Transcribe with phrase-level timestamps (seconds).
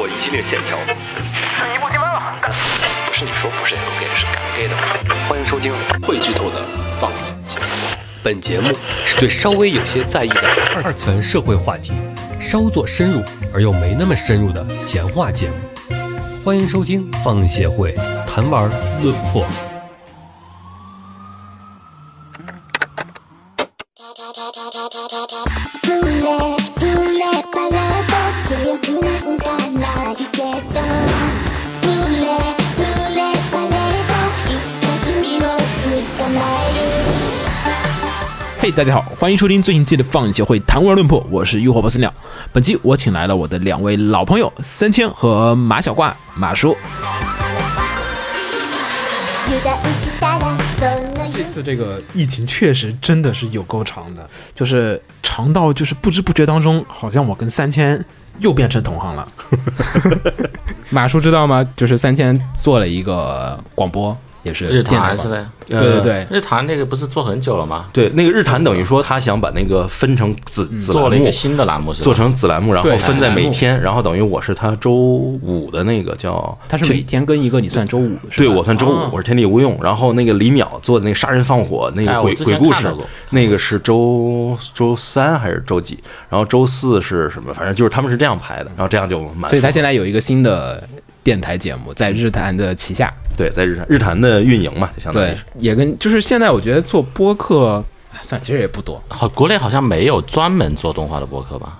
[0.00, 0.78] 过一系列线条。
[0.78, 2.32] 是一步进门了，
[3.06, 4.74] 不是你说不是 L K，是敢 gay 的。
[5.28, 6.64] 欢迎收听会剧透的
[6.98, 7.66] 放映节目。
[8.22, 8.72] 本节目
[9.04, 10.40] 是对稍微有些在意的
[10.82, 11.92] 二次社会话题
[12.40, 13.22] 稍作深入
[13.52, 15.96] 而又没那么深入的闲话节目。
[16.42, 17.94] 欢迎收听放映协会
[18.26, 18.70] 谈玩
[19.02, 19.44] 论破。
[38.79, 42.13] 大家好，欢迎收听最新期的放映协会谈玩论破，我是浴火不死鸟。
[42.51, 46.75] 本期我请来了我的两位老朋友三千和马小挂马叔。
[49.47, 58.03] 油断したらその这次这个疫情确实真的是有够长的，就是长到就是不知不觉当中，好像我跟三千
[58.39, 59.27] 又变成同行了。
[60.89, 61.65] 马叔知道吗？
[61.77, 67.86] 就是三千做了一个广播， 也是日坛是的，对对对，日坛那个不是做很久了吗？
[67.92, 72.02] 对，那个日坛等于说他想把那个分成子子栏目做了一个，新的栏目是？
[72.02, 78.16] 做成子栏目，然后分在每天，然后等于我是他周五的那个叫，他是每天跟一个，你算周五？
[78.36, 79.78] 对我算周五，哦我是天地无用。
[79.82, 82.92] 然后那个李淼做的那个杀人放火那个鬼鬼故事
[83.30, 85.98] 那个是周周三还是周几？
[86.28, 87.52] 然后周四是什么？
[87.52, 89.50] 反正就是他们是这样排的，然后这样就满。
[89.50, 90.82] 所以他现在有一个新的
[91.22, 101.78] 电台节目在日坛的旗下，对在日坛日坛的运营嘛，就相当于对。，也跟就是现在我觉得做播客，哎算其实也不多，好，国内好像没有专门做动画的播客吧？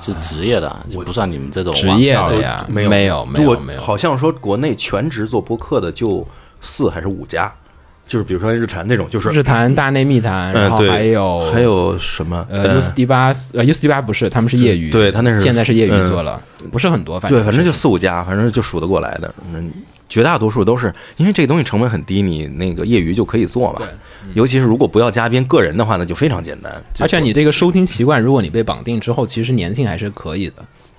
[0.00, 6.26] 是职业的，就不算你们这种职业的呀，没有没有没有没有，好像说国内全职做播客的就
[6.60, 7.52] 四还是五家，
[8.06, 16.40] 就是比如说日坛那种，就是日坛、大内密谈，然后还有还有什么呃 U 四 D 八呃 U 四 D 八不是，他们是业余，对他那是现在是业余嗯做了，
[16.70, 19.34] 不是很多，反正对，反正就四五家，反正就数得过来的。
[19.52, 19.72] 嗯，
[20.08, 23.82] 绝大多数都是因为这个东西成本很低，你那个业余就可以做嘛。
[24.34, 26.72] 尤其是如果不要嘉宾个人的话，那就非常简单。
[27.00, 30.54] 而且你这个收听习惯，如果你被绑定之后，其实粘性还是可以的，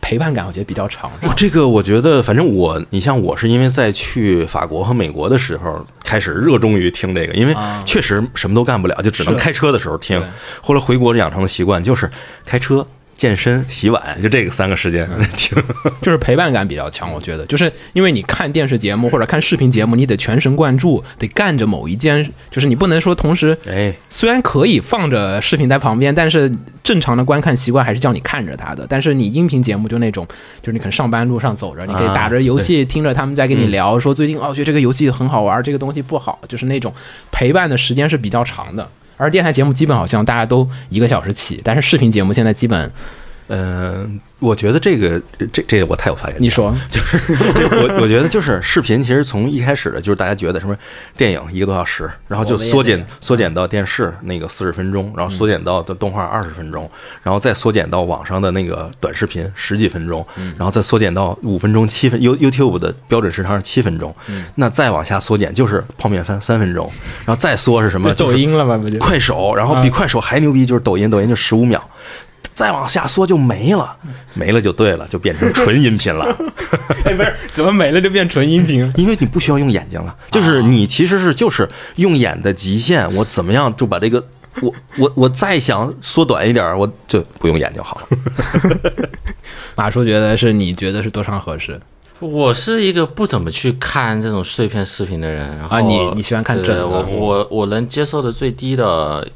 [0.08, 1.12] 陪伴感我觉得比较长。
[1.22, 7.54] 我这个我觉得，反正我，你像我是因为在去法国和美国的时候开始热衷于听这个，因为
[7.86, 10.24] 确实什么都干不了，就只能开车的时候听。
[10.62, 12.10] 后来回国养成的习惯就是
[12.46, 15.58] 开车、健身、洗碗，就这个三个时间听。
[16.02, 26.50] 就是陪伴感比较强，我觉得，就是因为你看电视节目或者看视频节目，你得全神贯注，得干着某一件，就是你不能说同时，哎，虽然可以放着视频在旁边，但是
[26.84, 28.86] 正常的观看习惯还是叫你看着它的。
[28.88, 30.26] 但是你音频节目就那种，
[30.62, 36.94] 就是你可能上班路上走着，你可以打着游戏，听着他们在跟你聊，说最近哦，觉得这个游戏很好玩，这个东西不好，就是那种
[37.32, 38.88] 陪伴的时间是比较长的。
[39.18, 42.92] 而电台节目基本好像大家都一个小时起，但是视频节目现在基本，
[43.50, 45.22] 嗯、我觉得这个
[45.54, 46.38] 这这个我太有发言。
[46.40, 46.76] 你说。
[46.90, 47.18] 就是
[47.76, 50.76] 我我觉得就是视频，其实从一开始的就是大家觉得什么
[51.16, 56.90] 电影一个多小时，然后就缩减缩减到电视那个四十分钟，然后缩减到的动画二十分钟，
[57.24, 60.26] 然后再缩减到网上的那个短视频十几分钟，
[60.58, 64.14] 然后再缩减到五分钟七分 You YouTube 的标准时长是七分钟，
[64.56, 66.92] 那再往下缩减就是泡面番三分钟，
[67.26, 68.14] 然后再缩是什么？
[68.14, 69.00] 就抖音了吗不就。
[69.00, 71.82] 快手，然后比快手还牛逼就是抖音，抖音就十五秒。
[72.58, 73.96] 再往下缩就没了，
[74.34, 76.26] 没了就对了，就变成纯音频了。
[77.06, 78.92] 哎，不是，怎么没了就变纯音频？
[78.98, 84.28] 因为你不需要用眼睛了，就是你其实是就是用眼的极限，我怎么样就把这个
[84.62, 88.08] 我我我再想缩短一点儿，我就不用眼就好了。
[89.78, 91.80] 马叔觉得是你觉得是多长合适？
[92.20, 99.30] 我是一个不怎么去看这种碎片视频的人，然后啊你你喜欢看对整我我我能接受的最低的，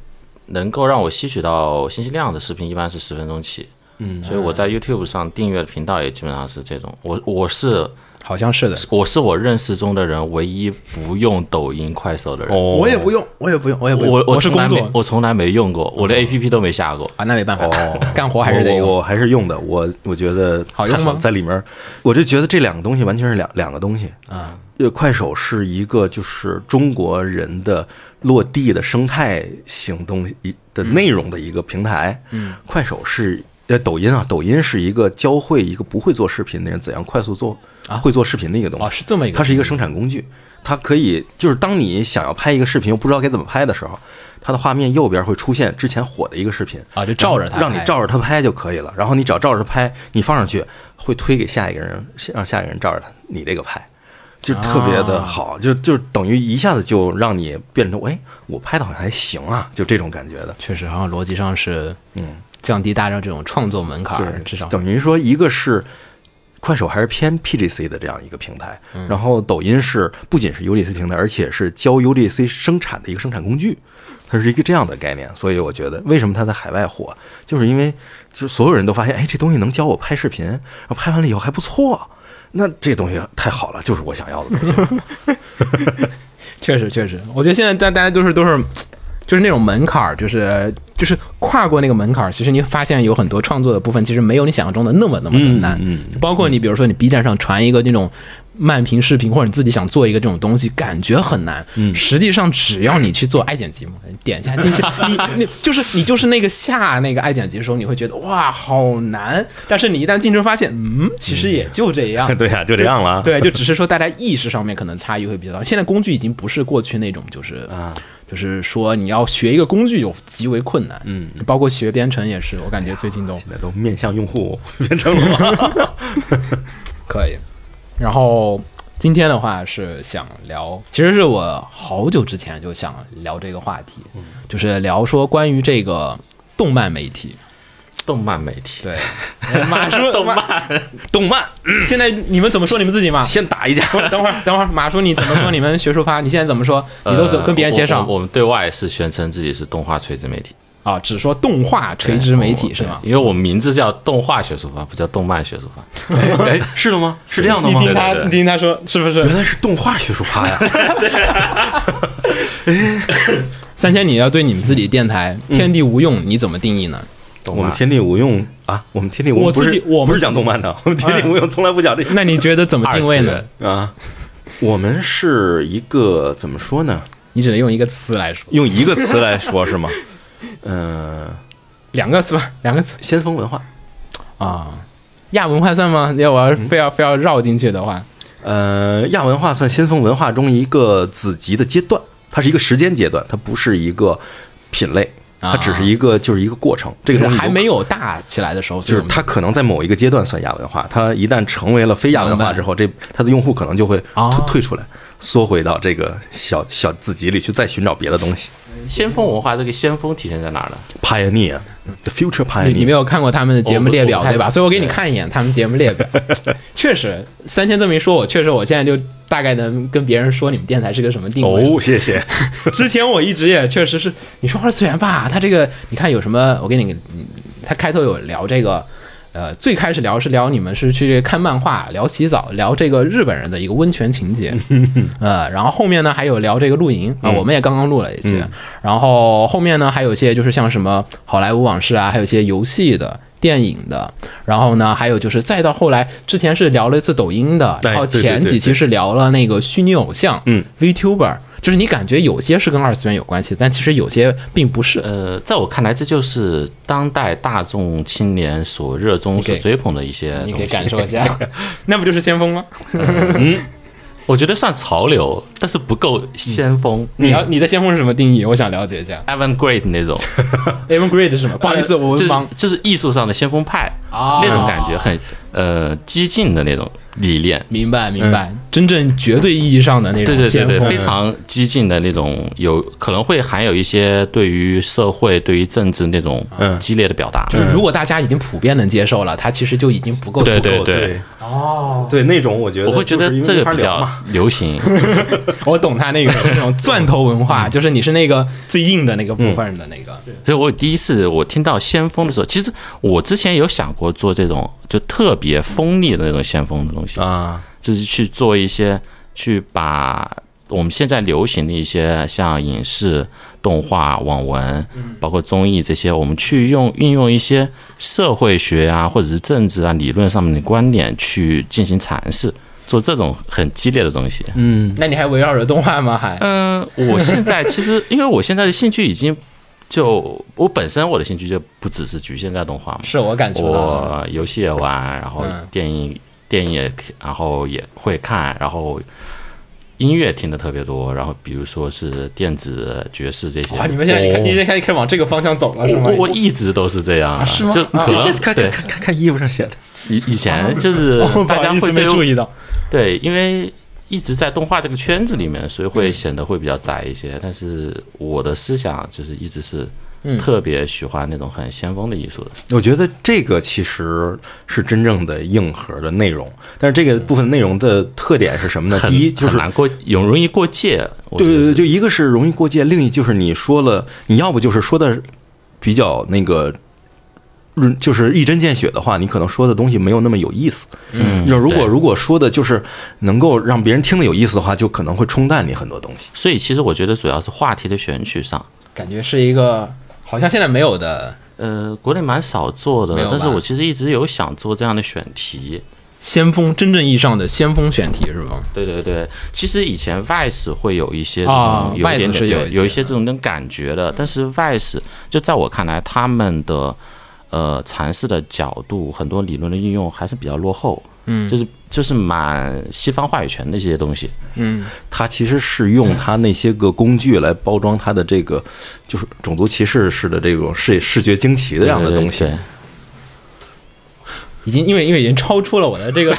[0.52, 3.68] 能够让我吸取到信息量的视频，一般是十分钟起。
[4.04, 6.92] 嗯，所以我在 YouTube 上订阅的频道也基本上是这种。
[7.04, 7.88] 我我是
[8.24, 8.76] 好像是的。
[8.90, 12.56] 我是我认识中的人唯一不用抖音、快手的人。
[12.56, 14.12] 哦我也不用，我也不用，我也不用。
[14.12, 17.06] 我我是工作从来没我从来没用过，我连 APP 都没下过。
[17.16, 18.90] 啊，那没办法，哦， 干活还是得用。
[18.90, 21.64] 我还是用的，我我觉得好用吗在里面，
[22.02, 24.58] 我就觉得这两个东西完全是两两个东西啊。
[24.82, 27.88] 呃，快手是一个就是中国人的
[28.22, 32.20] 落地的生态型东西一的内容的一个平台。
[32.32, 37.58] 嗯，快手是呃抖音啊，抖音是一个教会一个不会做视频的人怎样快速做
[37.88, 38.86] 啊会做视频的一个东西。
[38.86, 40.26] 哦，是这么一个，它是一个生产工具，
[40.64, 44.00] 它可以就是当你想要拍一个视频又不知道该怎么拍的时候，
[44.42, 48.94] 它的画面右边会出现之前火的一个视频啊就照着它让你照着它拍就可以了。
[48.98, 50.64] 然后你只要照着它拍，你放上去
[50.96, 53.88] 会推给下一个人，让下一个人照着它你这个拍。
[54.42, 60.56] 就特别啊的好，就就等于一下子就让你变成，哎，我拍的好像还行啊，就这种感觉的。
[60.58, 65.86] 确实好像逻辑上是嗯，降低大家这种创作门槛儿，至少等于说一个是
[66.60, 73.78] 快手还是偏 PGC 的这样一个平台，然后抖音是不仅是 UGC 平台，而且是教 UGC 生产的一个生产工具，
[74.28, 75.30] 它是一个这样的概念。
[75.36, 77.16] 所以我觉得，为什么它在海外火，
[77.46, 77.92] 就是因为
[78.32, 82.10] 就是所有人都发现，哎，这东西能教我拍视频，然后拍完了以后还不错，
[82.52, 85.36] 那这东西太好了，就是我想要的东西。
[86.62, 88.64] 确实确实，我觉得现在大大家都是都是。
[89.32, 95.80] 就是那种门槛儿，就是就是跨过那个门槛儿，其实你发现有很多创作的部分，其实没有你想象中的那么那么的难。
[95.82, 98.12] 嗯包括你比如说你 B 站上传一个那种
[98.58, 101.66] 慢评视频，或者你自己想做一个这种东西，感觉很难。
[101.76, 112.28] 嗯，实际上只要你去做爱剪辑嘛，你点一下进去，你你就是你就是那个下那个爱剪辑的时候，你会觉得哇好难，但是你一旦进去发现，嗯，其实也就这样。
[112.36, 113.22] 对呀、就这样了啊。
[113.24, 115.64] 对，就只是说大家意识上面可能差异会比较大。
[115.64, 117.96] 现在工具已经不是过去那种，就是啊，
[118.32, 121.00] 就是说你要学一个工具就极为困难。
[121.04, 125.96] 嗯，包括学编程也是，我感觉最近都现在都面向用户 编程了。
[127.08, 127.36] 可以。
[128.00, 128.60] 然后
[128.98, 134.02] 今天的话是想聊，其实是我好久之前就想聊这个话题，
[134.48, 136.18] 就是聊说关于这个
[136.56, 137.36] 动漫媒体。
[138.12, 139.00] 动漫媒体，对，
[139.70, 140.38] 马叔，动漫，
[141.14, 141.42] 动漫，
[141.82, 143.24] 现在你们怎么说你们自己嘛？
[143.24, 143.86] 先打一架。
[144.10, 146.20] 等会儿，等会儿，马叔你怎么说你们学术发？
[146.20, 146.86] 你现在怎么说？
[147.08, 150.54] 你都怎呃跟别人介绍我们对外是宣称自己是动画垂直媒体，
[150.84, 151.00] 啊？
[151.00, 153.00] 只说动画垂直媒体是吗？
[153.02, 156.18] 因为我们名字叫动画学术发，不叫动漫学术发。
[156.46, 157.18] 哎，是的吗？
[157.26, 157.80] 是这样的吗？
[157.80, 159.20] 你听他对对对听他说是不是？
[159.20, 160.60] 原来是动画学术趴呀！
[163.74, 167.02] 三千，你要对你们自己电台“天地无用”你怎么定义呢？
[167.44, 173.44] 动漫我们天地无用啊，我们天地无我用不是自己我们不是讲动漫的， 我们天地无用从来不讲这些那你觉得怎么定位呢？
[173.62, 173.94] 啊。
[174.60, 177.02] 我们是一个怎么说呢？
[177.34, 179.90] 你只能用一个词来说，用一个词来说是吗？
[180.64, 181.28] 嗯、
[181.94, 183.62] 两个词吧，两个词先锋文化。
[184.38, 184.86] 啊。
[185.32, 186.14] 亚文化算吗？
[186.18, 188.04] 要我要非要非要绕进去的话，
[188.44, 194.20] 呃，亚文化算先锋文化中一个子集的阶段，它是一个时间阶段，它不是一个
[194.72, 195.10] 品类，
[195.42, 196.94] 它只是一个就是一个过程。
[197.04, 204.84] 这个东西还没有大起来的时候，就是它可能在某一个阶段算亚文化，它一旦成为了非亚文化之后，这它的用户可能就会哦退退出来，
[205.22, 208.50] 缩回到这个小小自己里去，再寻找别的东西。
[208.88, 212.74] 先锋文化这个先锋体现在哪儿呢？Pioneer，the future pioneer。
[212.74, 214.50] 你没有看过他们的节目列表对吧？
[214.50, 216.06] 所以我给你看一眼他们节目列表。
[216.76, 221.64] 确实，三千这么一说，我确实我现在就大概能跟别人说你们电台是个什么定位。
[221.64, 222.22] 哦，谢谢。
[222.74, 226.60] 之前我一直也确实是，你说二次元吧，它这个你看有什么？
[226.64, 227.26] 我给你，嗯
[227.64, 228.84] 他开头有聊这个，
[229.34, 234.54] 呃，最开始聊是聊你们是去看漫画，聊洗澡，聊这个日本人的一个温泉情节，
[235.20, 238.42] 呃，然后后面呢还有聊这个露营啊，我们也刚刚录了一期，
[238.82, 243.20] 然后后面呢还有一些就是像什么好莱坞往事啊，还有一些游戏的。
[243.42, 244.14] 电影的，
[244.46, 255.00] 然后呢，还有就是再到后来，之前是聊了一次抖音的，然后前几期是聊了那个虚拟偶像，嗯，VTuber，就是你感觉有些是跟二次元有关系，但其实有些并不是。
[255.02, 260.52] 呃，在我看来，这就是当代大众青年所热衷、所追捧的一些东西。
[260.52, 261.24] 你可以感受一下，
[261.86, 262.66] 那不就是先锋吗？
[262.94, 263.60] 嗯
[264.28, 267.06] 我觉得算潮流，但是不够先锋。
[267.18, 268.46] 你要你的先锋是什么定义？
[268.46, 269.22] 我想了解一下。
[269.28, 270.18] avant-garde 那种，，
[270.88, 271.58] Evan Grade 是什么？
[271.58, 275.20] 不好意思，我就是忙就是艺术上的先锋派啊那种感觉，很
[275.52, 277.64] 呃激进的那种理念。
[277.70, 287.46] 明白明白，真正绝对意义上的那对对对对，种先锋，非常激进的那种，有可能会含有一些对于社会、对于政治那种嗯激烈的表达。
[287.50, 290.42] 就是如果大家已经普遍能接受了，它其实就已经不够。
[290.44, 294.80] 对对对哦，对那种我觉得我会觉得这个比较流行。
[295.66, 300.18] 我懂他那个 那种钻头文化，就是你是那个最硬的那个部分的那个。
[300.46, 309.02] 所以我第一次我听到先锋的时候，其实我之前有想过做这种就特别锋利的那种先锋的东西，啊，就是去做一些
[309.36, 310.38] 去把
[310.70, 313.28] 我们现在流行的一些像影视、
[313.62, 314.86] 动画、网文，
[315.20, 317.68] 包括综艺这些，我们去用运用一些
[317.98, 322.54] 社会学啊或者是政治啊理论上面的观点去进行阐释，
[322.88, 324.46] 做这种很激烈的东西。
[324.56, 326.18] 嗯，那你还围绕着动画吗？
[326.18, 326.38] 还？
[326.40, 329.36] 嗯，我现在其实因为我现在的兴趣已经
[329.92, 336.18] 就我本身我的兴趣就不只是局限在动画嘛，是我感觉，我游戏也玩，然后嗯电影、
[336.48, 339.02] 电影也然后也会看，然后
[339.98, 343.76] 音乐听的特别多，然后比如说是电子爵士这些。
[343.76, 346.04] 啊，你们现在看，你现在开始开始往这个方向走了是吗？
[346.06, 346.28] 我？
[346.28, 347.72] 我一直都是这样啊，是吗？
[347.74, 348.70] 就啊可能看对。
[348.70, 349.72] 看看看衣服上写的，
[350.08, 352.50] 以以前就是 大家会对注意到。
[352.90, 353.72] 对，因为
[354.12, 357.40] 一直在动画这个圈子里面，所以会显得会比较窄一些。
[357.42, 359.88] 但是我的思想就是一直是
[360.24, 362.52] 嗯特别喜欢那种很先锋的艺术的。
[362.76, 364.38] 我觉得这个其实
[364.68, 369.00] 是真正的硬核的内容，但是这个部分内容的特点是什么呢？
[369.10, 370.98] 第一就是过，有容易过界。
[371.38, 375.22] 对对对，就一个是容易过界，另一就是你说了，你要不就是说的
[375.80, 376.74] 比较那个。
[377.76, 380.88] 嗯，就是一针见血的话，你可能说的东西没有那么有意思。
[381.14, 382.84] 嗯就如果如果说的就是
[383.20, 386.28] 能够让别人听得有意思的话，就可能会冲淡你很多东西。
[386.34, 388.64] 所以其实我觉得主要是话题的选取上，
[388.94, 389.92] 感觉是一个
[390.24, 395.82] 好像现在没有的呃，国内蛮少做的没有，但是我其实一直有想做这样的选题。
[396.20, 398.60] 先锋，真正意义上的先锋选题是吗？
[398.76, 405.00] 对对对，其实以前 Vice 会有一些这啊种有一 Vice 是有有一些这种那种感觉的，但是 Vice
[405.32, 406.96] 就在我看来，他们的
[407.52, 418.64] 呃阐释的角度，很多理论的应用还是比较落后，嗯，就是就是蛮西方话语权的一些东西，嗯，他其实是用他那些个工具来包装他的这个，
[419.08, 422.40] 就是种族歧视式的这种视视觉惊奇的这样的东西。
[422.40, 422.54] 对
[424.64, 426.36] 已经因为因为已经超出了我的这个，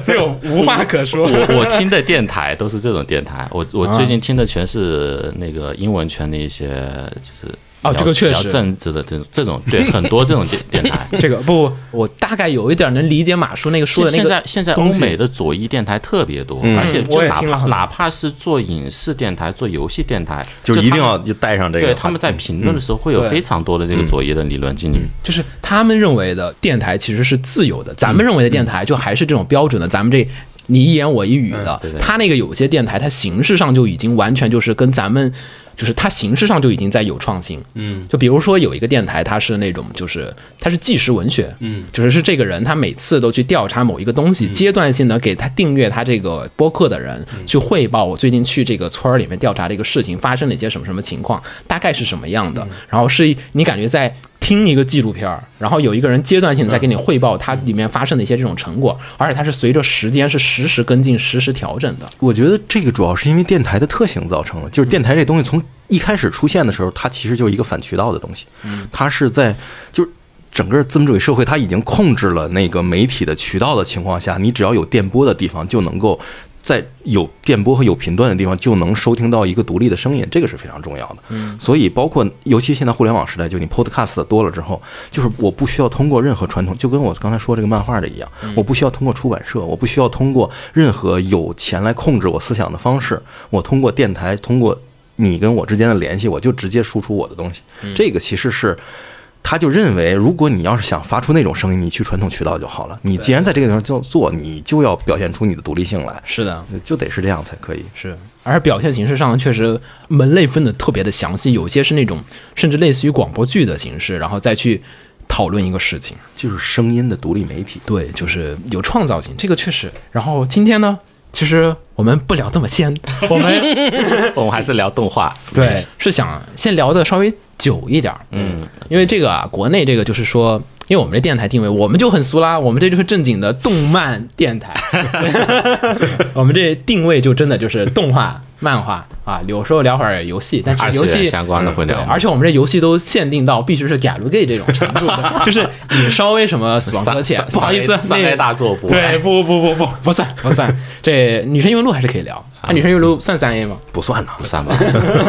[0.00, 1.26] 所以我无话可说。
[1.26, 3.96] 我我听的电台都是这种电台，我我啊。
[3.96, 6.68] 最近听的全是那个英文圈的一些，
[7.16, 11.06] 就是哦这个确实聊政治的这种这种，对 很多这种电电台。
[11.20, 21.86] 这个不，我大概有一点能理解马叔那个说的那现在现在欧美的左翼电台特别多，嗯而且哪怕哪怕是做影视电台、做游戏电台，就一定要就带上这个。
[21.86, 25.00] 对他们在评论的时候会有非常多的这个左翼的理论进去。
[25.22, 30.28] 就是他们认为的电台其实是自由的，咱们认为的电台就还是这种标准的，咱们这
[30.66, 31.78] 你一言我一语的。
[31.80, 35.32] 对对他那个有些电台，它形式上就已经完全就是跟咱们。
[35.78, 62.08] 就是它形式上就已经在有创新，嗯，就比如说有一个电台，它是那种就是它是纪实文学，嗯，就是是这个人他每次都去调查某一个东西，阶段性的给他订阅他这个播客的人去汇报我最近去这个村儿里面调查这个事情发生了一些什么什么情况，大概是什么样的，然后是你感觉在听一个纪录片儿，然后有一个人阶段性地在给你汇报它里面发生的一些这种成果，而且它是随着时间是实时跟进、实时调整的。
[62.18, 68.46] 我觉得这个主要是因为电台的特性造成的，就是电台这东西从一开始出现的时候，它其实就是一个反渠道的东西，
[68.92, 69.54] 它是在
[69.92, 70.10] 就是。
[70.50, 76.18] 整个资本主义社会，它已经控制了那个媒体的渠道的情况下，你只要有电波的地方，就能够
[76.68, 81.16] 在有电波和有频段的地方，就能收听到一个独立的声音，这个是非常重要的。
[81.30, 94.78] 嗯，所以包括尤其现在互联网时代，就你 Podcast 多了之后，就是我不需要通过任何传统，就跟我刚才说这个漫画的一样，我不需要通过出版社，我不需要通过任何有钱来控制我思想的方式，我通过电台，通过
[95.16, 97.62] 你跟我之间的联系，我就直接输出我的东西。
[97.94, 98.76] 这个其实是。
[99.42, 102.98] 他就认为，如果你要是想发出那种声音，你去传统渠道就好了。
[103.02, 107.82] 你既然在这个地方就做，你就要表现出你的独立性来，是的，就得是这样才可以。
[107.94, 112.22] 是，而表现形式上确实门类分的特别的详细，有些是那种
[112.54, 114.82] 甚至类似于广播剧的形式，然后再去
[115.26, 116.14] 讨论一个事情。
[116.36, 117.80] 就是声音的独立媒体。
[117.86, 119.90] 对，就是有创造性，这个确实。
[120.12, 120.98] 然后今天呢，
[121.32, 122.94] 其实我们不聊这么仙，
[123.30, 134.74] 我们我们还是聊动画，对是想先聊的稍微久一点，嗯，因为这个啊，国内这个就是说，因为我们这电台定位，我们就很俗啦，我们这就是正经的动漫电台，
[136.34, 153.76] 我们这定位就真的就是动画、漫画啊，有时候聊会儿游戏，但其实游戏相关的会对，聊，而且我们这游戏都限定到必须是 galgame 这种程度的，就是你稍微什么死亡搁浅， 不好意思，三 A 大作不对，不不不不不不算不算，这女神异闻录还是可以聊，啊，女神异闻录算三 A 吗？
[153.92, 154.74] 不算呢，不算吧？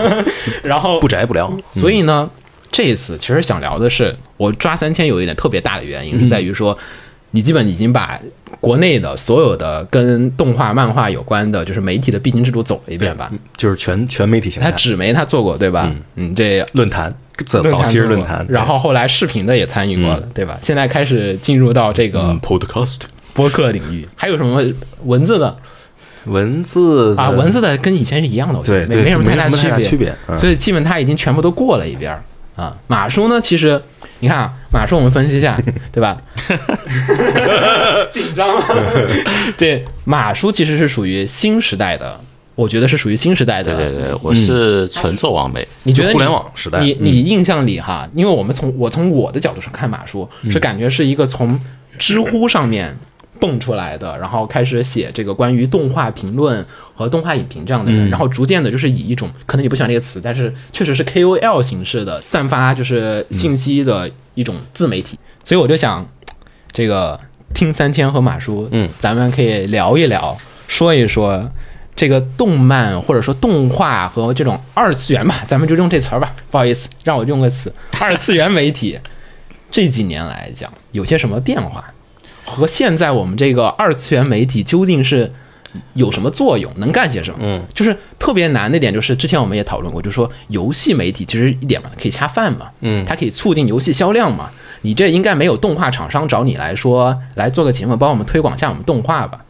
[0.63, 1.51] 然后不宅不聊。
[1.73, 2.29] 所以呢，
[2.71, 6.77] 这一次其实想聊的是，我抓三千有一点特别大的原因是在于说，
[7.31, 8.19] 你基本已经把
[8.59, 13.31] 国内的所有的跟动画、漫画有关的，就是媒体的必经之路走了一遍吧。
[13.57, 15.93] 就是全全媒体形态，他纸媒他做过对吧？
[16.15, 17.13] 嗯，这论坛，
[17.45, 20.57] 早早期是论坛，然后后来视频的也参与过了，对吧？
[20.61, 22.99] 现在开始进入到这个嗯 Podcast
[23.33, 24.63] 播客领域，还有什么
[25.03, 25.57] 文字的？
[26.25, 27.29] 文字啊？
[27.29, 30.37] 文字的跟以前是一样的，我觉得没没什么太大大区区别嗯。
[30.37, 32.21] 所以基本他已经全部都过了一遍儿
[32.59, 32.77] 啊。
[32.87, 33.81] 马叔呢，其实
[34.19, 35.59] 你看啊，马叔我们分析一下，
[35.91, 36.21] 对吧？
[38.11, 38.65] 紧张了。
[39.57, 42.19] 这马叔其实是属于新时代的，
[42.55, 43.75] 我觉得是属于新时代的。
[43.75, 51.59] 对对对，我是纯做网媒，你觉得互联网时代你你印象里哈，因为我们从我从我的角度上看马叔，是感觉是一个从
[51.97, 52.97] 知乎上面
[53.39, 66.05] 蹦出来的，然后开始写这个关于动画评论和动画影评这样的人，然后逐渐的就是以一种可能你不喜欢这个词，但是确实是 KOL 形式的散发就是信息的一种自媒体，所以我就想
[66.71, 67.19] 这个
[67.53, 71.49] 听三千和马叔，嗯，咱们可以聊一聊，说一说。
[71.95, 78.97] 这个动漫或者说动画和这种二次元吧，咱们就用这词儿吧，不好意思，让我用个词，二次元媒体
[79.69, 81.83] 这几年来讲有些什么变化，
[82.49, 85.31] 和现在我们这个二次元媒体究竟是
[85.93, 87.37] 有什么作用，能干些什么？
[87.41, 94.49] 嗯，就是特别难的点，就是之前我们也讨论过，就是说游戏媒体其实一点嘛，可以恰饭嘛，嗯它可以促进游戏销量嘛。
[94.81, 99.43] 你这应该没有动画厂商找你来说来做个节目，帮我们推广一下我们动画吧？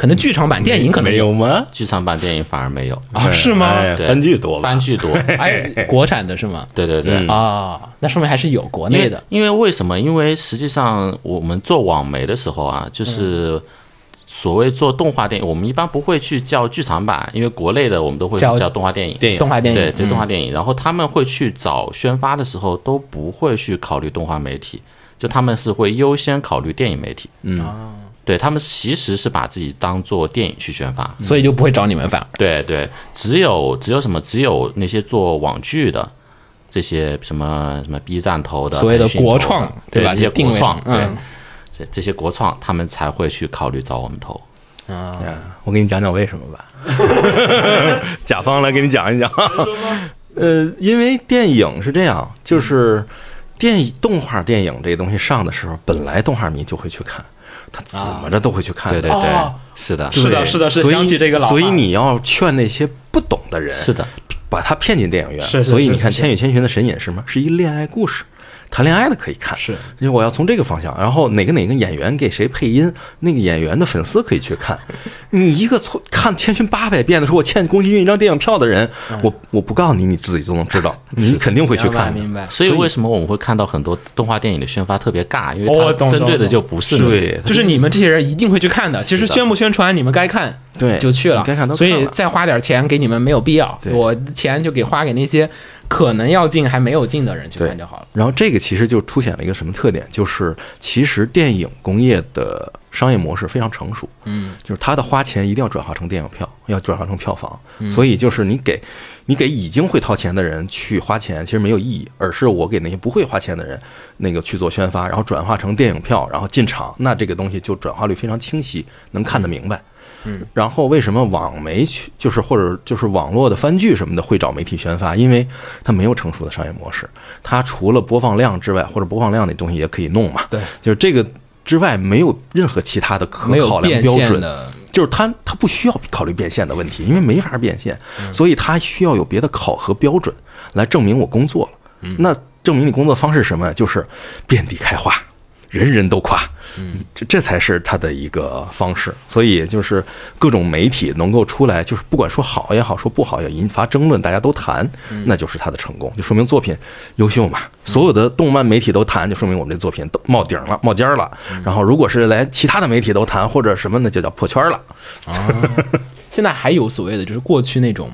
[0.00, 1.62] 可能剧场版电影可能没有吗？
[1.70, 3.30] 剧场版电影反而没有，啊？
[3.30, 3.74] 是吗？
[3.98, 4.62] 番剧多吧？
[4.62, 6.66] 番剧多， 哎，国产的是吗？
[6.74, 7.18] 对对对。
[7.18, 9.22] 嗯啊，那说明还是有国内的。
[9.28, 10.00] 因为为什么？
[10.00, 13.60] 因为实际上我们做网媒的时候啊，就是
[14.26, 19.18] 所谓做动画电影，我们一般不会去叫剧场版，因为国内的我们都会去叫叫动画电影。
[19.18, 24.80] 电影动画电影，对对，嗯动画电影，然后他们会去找宣发的时候都不会去考虑动画媒体，
[25.18, 27.28] 就他们是会优先考虑电影媒体。
[27.42, 27.62] 嗯，
[28.30, 31.12] 对他们其实是把自己当做电影去宣发。
[31.20, 32.26] 所以就不会找你们反而。
[32.38, 34.20] 对对，只有只有什么？
[34.20, 36.08] 只有那些做网剧的
[36.70, 41.08] 这些什么什么 B 站投的，所谓的国创对吧这些国创，对
[41.76, 44.40] 这这些国创，他们才会去考虑找我们投。
[44.86, 46.70] 啊，哎我给你讲讲为什么吧。
[48.24, 49.28] 甲方来给你讲一讲。
[50.36, 53.04] 呃，因为电影是这样，就是
[53.58, 57.24] 电影动画电影这东西上的时候，本来动画迷就会去看，
[57.72, 59.00] 他怎么着都会去看的。
[59.00, 64.06] 对对对哦，是的，是的是的是所以想起这个老话所以你要劝那些不懂的人，是的，
[64.48, 65.46] 把他骗进电影院。
[65.46, 67.22] 是是所以你看《千与千寻》的神隐是吗？
[67.26, 68.24] 是一恋爱故事，
[68.70, 69.58] 谈恋爱的可以看。
[69.58, 74.78] 是因为我要从这个方向，然后哪个哪个演员给谁配音，那个演员的粉丝可以去看。
[75.30, 78.88] 你一个从看《千寻》八百遍的说，我欠宫崎骏一张电影票的人，
[79.22, 82.20] 我我不告诉你，你自己就能知道，你肯定会去看的。
[82.20, 82.46] 明白。
[82.50, 85.54] 所以为什么我们会看到很多动画电影的宣发特别尬？
[85.54, 89.02] 因哦为他针对的就不是对就是你们这些人一定会去看的。
[89.02, 91.44] 其实宣不宣传，你们该看对就去了
[91.74, 93.78] 所以再花点钱给你们没有必要。
[93.92, 95.48] 我钱就给花给那些
[95.86, 98.06] 可能要进还没有进的人去看就好了。
[98.12, 108.80] 然后这个其实就凸显了一个什么特点，就是其实电影工业的商业模式非常成熟，嗯，就是它的花钱一定要转化成电影票，要转化成票房，嗯所以就是你给
[109.26, 113.80] 你给已经会掏钱的人去花钱，其实没有意义，而是我给那些不会花钱的人
[114.16, 119.76] 那个去做宣发，然后转化成电影票，然后进场，那这个东西就转化率非常清晰，能看得明白。
[119.76, 119.82] 嗯，
[120.52, 125.16] 然后为什么网媒去就是或者就是网络的番剧什么的会找媒体宣发？
[125.16, 125.46] 因为
[125.82, 127.08] 它没有成熟的商业模式，
[127.42, 131.26] 它除了播放量之外，或者播放量那东西也可以弄嘛，对，就是这个
[131.64, 134.42] 之外没有任何其他的可考量变标准。
[134.90, 140.34] 就是它它不需要考虑变现的问题，因为没法变现，嗯所以它需要有别的考核标准
[140.72, 141.78] 来证明我工作了。
[142.00, 143.72] 嗯那证明你工作方式是什么呀？
[143.72, 144.04] 就是
[144.48, 145.14] 遍地开花，
[145.70, 146.38] 人人都夸。
[146.76, 149.12] 嗯，这这才是他的一个方式。
[149.26, 150.04] 所以就是
[150.38, 156.76] 各种媒体能够出来，就是不管说好也好，说不好也引发争论，大家都谈，嗯那就是他的成功，就说明作品
[157.16, 157.58] 优秀嘛。
[157.84, 161.30] 所有的动漫媒体都谈，就说明我们这作品都冒顶了、冒尖儿了。
[161.50, 164.80] 嗯然后如果是来其他的媒体都谈或者什么呢，就叫破圈了。
[166.30, 168.12] 现在还有所谓的就是过去那种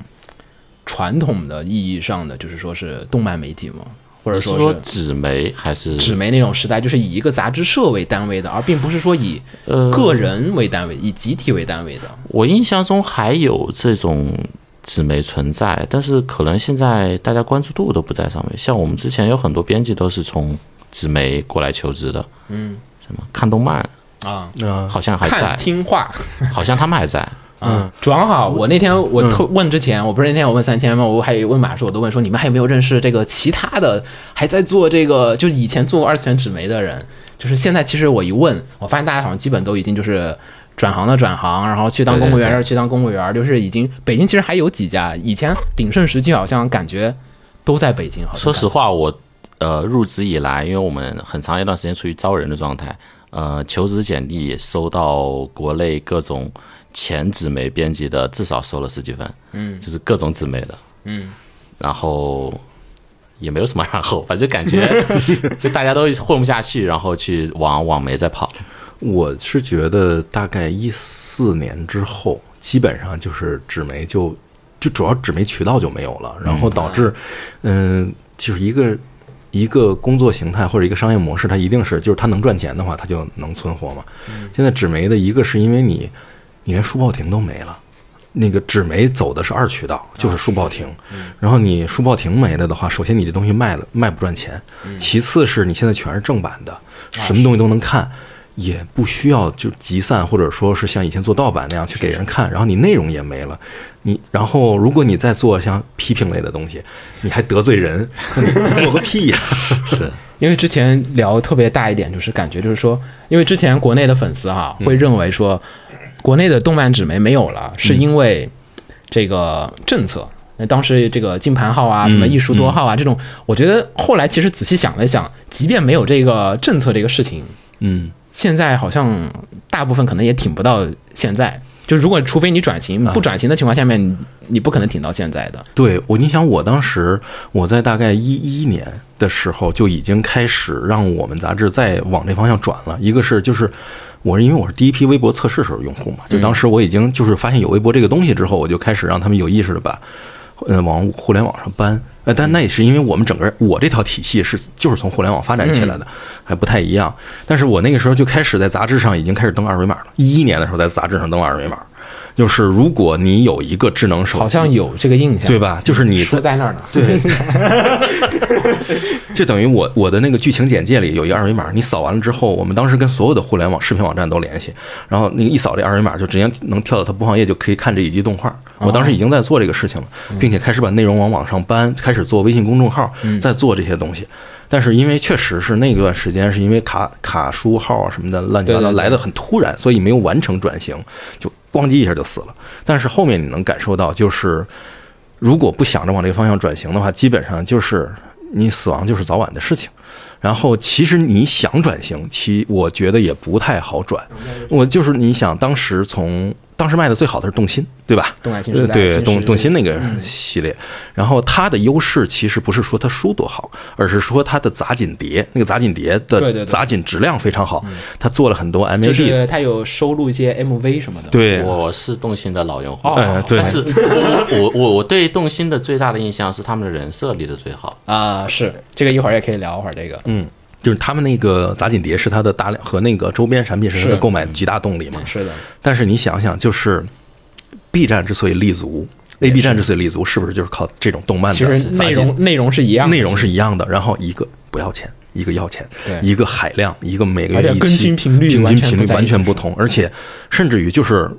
[0.83, 3.85] 传统的意义上的，就是说是动漫媒体吗？
[4.27, 12.01] 或者是说是说纸媒还是纸媒那种时代，就是以一个杂志社为单位的，而并不是说以呃个人为单位、以集体为单位的。
[12.27, 14.37] 我印象中还有这种
[14.83, 18.57] 纸媒存在，但是可能现在大家关注度都不在上面。
[18.57, 20.57] 像我们之前有很多编辑都是从
[20.91, 23.77] 纸媒过来求职的，嗯什么看动漫
[24.25, 26.11] 啊，嗯，好像还在，听话。
[26.51, 27.25] 好像他们还在。
[27.59, 31.03] 嗯，主要哈，我那天我特问之前，我不是那天我问三千吗？
[31.03, 37.03] 我还有问马叔，我都问说你们还有没有认识这个其他的还在做这个，就是以前做过二次元纸媒的人，
[37.37, 40.37] 就是现在其实我一问，我发现大家好像基本都已经就是
[40.75, 47.15] 转行的转行，然后去当公务员去当公务员，就是已经北京其实还有几家，以前鼎盛时期好像感觉
[47.63, 49.19] 都在北京，好像说实话，我
[49.57, 52.95] 呃入职以来，因为我们很长一段时间处于招人的状态，
[53.31, 56.51] 呃，求职简历收到国内各种
[56.99, 61.31] 前纸媒编辑的，至少收了十几份，嗯就是各种纸媒的，嗯，
[61.77, 62.51] 然后
[63.39, 64.81] 也没有什么然后，反正感觉
[65.59, 68.51] 就大家都混不下去，然后去往网媒在跑。
[68.99, 74.35] 我是觉得大概一四年之后，基本上就是纸媒就
[74.79, 77.13] 就主要纸媒渠道就没有了，然后导致
[77.61, 78.97] 嗯、就是一个。
[79.51, 84.03] 一个工作形态或者一个商业模式，它一定是就是它能赚钱的话，它就能存活嘛。
[84.53, 86.07] 现在纸媒的一个是因为你
[86.67, 87.79] 你连书报亭都没了，
[88.33, 90.85] 那个纸媒走的是二渠道，就是书报亭。
[91.39, 94.61] 然后你书报亭没了的话，首先你这东西卖了卖不赚钱，
[94.97, 96.77] 其次是你现在全是正版的，
[97.11, 98.11] 什么东西都能看。
[98.55, 103.59] 也不需要就集散，或者说是像以前做盗版那样去给人看，然后你内容也没了，
[104.01, 106.81] 你然后如果你再做像批评类的东西，
[107.21, 109.37] 你还得罪人，你做个屁呀、
[109.85, 112.99] 是 因为之前聊特别大一点，就是感觉就是说，
[113.29, 115.61] 因为之前国内的粉丝哈会认为说，
[116.27, 118.49] 国内的动漫纸媒没有了，是因为
[119.09, 120.27] 这个政策。
[120.57, 127.45] 那当时这个金盘号啊，什么艺术多号啊，这种，我觉得后来其实仔细想了想，即便没有这个政策这个事情，
[127.79, 129.31] 嗯，现在好像
[129.69, 131.61] 大部分可能也挺不到现在。
[131.85, 135.65] 就如果除非你转型，不转型的情况下面，你你不可能挺到现在的。
[135.73, 137.17] 对我，你想我当时
[137.53, 138.85] 我在大概一一年
[139.17, 142.97] 的时候就已经开始让我们杂志再往这方向转了。
[142.99, 143.71] 一个是就是
[144.27, 149.97] 我是因为我是第一批微博测试时候用户嘛，就当时我已经就是发现有微博这个东西之后，我就开始让他们有意识的把
[150.65, 152.01] 呃往互联网上搬。
[152.25, 156.05] 呃，但那也是因为我们整个我这套体系是就是从互联网发展起来的，
[156.43, 157.15] 还不太一样。
[157.45, 160.07] 但是我那个时候就开始在杂志上已经开始登二维码了。
[160.17, 161.77] 一一年的时候在杂志上登二维码，
[162.37, 165.81] 就是如果你有一个智能手机，好像有这个印象，对吧？
[165.83, 166.81] 就是你说在那儿呢。
[166.93, 167.19] 对，
[169.33, 174.71] 就等于我我的那个剧情简介里有一个二维码，你扫完了之后，我们当时跟所有的互联网视频网站都联系，
[175.07, 178.55] 然后那个一扫这二维码，就直接能跳到它播放页，就可以看这一集动画。
[178.77, 180.07] 我当时已经在做这个事情了，
[180.39, 184.27] 并且开始把内容往网上搬，开始做微信公众号，在做这些东西。
[184.69, 190.93] 但是因为确实是那段时间是因为卡卡书号啊什么的乱七八糟来的很突然，所以没有完成转型，
[191.39, 192.55] 就咣叽一下就死了。
[192.85, 194.65] 但是后面你能感受到，就是
[195.39, 198.13] 如果不想着往这个方向转型的话，基本上就是
[198.53, 199.89] 你死亡就是早晚的事情。
[200.39, 204.23] 然后其实你想转型，其我觉得也不太好转。
[204.69, 208.33] 我就是你想当时从当时卖的最好的是动心，对吧？
[208.41, 210.73] 动感新时代呃对动动心那个系列，
[211.13, 216.59] 然后它的优势其实不是说它书多好，而是说它的杂锦碟，那个杂锦碟对对对。
[216.61, 217.83] 的杂锦质量非常好，
[218.17, 221.29] 它做了很多是他有收录一些 MV 什么的。
[221.29, 223.09] 对，我是动心的老用户，
[223.47, 223.57] 对。
[223.57, 223.83] 但是。
[224.49, 228.73] 我我我对动心的最大的印象是他们的人设立的最好，啊、是。
[228.95, 230.19] 这个一会儿也可以聊会儿这个。
[230.25, 230.47] 嗯，
[230.81, 235.21] 就是他们那个砸锦碟是它的大量和那个周边产品是它的购买极大动力嘛。
[235.25, 237.03] 是的，但是你想想，就是
[237.91, 239.07] B 站之所以立足
[239.39, 245.87] ，A B 站之所以立足，是不是就是靠这种动漫的其实内容内容是一样的，内容是一样的，然后一个不要钱，一个要钱，
[246.21, 250.11] 一个海量，一个每个更月一期，新频率平均频率完全不同，而且
[250.49, 251.29] 甚至于就是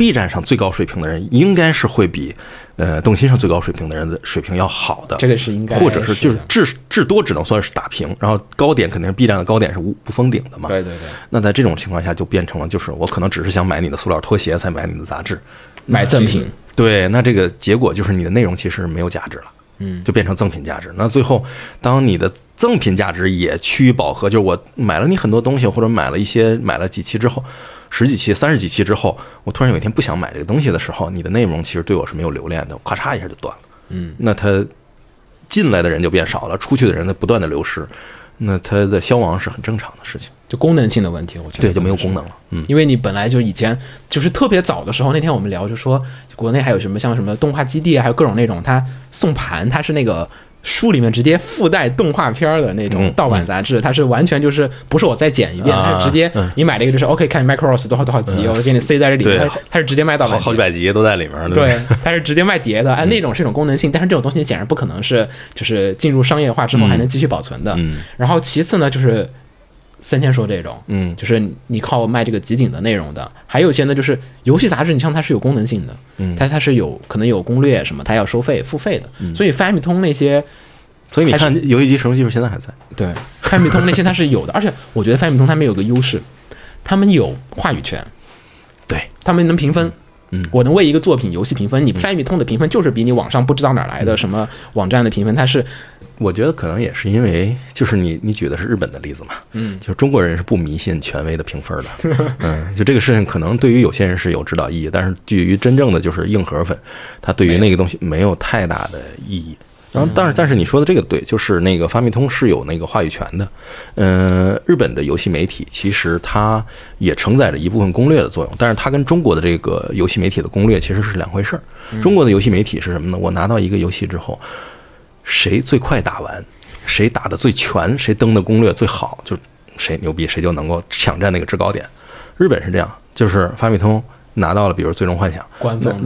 [0.00, 2.34] B 站上最高水平的人，应该是会比
[2.76, 15.38] 呃动心上最高水平的人的水平要好的，这个是应该或者是就是是至至多只能算是打平，然后高点肯定是 B 站的高点是无不封顶的嘛，对对对，那在这种情况下，就变成了就是我可能只是想买你的塑料拖鞋才买你的杂志，
[15.84, 19.44] 买赠品，对，那这个结果就是你的内容其实没有价值了，
[19.80, 20.90] 嗯，就变成赠品价值。
[20.96, 21.44] 那最后，
[21.82, 27.44] 当你的赠品价值也趋于饱和，就是我买了你很多东西，或者买了一些买了几期之后，
[27.90, 33.62] 十几期、三十几期之后，我突然有一天不想买这个东西的时候，你的内容其实对我是没有留恋的，咔嚓一下就断了。
[33.88, 34.64] 嗯，那它
[35.48, 37.86] 进来的人就变少了，出去的人在不断的流失，
[38.38, 40.30] 那它的消亡是很正常的事情。
[40.48, 42.36] 就功能性的问题，我觉得对，就没有功能了。
[42.50, 43.76] 嗯，因为你本来就以前
[44.08, 46.00] 就是特别早的时候，那天我们聊就说，
[46.34, 50.28] 国内还有什么像什么动画基地，还有各种那种它送盘，它是那个
[50.62, 56.50] 书里面直接附带动画片儿的那种嗯盗版杂志，它是完全就是不是我再剪一遍，啊它是直接嗯。
[56.56, 61.50] 你买了一个就是 OK 看 Macross 多少多少集，我给你塞在这里它它是直接卖盗版好好几百集都在里面。
[61.50, 67.74] 对，它是直接卖碟的，哎，那种是一种功能性，但是这种东西显然不可能是就是进入商业化之后还能继续保存的。
[67.78, 67.96] 嗯。
[68.16, 69.26] 然后其次呢，就是
[70.02, 71.14] 三千说这种，嗯。
[71.16, 76.34] 就是你靠卖这个集锦的内容的，还有一些呢，就是游戏杂志，你像它是有功能性的，嗯。
[76.36, 80.42] 它它是有可能有攻略什么，它要收费付费的，所以 Family 通那些
[81.12, 82.68] 所以你看，游戏机使用技术现在还在。
[82.96, 83.08] 对
[83.42, 86.22] Family 通那些它是有的，而且我觉得 Family 通他们有个优势，
[86.84, 88.04] 他们有话语权，
[88.86, 89.86] 对，他们能评分。
[89.86, 89.92] 嗯
[90.50, 95.64] 我能为一个作品游戏评分，你 Family 通的评分就是比你网上不知道哪来的什么网站的评分，它是
[96.18, 106.78] 我觉得可能也是因为，就是你你举的是日本的例子嘛，嗯，就是中国人是不迷信权威的评分的， 嗯，就这个事情可能对于有些人是有指导意义，但是对于真正的就是硬核粉，
[107.22, 109.56] 他对于那个东西没有太大的意义。
[109.92, 113.48] 然后，但是但是你说的这个对，就是那个发米通是有那个话语权的，
[113.96, 116.64] 嗯、日本的游戏媒体其实它
[116.98, 121.62] 也承载着一部分攻略的作用，但是它跟中国的这个游戏媒体的攻略其实是两回事儿。
[122.00, 123.18] 中国的游戏媒体是什么呢？
[123.18, 124.38] 我拿到一个游戏之后，
[125.24, 126.44] 谁最快打完，
[126.86, 129.36] 谁打的最全，谁登的攻略最好，就
[129.76, 131.84] 谁牛逼，谁就能够抢占那个制高点。
[132.36, 134.02] 日本是这样，就是发米通
[134.34, 135.44] 拿到了，比如《最终幻想》，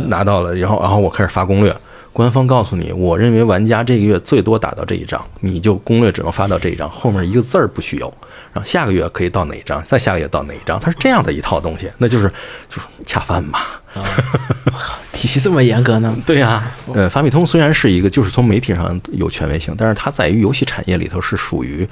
[0.09, 1.77] 拿到了，然后然后我开始发攻略，
[2.15, 8.07] 官方告诉你，我认为玩家这个月最多打到这一章，你就攻略只能发到这一章，后面一个字儿不许有。
[8.53, 12.33] 然后下个月可以到哪一章，再下个月到哪一章，它是这样的一套东西，那就是
[12.69, 13.59] 就 是恰饭嘛。
[15.13, 16.17] 体系这么严格呢？
[16.25, 21.85] 对呀、呃，法米通虽然是一个就是从媒体上有权威性，但是它在于游戏产业里头是属于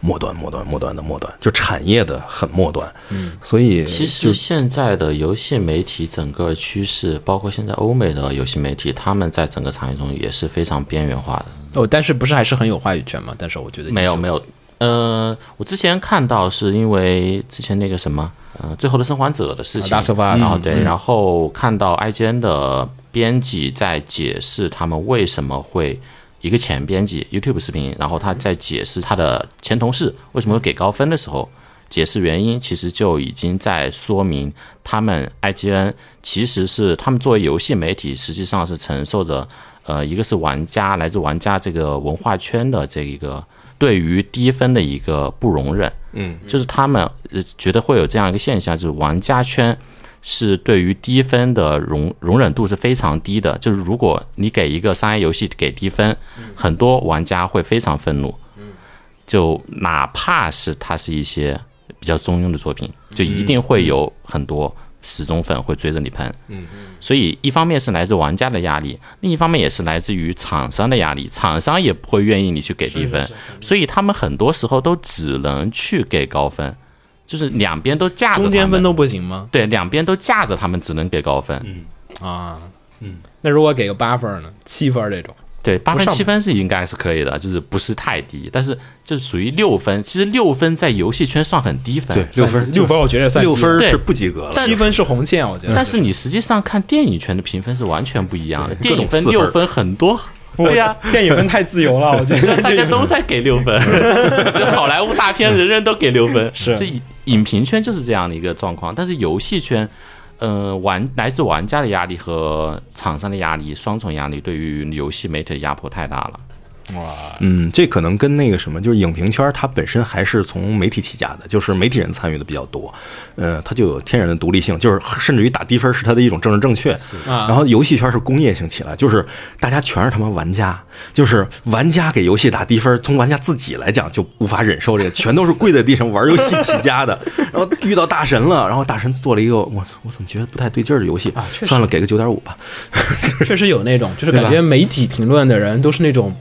[0.00, 2.92] 末端、末端、末端的末端，就产业的很末端。
[3.10, 11.80] 嗯，所以其实现在的游戏媒体整个趋势，包括现在欧美的游戏媒体，他们在整个产业中也是非常边缘化的。
[11.80, 13.34] 哦，但是不是还是很有话语权嘛？
[13.36, 14.40] 但是我觉得没有没有，
[14.78, 26.00] 呃，我之前看到是因为之前那个什么，呃，最后的生还者的事情，啊，Last of Us 然后对，然后看到 IGN 的编辑在解释他们为什么会
[26.40, 31.48] 一个前编辑 YouTube 视频，然后他在解释他的前同事为什么会给高分的时候，
[31.88, 34.52] 解释原因，其实就已经在说明
[34.84, 39.48] 他们 IGN 其实是他们作为游戏媒体，实际上是承受着
[39.84, 43.44] 呃一个是玩家来自玩家这个文化圈的这一个
[43.78, 45.92] 对于低分的一个不容忍。
[46.12, 49.76] 嗯，就是他们呃觉得会有这样一个现象，就是玩家圈
[50.22, 53.56] 是对于低分的容容忍度是非常低的。
[53.58, 56.16] 就是如果你给一个商业游戏给低分，
[56.54, 58.34] 很多玩家会非常愤怒。
[59.26, 61.60] 就哪怕是它是一些
[62.00, 66.34] 比较中庸的作品，就一定会有很多死忠粉会追着你喷。
[66.48, 66.66] 嗯
[67.00, 76.74] 所以一方面是来自玩家的压力，另一方面也是来自于厂商的压力，厂商也不会愿意你去给低分，所以他们很多时候都只能去给高分，
[77.28, 79.46] 就是两边都架着中间分都不行吗？
[79.52, 81.62] 对，两边都架着他们，只能给高分。
[81.64, 81.84] 嗯
[82.26, 82.58] 啊，
[83.00, 84.48] 嗯，那如果给个八分呢？
[84.64, 90.02] 七分这种，对，八分上七分是应该是可以的，就是不是太低，但是这是属于六分。
[90.02, 94.52] 其实六分在游戏圈算很低分，对六分六分我觉得算六分是不及格了。
[94.54, 95.74] 七分是红线，我觉得。
[95.74, 100.18] 但是你实际上看电影圈的评分是完全不一样的，电影分六分很多。
[100.58, 103.80] 对呀、电影分太自由了，我觉得 大家都在给六分，
[104.74, 108.94] 好莱坞大片人人都给六分，是这影影评圈就是这样的一个状况。
[108.94, 109.88] 但是游戏圈，
[110.38, 116.40] 呃，玩来自玩家的压力和厂商的压力双重压力，对于游戏媒体的压迫太大了。
[117.40, 122.92] 嗯，这可能跟那个什么，就是影评圈它本身还是从媒体起家的，就是媒体人参与的比较多，
[123.36, 126.92] 呃，它就有天然的独立性，就是甚至于打低分是它的一种政治正确。
[127.26, 129.24] 啊然后游戏圈是工业性起来，就是
[129.60, 130.78] 大家全是他妈玩家，
[131.12, 137.18] 就是玩家给游戏打低分，从玩家自己来讲就无法忍受这个，全都是跪在地上玩游戏起家的，
[137.52, 142.56] 然后遇到大神了，然后大神做了一个我我怎么觉得不太对劲儿的游戏，啊算了，给个九点五吧。
[143.44, 146.34] 确实有那种，就是感觉媒体评论的人都是那种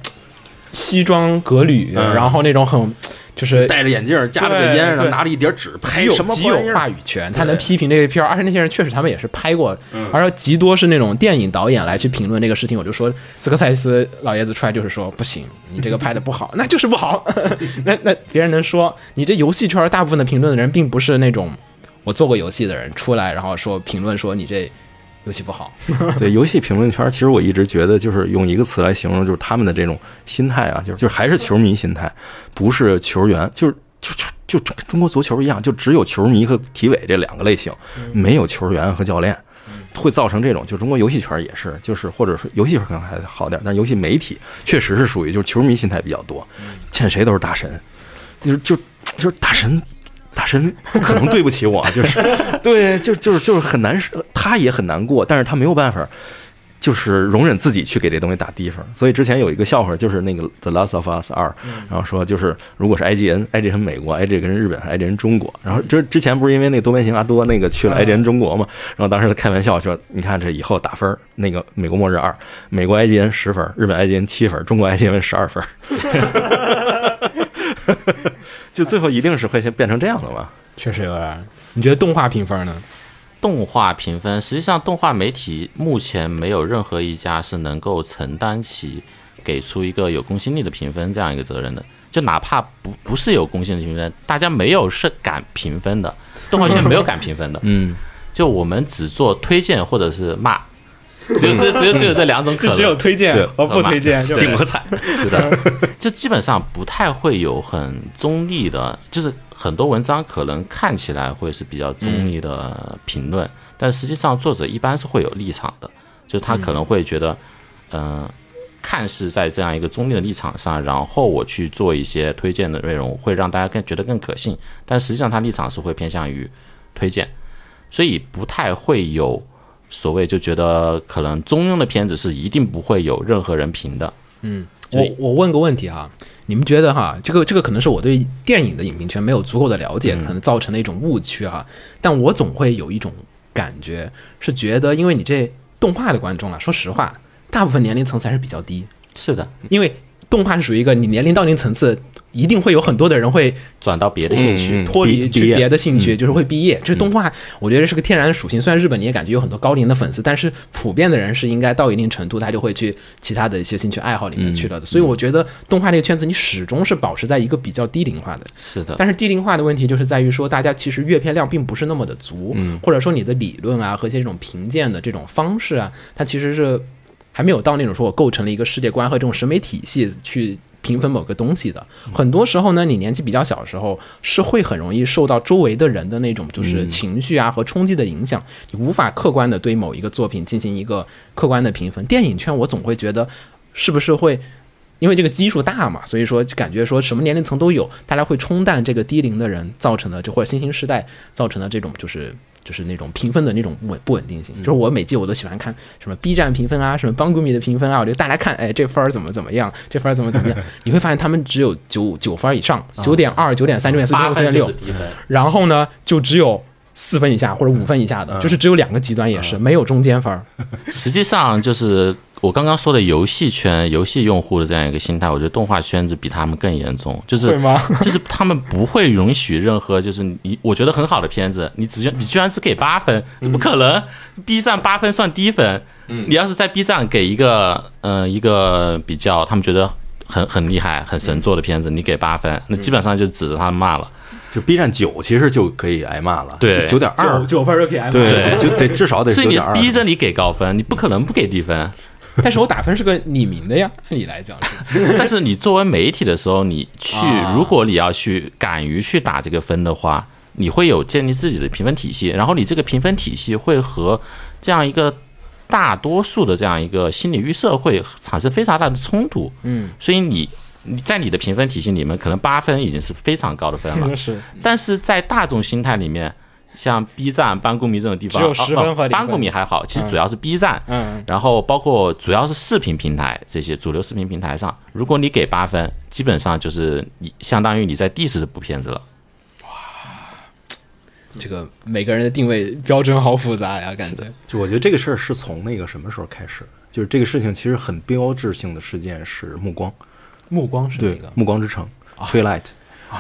[0.78, 2.96] 西装革履，嗯然后那种很
[3.36, 12.78] 就是戴着眼镜，夹着个烟，然后拿着一叠纸，极拍什么极有话语权，他能批评这个片儿，而且那些人确实他们也是拍过，嗯而且极多是那种电影导演来去评论这个事情。
[12.78, 17.26] 我就说斯科塞斯老爷子出来就是说不行，你这个拍的不好， 那就是不好。
[17.86, 21.52] 那那别人能说你这游戏圈大部分的评论的人，并不是那种
[22.04, 24.72] 我做过游戏的人出来，然后说评论说你这
[25.28, 25.72] 游戏不好。
[26.18, 32.12] 对游戏评论圈，其实我一直觉得，就是用一个词来形容，就是他们的这种心态啊，就是就是还是球迷心态，
[32.56, 37.72] 不是球员，就是就就就中中国足球一样，就只有球迷和体委这两个类型，
[38.12, 39.38] 没有球员和教练。
[39.96, 46.48] 会造成这种，就中国游戏圈也是，就是或者说游戏圈可能还好点，但游戏媒体确实是属于就是球迷心态比较多，
[46.92, 47.82] 见谁都是大神，
[48.40, 48.76] 就是就
[49.18, 49.82] 就是大神，
[50.38, 52.20] 大神不可能对不起我， 就是
[52.62, 56.08] 对，就就是就是很难受，他也很难过，但是他没有办法，
[56.80, 58.86] 就是容忍自己去给这东西打低分。
[58.96, 61.48] 所以之前有一个笑话，就是那个《The Last of Us 二》，
[61.90, 72.34] 然后说就是如果是 IGN，IGN 美国，IGN 日本，IGN 中国，然后之之前不是因为那个多边形阿多那个去了 IGN 中国嘛，然后当时他开玩笑说，你看这以后打分，那个美国末日二，
[72.70, 75.64] 美国 IGN 十分，日本 IGN 七分，中国 IGN 十二分。
[78.78, 80.48] 就最后一定是会先变成这样的嘛？
[80.76, 81.44] 确实有点。
[81.74, 82.84] 你觉得动画评分呢？
[83.42, 89.02] 动画评分，实际上动画媒体目前没有任何一家是能够承担起
[89.44, 91.84] 给出一个有公信力的评分这样一个责任的。
[92.12, 96.16] 就哪怕不不是有公信力评分，大家没有是敢评分的，
[96.52, 97.60] 动画圈没有敢评分的。
[97.64, 97.96] 嗯，
[98.32, 100.62] 就我们只做推荐或者是骂，
[101.36, 102.76] 只有只有只有只有这两种可能。
[102.76, 104.84] 只有推荐对和不推荐，就顶个彩。
[105.04, 105.60] 是的，
[106.00, 115.90] 就基本上不太会有很中立的，就是很多文章可能看起来会是比较中立的评论，但实际上作者一般是会有立场的，
[116.28, 117.36] 就他可能会觉得，
[117.92, 118.30] 嗯、
[118.82, 126.50] 看似在这样一个中立的立场上，然后我去做一些推荐的内容，会让大家更觉得更可信，但实际上他立场是会偏向于
[126.94, 127.28] 推荐，
[127.90, 129.42] 所以不太会有
[129.90, 134.14] 所谓就觉得可能中庸的片子是一定不会有任何人评的。
[134.42, 136.10] 嗯我我问个问题哈，
[136.46, 141.66] 你们觉得哈，这个这个可能是我对电影的影评圈没有足够的了解，可能造成的一种误区哈。
[142.00, 143.12] 但我总会有一种
[143.52, 147.20] 感觉，是觉得因为你这动画的观众啊，说实话，
[147.52, 149.94] 大部分年龄层次还是比较低，是的，因为
[150.30, 151.98] 动画是属于一个你年龄到一定层次，
[152.32, 154.74] 一定会有很多的人会转到别的兴趣。
[154.74, 156.80] 嗯脱离去别的兴趣，就是会毕业。
[156.84, 158.62] 这是动画，我觉得是个天然的属性。
[158.62, 164.86] 虽然日本你也感觉有很多高龄的粉丝，但是普遍的人是应该到一定程度，他就会去其他的一些兴趣爱好里面去了的。
[164.86, 168.46] 所以我觉得动画这个圈子，你始终是保持在一个比较低龄化的。
[168.58, 176.80] 是的，但是低龄化的问题就是在于说，大家其实阅片量并不是那么的足，或者说你的理论啊和一些这种评鉴的这种方式啊，它其实是
[177.38, 181.86] 还没有到那种说我构成了一个世界观和这种审美体系去评分某个东西的。
[182.12, 192.04] 很多时候呢，你年纪比较小的时候，是会很容易受到周围的人的那种就是情绪啊和冲击的影响，你无法客观的对某一个作品进行一个客观的评分。
[192.08, 193.28] 电影圈我总会觉得，
[193.72, 194.40] 是不是会？
[195.00, 202.34] 因为这个基数大嘛，所以说就感觉说什么年龄层都有，大家会冲淡这个低龄的人造成的，就或者新兴时代造成的这种就是
[202.68, 204.54] 就是那种评分的那种不稳不稳定性。
[204.58, 214.70] 就是我每季我都喜欢看什么 B 站评分啊，什么邦古米的评分啊，我就大家看，哎，这分儿怎么怎么样，这分儿怎么怎么样， 你会发现他们只有九九分以上，九点二、九点三、九点四、九点六。
[215.28, 216.62] 然后呢，就只有
[216.94, 220.44] 四分以下或者五分以下的，就是只有两个极端，也是没有中间分儿。
[220.92, 227.60] 实际上就是我刚刚说的游戏圈、游戏用户的这样一个心态，我觉得动画圈子比他们更严重，就是
[228.02, 234.02] 就是他们不会允许任何就是你我觉得很好的片子，你只你居然只给八分，这不可能。
[234.46, 239.92] B 站八分算低分，你要是在 B 站给一个呃一个比较他们觉得
[240.28, 244.08] 很很厉害、很神作的片子，你给八分，那基本上就指着他们骂了。
[244.54, 246.88] 就 B 站九其实就可以挨骂了，对。
[246.88, 247.44] 九点二。
[247.46, 249.60] 九，分就可以挨骂对，就得至少得所以你。
[249.74, 251.92] 逼着你给高分，你不可能不给低分。
[252.44, 254.58] 但是我打分是个匿名的呀，按理来讲
[254.90, 255.16] 是。
[255.18, 264.20] 但是你作为媒体的时候，你去啊如果你要去敢于去打这个分的话，你会有建立自己的评分体系，然后你这个评分体系会和
[264.62, 265.16] 这样一个
[265.68, 269.52] 大多数的这样一个心理预设会产生非常大的冲突。
[269.64, 270.48] 嗯，所以你
[270.84, 276.34] 你在你的评分体系里面，可能八分已经是非常高的分了，是但是在大众心态里面。
[276.78, 279.12] 像 B 站、班固米这种地方，只有10分哦和0分。
[279.12, 289.02] 班固米还好，其实主要是 B 站，嗯，然后包括主要是视频平台这些主流视频平台上，如果你给八分，基本上就是你相当于你在 diss 这部片子了。
[289.64, 289.70] 哇。
[291.40, 294.32] 这个每个人的定位标准好复杂呀，感觉。
[294.46, 296.70] 就我觉得这个事儿是从那个什么时候开始的？
[296.92, 299.92] 就是这个事情其实很标志性的事件是《暮光》，
[300.50, 301.88] 暮光是哪对，个《暮光之城》
[302.28, 302.64] Twilight，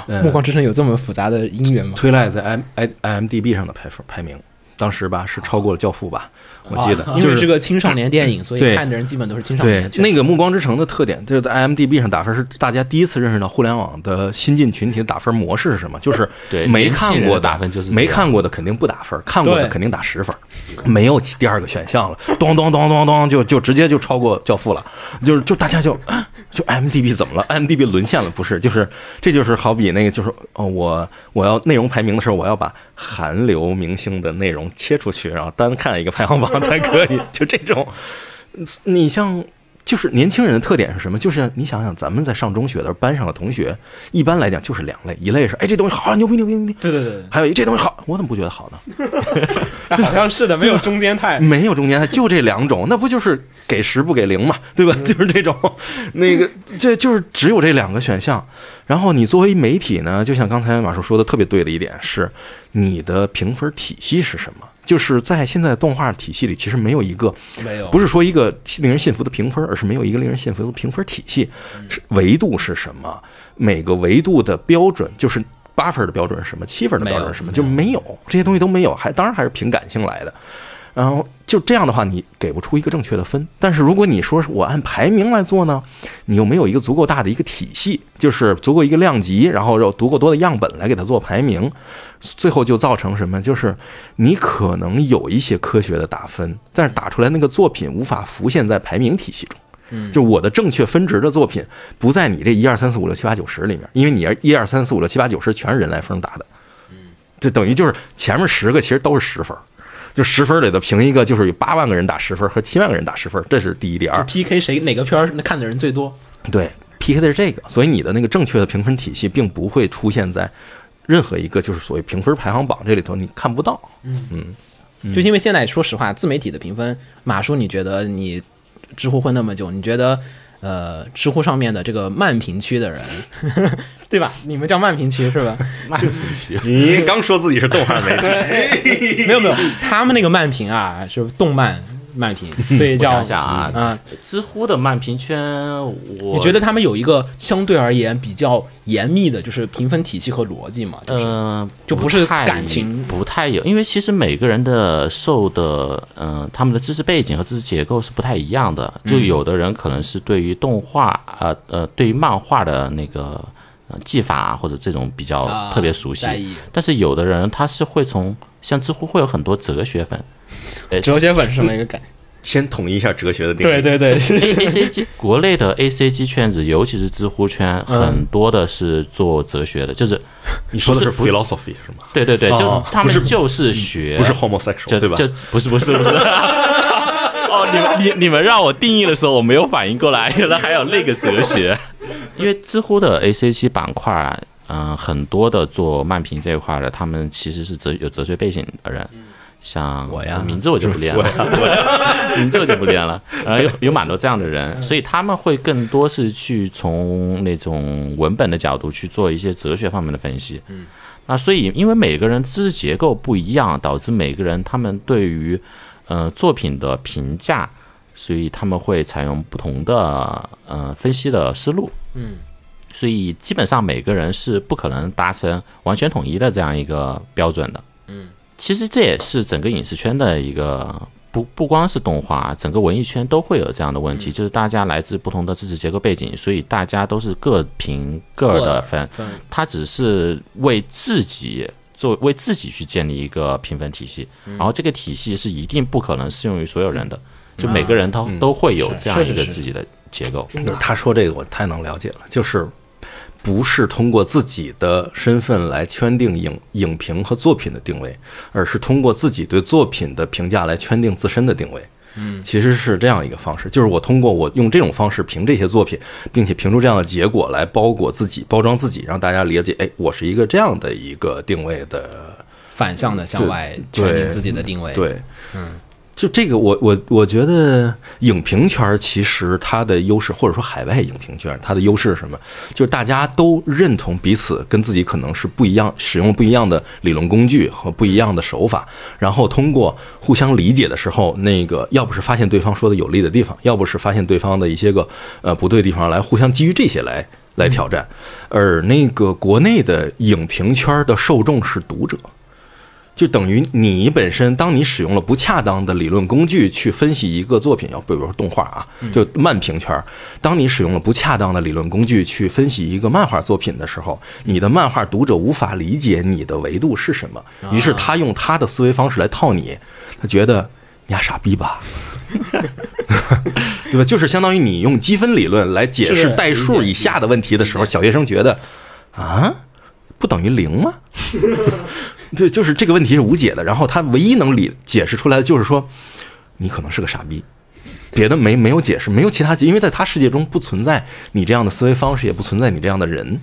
[0.07, 4.39] 呃暮光之城有这么复杂的姻缘吗？Twilight 在 i i IMDB 上的排分排名，
[4.77, 6.29] 当时吧是超过了《教父》吧，
[6.69, 9.89] 我记得，啊因就是为是个青少年电影，所以看的人基本都是青少年。
[9.89, 20.35] 对那个《暮光之城》的特点，就是在 IMDB 上打分是大家第一次认识到互联网的新进群体的打分模式是什么，就是对没看过的打分就是没看过的肯定不打分，看过的肯定打十分，
[20.85, 24.85] 没有第二个选项了，咚咚咚咚咚就就直接就超过《教父》了，
[25.23, 28.29] 就是就大家就啊就 IMDB 怎么了？IMDB 沦陷了？
[28.29, 28.87] 不是，就是
[29.19, 37.87] 这就是好比那个就是哦，我我要内容排名的时候，我要把韩流明星的内容切出去，然后单看一个排行榜才可以，就这种。
[38.85, 39.43] 你像
[39.85, 41.17] 就是年轻人的特点是什么？
[41.19, 43.77] 就是你想想，咱们在上中学的时候班上的同学，
[44.11, 49.07] 一般来讲就是两类，一类是哎这东西好，牛逼牛逼牛逼，对对对还有一这东西好，我怎么不觉得好呢？
[49.95, 51.39] 好像是的，没有中间态。
[51.41, 54.95] 没有中间态，就这两种，那不就是给十不给零嘛， 对吧？
[55.05, 55.55] 就是这种，
[56.13, 56.49] 那个
[56.79, 58.45] 这就是只有这两个选项。
[58.85, 62.31] 然后你作为媒体呢，就像刚才马叔说的特别对的一点是，
[62.71, 64.67] 你的评分体系是什么？
[64.85, 71.49] 就是在现在动画体系里，其实没有一个没有不是说一个令人信服的评分，而是没有一个令人信服的评分体系。
[71.89, 73.21] 是维度是什么？
[73.55, 75.43] 每个维度的标准就是
[75.75, 76.65] 八分的标准是什么？
[76.65, 77.51] 七分的标准是什么？
[77.51, 80.33] 就没有这些东西都没有，还当然还是凭感性来的。
[80.93, 83.47] 然后就这样的话，你给不出一个正确的分。
[83.57, 85.81] 但是如果你说是我按排名来做呢，
[86.25, 91.71] 你又没有一个足够大的一个体系，就是足够一个量级，然后有足够多的样本来给它做排名，
[92.19, 93.41] 最后就造成什么？
[93.41, 93.73] 就是
[94.17, 99.57] 你可能有一些科学的打分，但是打出来那个作品无法浮现在排名体系中。
[100.11, 101.65] 就我的正确分值的作品
[101.97, 106.45] 不在你这一二三四五六七八九十里面，因为你一二三四五六七八九十全是人来疯打的，
[107.39, 109.63] 这等于就是前面十个其实都是十分儿，
[110.17, 114.23] 就十分里头评一个就是有八万个人打十分和七万个人打十分，这是第一第二。
[114.25, 116.11] PK 谁哪个片儿看的人最多？
[116.51, 120.49] 对，PK 的是这个，所以你的那个正确的评分体系并不会出现在
[121.05, 123.79] 任何一个就是所谓评分排行榜这里头，你看不到。
[124.01, 124.55] 嗯
[125.13, 128.41] 就因为现在说实话，自媒体的评分，马叔，你觉得你
[128.95, 130.19] 知乎混那么久，你觉得
[130.59, 133.01] 呃，知乎上面的这个慢评区的人，
[134.09, 134.31] 对吧？
[134.45, 135.57] 你们叫慢评区是吧？
[135.87, 141.81] 慢评区，你刚说自己是动漫媒体， 没有没有，他们那个慢评啊是动漫
[142.17, 143.99] 慢评， 所以我叫想想啊，嗯。
[144.21, 145.39] 知乎的慢评圈，
[145.85, 150.97] 我你觉得他们有一个相对而言比较严密的，就是评分体系和逻辑嘛？
[151.05, 158.91] 就是呃，就不是太感情不太有，因为其实每个人的受的，嗯、他们的知识背景和知识结构是不太一样的。
[159.03, 163.41] 嗯就有的人可能是对于动画，呃呃，对于漫画的那个
[163.87, 166.27] 呃技法啊或者这种比较啊特别熟悉，
[166.71, 168.35] 但是有的人他是会从
[168.67, 170.21] 像知乎会有很多哲学粉，
[170.89, 172.01] 呃哲学粉是什么一个感？
[172.43, 173.81] 先统一一下哲学的定义。
[173.81, 180.19] 对对对，A A C G 国内的 A C G 圈子，尤其是知乎圈，嗯很多的是做哲学的，就是
[180.71, 182.03] 你说的是 philosophy 是吗？
[182.13, 185.15] 对对对，就他们就是学，不是 homosexual 就对吧？
[185.15, 186.09] 就不是不是不是。
[186.09, 191.77] 哦，你们你你们让我定义的时候，我没有反应过来，原来还有那个哲学。
[192.35, 194.37] 因为知乎的 A C G 板块啊，
[194.67, 199.07] 嗯、很多的做漫评这一块的，他们其实是哲有哲学背景的人。
[199.59, 200.39] 像我呀。
[200.45, 201.23] 名字我就不练了，
[202.37, 203.19] 名字我就不练了。
[203.43, 210.61] 然后有有蛮多这样的人，所以他们会更多是去从那种文本的角度去做一些哲学方面的分析。
[210.67, 210.85] 嗯，
[211.25, 215.59] 那所以因为每个人知识结构不一样，导致每个人他们对于
[216.05, 217.67] 呃作品的评价，
[218.13, 221.89] 所以他们会采用不同的呃分析的思路。
[222.13, 222.35] 嗯，
[222.93, 227.83] 所以基本上每个人是不可能达成完全统一的这样一个标准的。
[228.07, 231.01] 嗯，其实这也是整个影视圈的一个。
[231.29, 239.27] 不不光是动画，整个文艺圈都会有这样的问题，就是大家来自不同的知识结构背景，所以大家都是各评各的分，分。
[239.47, 247.19] 他只是为自己做为自己去建立一个评分体系，然后这个体系是一定不可能适用于所有人的，
[247.55, 250.47] 就每个人他、都会有这样一个自己的结构。
[250.79, 252.67] 他说这个我太能了解了，就是
[253.41, 258.17] 不是通过自己的身份来圈定影影评和作品的定位，
[258.51, 261.81] 而是通过自己对作品的评价来圈定自身的定位。
[262.19, 265.99] 嗯，其实是这样一个方式，就是我通过我用这种方式评这些作品，
[266.31, 272.35] 并且评出这样的结果来包裹自己、包装自己，让大家理解，哎，我是一个这样的一个定位的
[272.71, 275.15] 反向的向外确定自己的定位。，对，
[275.53, 275.79] 嗯，
[276.17, 282.37] 就这个我，我我觉得影评圈其实它的优势，或者说海外影评圈它的优势是什么？
[282.73, 288.87] 就是大家都认同彼此跟自己可能是不一样，使用不一样的理论工具和不一样的手法，
[289.19, 295.07] 然后通过互相理解的时候，那个要不是发现对方说的有利的地方，要不是发现对方的一些个
[295.41, 297.23] 呃不对的地方，来互相基于这些来。
[297.57, 298.07] 来挑战，
[298.49, 302.15] 而那个国内的影评圈的受众是读者，
[303.17, 310.01] 就等于你本身，当你使用了不恰当的理论工具去分析一个作品，要比如说动画啊，就漫评圈，
[310.39, 319.75] 当你使用了不恰当的理论工具去分析一个漫画作品的时候，你的漫画读者无法理解你的维度是什么，于是他用他的思维方式来套你，
[320.21, 320.69] 他觉得
[321.07, 321.81] 你丫傻逼吧。
[323.89, 324.03] 对吧？
[324.05, 328.59] 就是相当于你用积分理论来解释代数以下的问题的时候，小学生觉得
[329.15, 329.55] 啊，
[330.19, 330.93] 不等于零吗？
[332.35, 333.63] 对，就是这个问题是无解的。
[333.63, 335.87] 然后他唯一能理解释出来的就是说，
[336.57, 337.43] 你可能是个傻逼，
[338.11, 343.39] 别的没没有解释，没有其他解，因为在他世界中不存在你这样的思维方式，也不存在你这样的人。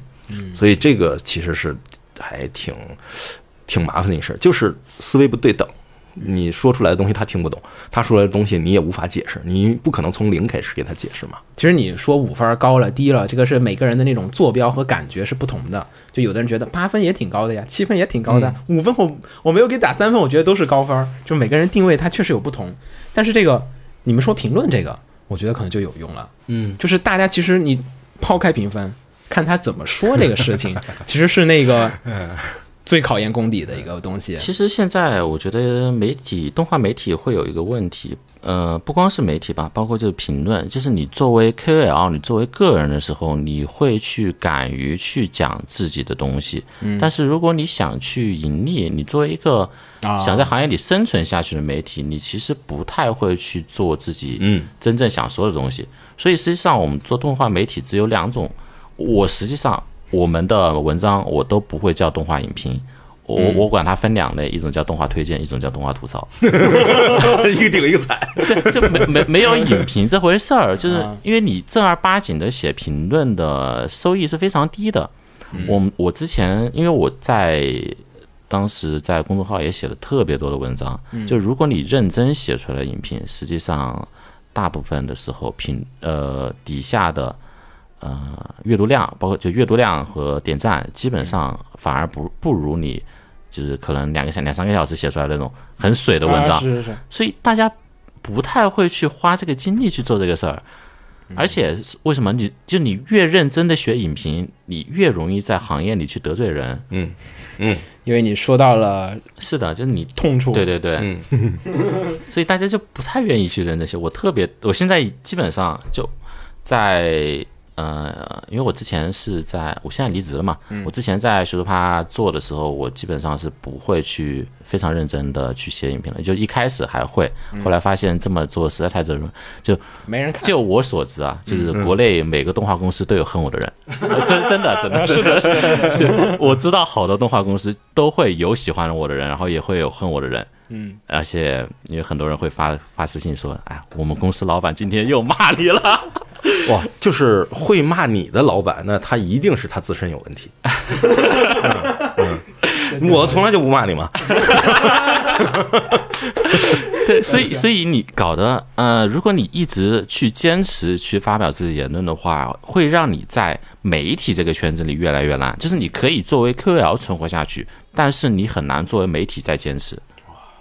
[0.55, 1.77] 所以这个其实是
[2.19, 2.75] 还挺
[3.67, 5.69] 挺麻烦的一事儿，就是思维不对等。
[6.15, 7.61] 你说出来的东西他听不懂，
[7.91, 11.39] 他说出来的东西你也无法解释，你不可能从零开始给他解释嘛。
[11.57, 15.87] 其实你说五分高了低了，这个是每个人的那种坐标和感觉是不同的。
[16.13, 21.09] 就有的人觉得八分也挺高的呀，七分也挺高的，五分我我没有给打三分，我觉得都是高分儿。
[21.25, 22.73] 就每个人定位它确实有不同，
[23.13, 23.65] 但是这个
[24.05, 24.99] 你们说评论这个，
[25.29, 26.29] 我觉得可能就有用了。
[26.47, 27.83] 嗯，就是大家其实你
[28.21, 28.95] 抛开评分，
[29.29, 31.91] 看他怎么说这个事情， 其实是那个
[32.85, 34.37] 最考验功底的一个东西。
[34.37, 46.63] 其实现在我觉得媒体动画媒体会有一个问题，呃，不光是媒体吧，包括就是评论，就是你作为 KOL，你作为个人的时候，你会去敢于去讲自己的东西。
[46.81, 49.69] 嗯，但是如果你想去盈利，你作为一个
[50.03, 55.87] 啊想在行业里生存下去的媒体，你其实不太会去做自己嗯真正想说的东西。
[56.19, 58.51] 所以实际上，我们做动画媒体只有两种。
[58.97, 62.81] 我实际上我们的文章我都不会叫动画影评，
[63.27, 66.27] 我我管它分两类，一种叫动画推荐，一种叫动画吐槽。
[66.41, 68.21] 一个顶一个踩。
[68.37, 75.09] 对，就没没没有影评这回事儿，就是因为你正儿八经的写评论的收益是非常低的。
[75.69, 77.65] 我我之前因为我在
[78.49, 80.99] 当时在公众号也写了特别多的文章。
[81.27, 84.07] 就如果你认真写出来的影评，实际上
[84.53, 87.35] 大部分的时候评呃底下的
[88.05, 93.03] 呃阅读量，包括就阅读量和点赞，基本上反而不不如你
[93.51, 96.59] 就是可能两个小两三个小时写出来的那种很水的文章。
[96.59, 97.71] 啊是是是，所以大家
[98.21, 100.63] 不太会去花这个精力去做这个事儿。
[101.35, 106.79] 而且为什么你就你越认真的学影评，你越容易在行业里去得罪人。
[106.91, 107.11] 嗯
[107.59, 110.99] 嗯因为你说到了是的，就是你痛处，对对对，
[111.31, 111.59] 嗯
[112.29, 113.97] 所以大家就不太愿意去认这些。
[113.97, 116.07] 我特别，我现在基本上就
[116.63, 117.45] 在
[117.77, 127.31] 呃，因为我之前是在，我现在离职了嘛，我之前在学术趴做的时候，我基本上是不会去非常认真的去写影评了，就一开始还会，
[127.65, 129.29] 后来发现这么做实在太折磨，
[129.63, 130.43] 就没人看。
[130.45, 133.73] 就我所知啊，就是国内每个动画公司都有恨我的人，
[134.27, 140.47] 真真的真的 是的，是我知道好多动画公司都会有喜欢我的人，然后也会有恨我的人。
[140.69, 146.01] 嗯，而且因为很多人会发发私信说，哎，我们公司老板今天又骂你了。
[146.69, 150.51] 哇，就是会骂你的老板，那他一定是他自身有问题。
[152.19, 152.39] 嗯
[153.01, 154.09] 嗯我从来就不骂你嘛。
[157.07, 165.55] 对，所以所以你搞的，呃，如果你一直去坚持去发表自己言论的话，会让你在媒体这个圈子里越来越难。
[165.59, 169.99] 就是你可以作为 KOL 存活下去，但是你很难作为媒体再坚持。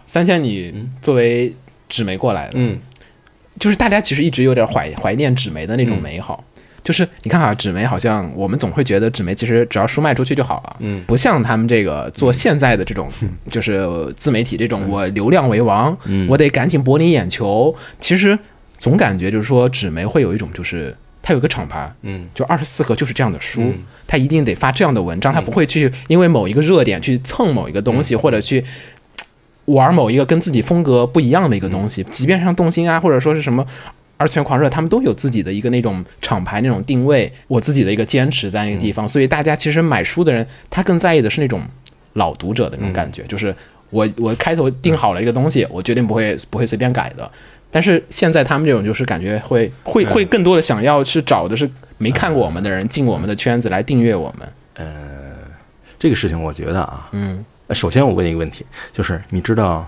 [0.06, 1.56] 三千，你作为
[1.88, 2.78] 纸媒过来的，嗯
[3.60, 6.44] 就是大家其实一直有点怀怀念纸媒的那种美好。
[6.84, 11.02] 就是你看啊，纸媒好像我们总会觉得纸媒其实只要书卖出去就好了，嗯。
[11.08, 13.10] 不像他们这个做现在的这种，
[13.50, 13.88] 就是
[14.18, 16.28] 自媒体这种，我流量为王，嗯。
[16.28, 17.74] 我得赶紧博你眼球。
[18.02, 18.38] 其实
[18.78, 22.28] 总感觉就是说，纸媒会有一种就是它有一个厂牌，嗯。
[22.36, 23.76] 就二十四格就是这样的书，嗯。
[24.06, 28.04] 它一定得发这样的文章，它不会去因为某一个热点去蹭某一个东嗯。
[28.04, 28.62] 西，或者去
[29.66, 32.04] 玩某一个跟自己风格不一样的一个东嗯西。
[32.12, 33.66] 即便像动心啊，或者说是什么
[34.18, 39.08] 二次元狂热，他们都有自己的一个那种厂牌那种定位，我自己的一个坚持在那个地嗯方。
[39.08, 41.62] 所以大家其实买书的人，他更在意的是那种
[42.14, 43.54] 老读者的那种感嗯觉，就是
[43.90, 47.30] 我我开头定好了一个东西，我决定不会不会随便改的。
[47.72, 54.48] 但是现在他们这种就是感觉会会会更多的想要去找的是没看过我们的人进我们的圈子来订阅我们。
[54.76, 55.34] 呃
[55.98, 59.88] 这个事情我觉得啊，嗯，呃首先我问一个问题，就是你知道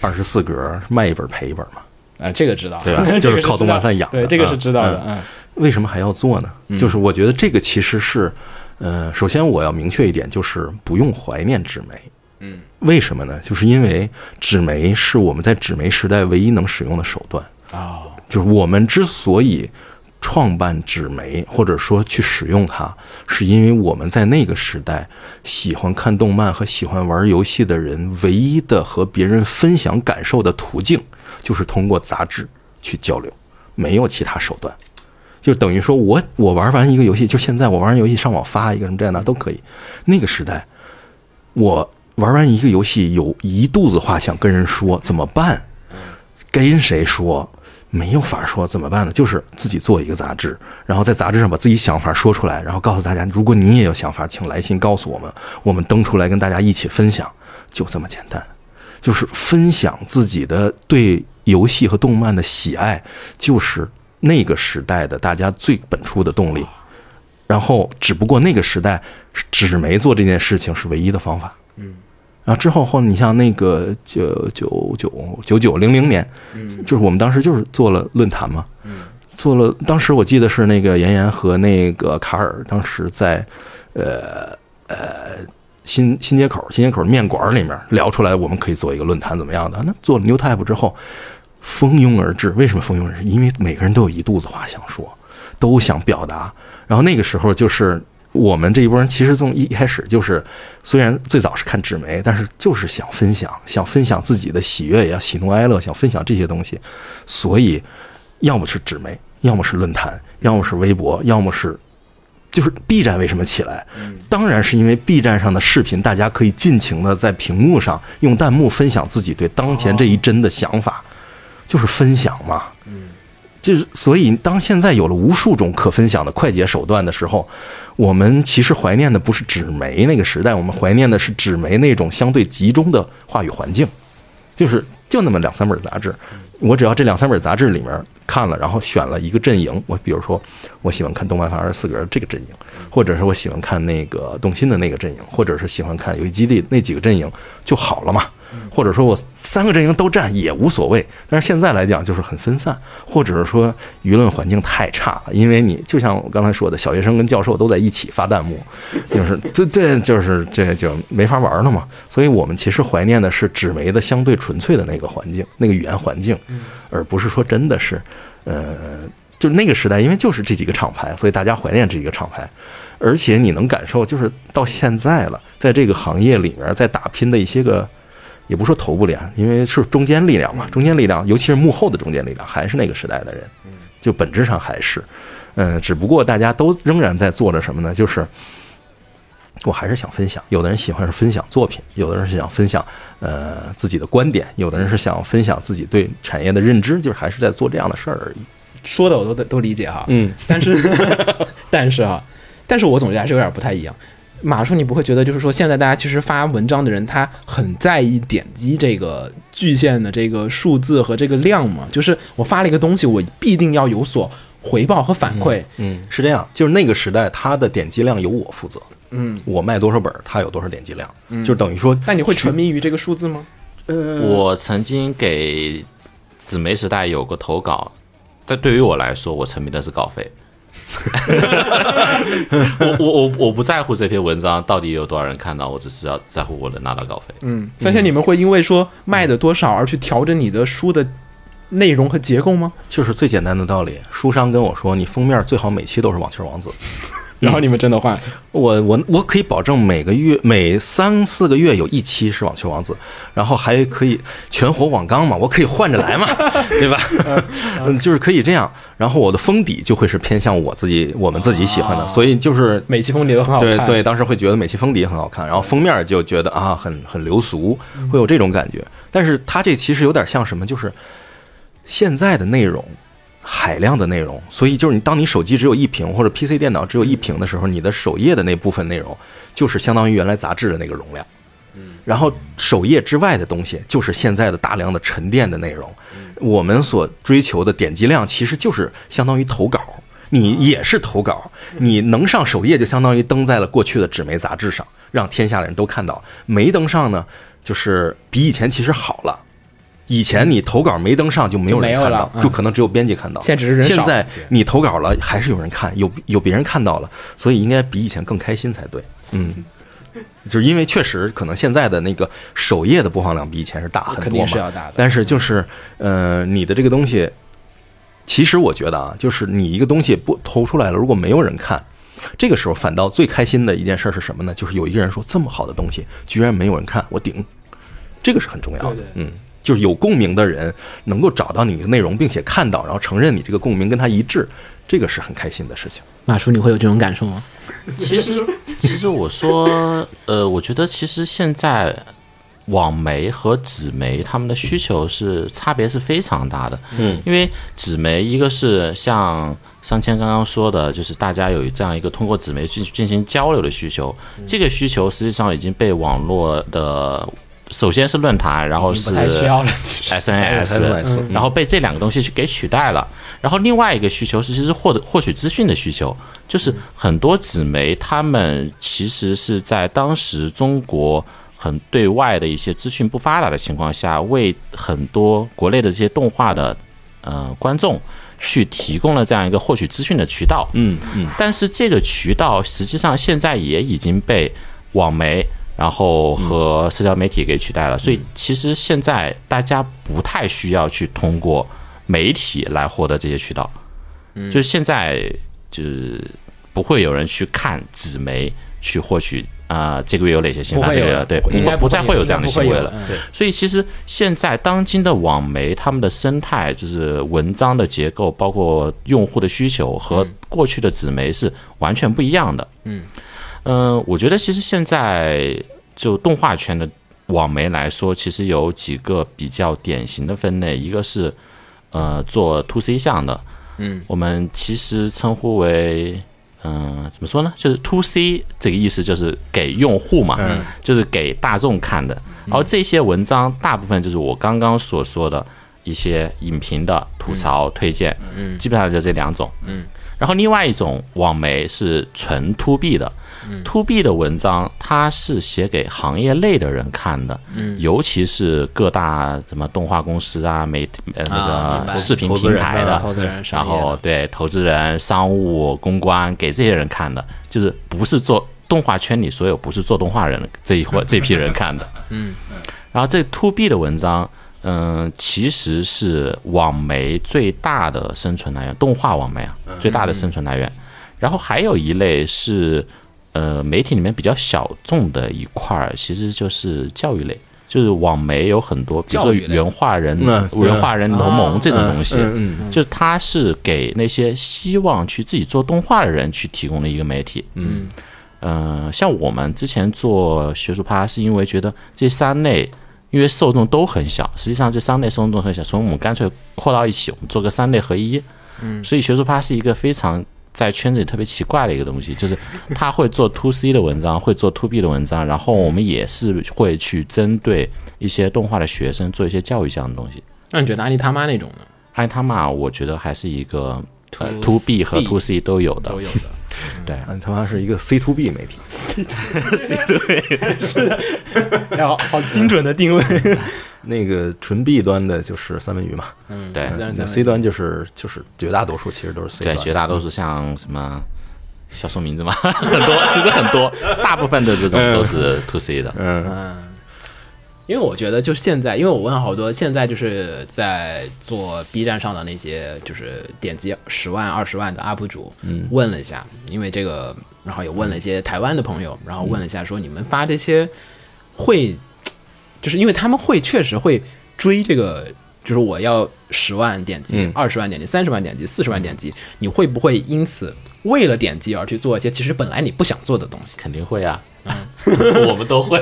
[0.00, 1.80] 二十四格卖一本赔一本吗？
[2.18, 5.18] 啊，这个知道，对吧 就是靠动漫饭养的对，这个啊是知道的，
[5.54, 6.78] 为什么还要做呢？
[6.78, 8.32] 就是我觉得这个其实是，
[8.78, 11.94] 呃，首先我要明确一点，就是不用怀念纸媒。
[12.40, 13.40] 嗯，为什么呢？
[13.40, 17.44] 就是因为纸媒是我们在纸媒时代唯一能使用的手段。
[17.72, 19.68] 啊，就是我们之所以
[20.26, 22.96] 创办纸媒，或者说去使用它，
[23.28, 25.06] 是因为我们在那个时代
[25.42, 30.98] 喜欢看动漫和喜欢玩游戏的人，唯一的和别人分享感受的途径，
[31.42, 32.48] 就是通过杂志
[32.80, 33.30] 去交流，
[33.74, 34.74] 没有其他手段。
[35.42, 39.60] 就等于说我我玩完一个游戏，就现在我玩完游戏上网发一个什么这样的都可以。
[40.06, 40.66] 那个时代，
[41.52, 45.66] 我玩完一个游戏有一肚子话想跟人说，怎么办？
[46.50, 47.50] 跟谁说？
[47.94, 49.12] 没有法说，怎么办呢？
[49.12, 55.32] 就是自己做一个杂志，然后在杂志上把自己想法说出来，然后告诉大家，如果你也有想法，请来信告诉我们，
[55.62, 57.30] 我们登出来跟大家一起分享，
[57.70, 58.44] 就这么简单。
[59.00, 63.00] 就是分享自己的对游戏和动漫的喜爱，
[63.38, 63.88] 就是
[64.20, 66.66] 那个时代的大家最本初的动力。
[67.46, 69.00] 然后，只不过那个时代
[69.52, 71.54] 纸媒做这件事情是唯一的方法。
[72.44, 75.10] 嗯，然后之后后，你像那个九九九
[75.44, 79.74] 九九零零年，嗯，就是我们当时就是做了论坛嘛，嗯，做了。
[79.86, 83.44] 当时我记得是那个妍妍和那个卡尔，当时在
[83.94, 84.56] 呃
[84.88, 84.96] 呃
[85.84, 89.82] 新新街口新街口面馆里面聊出来，我们可以做一个论坛怎么样的？
[89.84, 90.94] 那做了 New Type 之后，
[91.60, 92.50] 蜂拥而至。
[92.50, 93.24] 为什么蜂拥而至？
[93.24, 95.06] 因为每个人都有一肚子话想说，
[95.58, 96.52] 都想表达。
[96.86, 98.02] 然后那个时候就是
[98.34, 100.44] 我们这一波人，其实从一开始就是，
[100.82, 106.78] 虽然最早是看纸媒，但是就是想分享，想分享自己的喜悦呀、喜怒哀乐，想分享这些东西。
[107.26, 107.82] 所以，
[108.40, 111.78] 要么是纸媒，要么是论坛，要么是微博，要么是。
[112.50, 113.84] 就是 B 站为什么起来？
[114.28, 121.02] 当然是因为 B 站上的视频，大家可以尽情的在屏幕上用弹幕分享自己对当前这一帧的想法，
[121.66, 122.62] 就是分享嘛。
[123.64, 127.48] 就是所以，当现在有了无数种可分享的快捷手段的时候，
[127.96, 133.88] 我们其实怀念的不是纸媒那个时代，我们怀念的是纸媒那种相对集中的话语环境。
[134.54, 136.14] 就是就那么两三本杂志，
[136.60, 140.40] 我只要这两三本杂志里面看了，然后选了一个阵营，我比如说
[140.82, 142.48] 我喜欢看动漫番二十四格这个阵营，
[142.90, 147.30] 或者是我喜欢看那个动心的那个阵营，或者是喜欢看游戏基地那几个阵营
[147.64, 148.24] 就好了嘛。
[148.70, 153.74] 或者说我三个阵营都占也无所谓，但是现在来讲就是很分散，或者是说
[154.04, 158.56] 舆论环境太差了，因为你就像我刚才说的，小学生跟教授都在一起发弹幕，
[159.10, 161.84] 就是这这就是这就没法玩了嘛。
[162.08, 166.38] 所以我们其实怀念的是纸媒的相对纯粹的那个环境，那个语言环境，
[166.90, 168.00] 而不是说真的是，
[168.44, 169.00] 呃，
[169.38, 172.48] 就那个时代，因为就是这几个厂牌，所以大家怀念这几个厂牌。
[172.98, 177.88] 而且你能感受，就是到现在了，在这个行业里面，在打拼的一些个。
[178.46, 183.42] 也不说头部脸，因为是中间力量嘛，中间力量，尤其是幕后的中间力量，还是那个时代的人，
[184.02, 185.02] 就本质上还是，
[185.54, 187.94] 嗯，只不过大家都仍然在做着什么呢？
[187.94, 188.20] 就是
[189.62, 192.84] 我还是想分享，有的人喜欢是分享作品，有的人是想分享
[193.20, 198.36] 呃自己的观点，有的人是想分享自己对产业的认知，就是还是在做这样的事儿而已。
[198.82, 200.76] 说的我都都理解哈，嗯，但是
[201.70, 202.22] 但是啊，
[202.66, 203.94] 但是我总觉得还是有点不太一样。
[204.42, 211.88] 马叔，你不会觉得就是说，现在大家其实发文章的人，他很在意点击这个巨线的这个数字和这个量吗？
[211.90, 214.30] 就是我发了一个东西，我必定要有所
[214.60, 215.62] 回报和反馈。
[215.78, 218.78] 嗯，是这样，就是那个时代，它的点击量由我负责。
[219.16, 221.08] 嗯，我卖多少本儿，它有多少点击量，
[221.44, 221.96] 就等于说。
[222.04, 223.46] 但你会沉迷于这个数字吗？
[223.86, 225.84] 呃，我曾经给
[226.38, 227.92] 纸媒时代有个投稿，
[228.44, 230.30] 但对于我来说，我沉迷的是稿费。
[232.80, 237.34] 我我我我不在乎这篇文章到底有多少人看到，我只是要在乎我能拿到稿费。
[237.42, 241.06] 嗯，三千，你们会因为说卖的多少而去调整你的书的
[241.68, 242.72] 内容和结构吗？
[242.88, 246.70] 就是最简单的道理，书商跟我说，你封面最好每期都是网球王子。
[247.40, 248.16] 然后你们真的换？
[248.52, 252.96] 我我我可以保证每个月每三四个月有一期是网球王子，
[253.34, 254.18] 然后还可以
[254.48, 256.26] 全活网纲嘛，我可以换着来嘛，
[256.70, 256.96] 对吧？
[257.84, 258.70] 嗯，就是可以这样。
[258.96, 263.76] 然后我的封底就会是偏向我自己我们自己喜欢的，所以就是每期封底都很好看。
[263.78, 267.78] 对对，当时会觉得每期封底很好看，然后封面就觉得啊很很流俗，
[268.10, 268.82] 会有这种感觉。
[269.10, 270.90] 但是它这其实有点像什么，就是
[271.84, 272.82] 现在的内容。
[273.46, 279.16] 海量的内容，所以就是你，当你手机只有一屏或者 PC 电脑只有一屏的时候，你的首页的那部分内容
[279.54, 281.24] 就是相当于原来杂志的那个容量。
[282.04, 285.92] 然后首页之外的东西就是现在的大量的沉淀的内容。
[286.36, 289.80] 我们所追求的点击量其实就是相当于投稿，
[290.30, 296.22] 你也是投稿，你能上首页就相当于登在了过去的纸媒杂志上，让天下的人都看到。
[296.46, 297.24] 没登上呢，
[297.62, 299.43] 就是比以前其实好了。
[300.06, 303.40] 以前你投稿没登上就没有人看到，就可能只有编辑看到。
[303.40, 303.94] 现在只是人少。
[303.94, 309.02] 现在你投稿了，还是有人看，有有别人看到了，所以应该比以前更开心才对。
[309.32, 309.64] 嗯，
[310.44, 314.22] 就是因为确实可能现在的那个首页的播放量比以前是大很多嘛。
[314.24, 314.92] 肯定是要大的。
[314.94, 315.64] 但是就是
[315.96, 317.30] 呃，你的这个东西，
[318.26, 321.82] 其实我觉得啊，就是你一个东西不投出来了，如果没有人看，
[322.36, 324.52] 这个时候反倒最开心的一件事是什么呢？
[324.52, 327.42] 就是有一个人说这么好的东西居然没有人看，我顶，
[328.22, 329.02] 这个是很重要的。
[329.14, 329.32] 嗯。
[329.64, 330.72] 就是有共鸣的人
[331.04, 334.46] 能够找到你的内容，并且看到，然后承认你这个共鸣跟他一致，
[334.86, 336.02] 这个是很开心的事情。
[336.26, 337.42] 马叔，你会有这种感受吗？
[337.96, 338.38] 其实，
[338.78, 341.96] 其实我说，呃，我觉得其实现在
[342.66, 346.78] 网媒和纸媒他们的需求是差别是非常大的。
[346.98, 354.14] 嗯，因为纸媒一个是像上千刚刚说的，就是大家有这样一个通过纸媒去进行交流的需求，
[354.46, 357.26] 这个需求实际上已经被网络的。
[357.74, 363.04] 首先是论坛，然后是 SNS，然后被这两个东西去给取代了。
[363.40, 366.16] 然后另外一个需求是，其实获得获取资讯的需求，
[366.46, 371.24] 就是很多纸媒他们其实是在当时中国
[371.56, 376.76] 很对外的一些资讯不发达的情况下，为很多国内的这些动画的
[377.22, 378.00] 呃观众
[378.38, 380.68] 去提供了这样一个获取资讯的渠道。
[380.74, 381.26] 嗯嗯。
[381.36, 384.54] 但是这个渠道实际上现在也已经被
[384.92, 385.44] 网媒。
[385.76, 391.66] 然后和社交媒体给取代了，所以其实现在大家不太需要去通过
[392.06, 393.68] 媒体来获得这些渠道，
[394.34, 395.20] 就是现在
[395.70, 396.22] 就是
[396.72, 402.92] 不会有人去看纸媒去获取啊这个月有哪些新番，这个对，应该不再会有这样的行为了。
[403.08, 412.68] 对，所以其实现在当今的网媒他们的生态，就是文章的结构，包括用户的需求和过去的纸媒是完全不一样的。
[412.84, 413.02] 嗯。
[413.64, 415.56] 嗯，我觉得其实现在
[415.96, 416.88] 就动画圈的
[417.26, 421.32] 网媒来说，其实有几个比较典型的分类，一个是
[421.90, 423.40] 呃做 to C 项的，
[423.78, 426.20] 嗯，我们其实称呼为
[426.62, 427.52] 嗯怎么说呢？
[427.56, 432.14] 就是 to C 这个意思就是给用户嘛，嗯，就是给大众看的。
[432.46, 435.44] 然后这些文章大部分就是我刚刚所说的
[435.84, 439.86] 一些影评的吐槽、推荐，嗯，基本上就这两种，嗯。
[440.24, 443.12] 然后另外一种网媒是纯 to B 的。
[443.62, 453.76] to B 的文章，它是写给行业内的人看的，嗯，尤其是各大什么动画公司啊、媒呃那个视频平台的啊投资人商业的。
[453.76, 462.34] 然后对投资人、商务、公关给这些人看的，就是不是做动画圈里所有不是做动画人这一伙这批人看的，嗯，
[462.92, 464.30] 然后这 to B 的文章。
[464.66, 470.72] 嗯，其实是网媒最大的生存来源，动画网媒啊，最大的生存来源。
[471.18, 472.86] 然后还有一类是，
[473.32, 477.38] 呃，媒体里面比较小众的一块儿，其实就是教育类，
[477.68, 480.18] 就是网媒有很多，比如说原画人、
[480.54, 482.16] 原画人同盟这种东西，
[482.70, 487.44] 就是它是给那些希望去自己做动画的人去提供的一个媒体。
[487.52, 487.86] 嗯，
[488.40, 492.70] 嗯、像我们之前做学术趴，是因为觉得这三类。
[493.14, 498.20] 因为受众都很小，实际上这三类受众都很小，所以我们干脆扩到一起，我们做个三类合一。
[498.60, 502.36] 嗯，所以学术趴是一个非常在圈子里特别奇怪的一个东西，就是
[502.74, 510.20] 他会做 to C 的文章，会做 to B 的文章，然后我们也是会去针对一些动画的学生做一些教育这样的东西。
[510.50, 511.58] 那你觉得阿尼他妈那种呢？
[511.92, 516.20] 爱他妈，我觉得还是一个 To 呃 to B 和 to C 都有的，都有的。
[516.86, 518.58] 对，嗯，他妈是一个 C to B 媒体，
[521.70, 523.02] 然后 好精准的定位。
[523.86, 531.02] 那个纯 B 端的就是三文鱼嘛，嗯对那 C 端就是就是绝大多数其实都是 C 对，绝大多数像什么
[531.68, 533.70] 小说名字嘛，很多，其实很多，
[534.02, 535.94] 大部分的这种都是 to C 的。
[535.98, 536.56] 嗯
[537.66, 550.68] 因为我觉得就是现在，因为我问了好多现在就是在做 B 站上的那些就是点击十万、二十万的 UP 主，嗯，问了一下，因为这个，然后也问了一些台湾的朋友，然后问了一下说你们发这些
[551.34, 551.74] 会，
[552.60, 554.02] 就是因为他们会确实会
[554.36, 555.06] 追这个。
[555.44, 563.54] 就是我要十万点击嗯、二十、万点击、三十万点击、四十万点击，你会不会因此为了点击而去做一些其实本来你不想做的东西？
[563.58, 564.22] 肯定会啊，
[565.28, 565.78] 我们都会。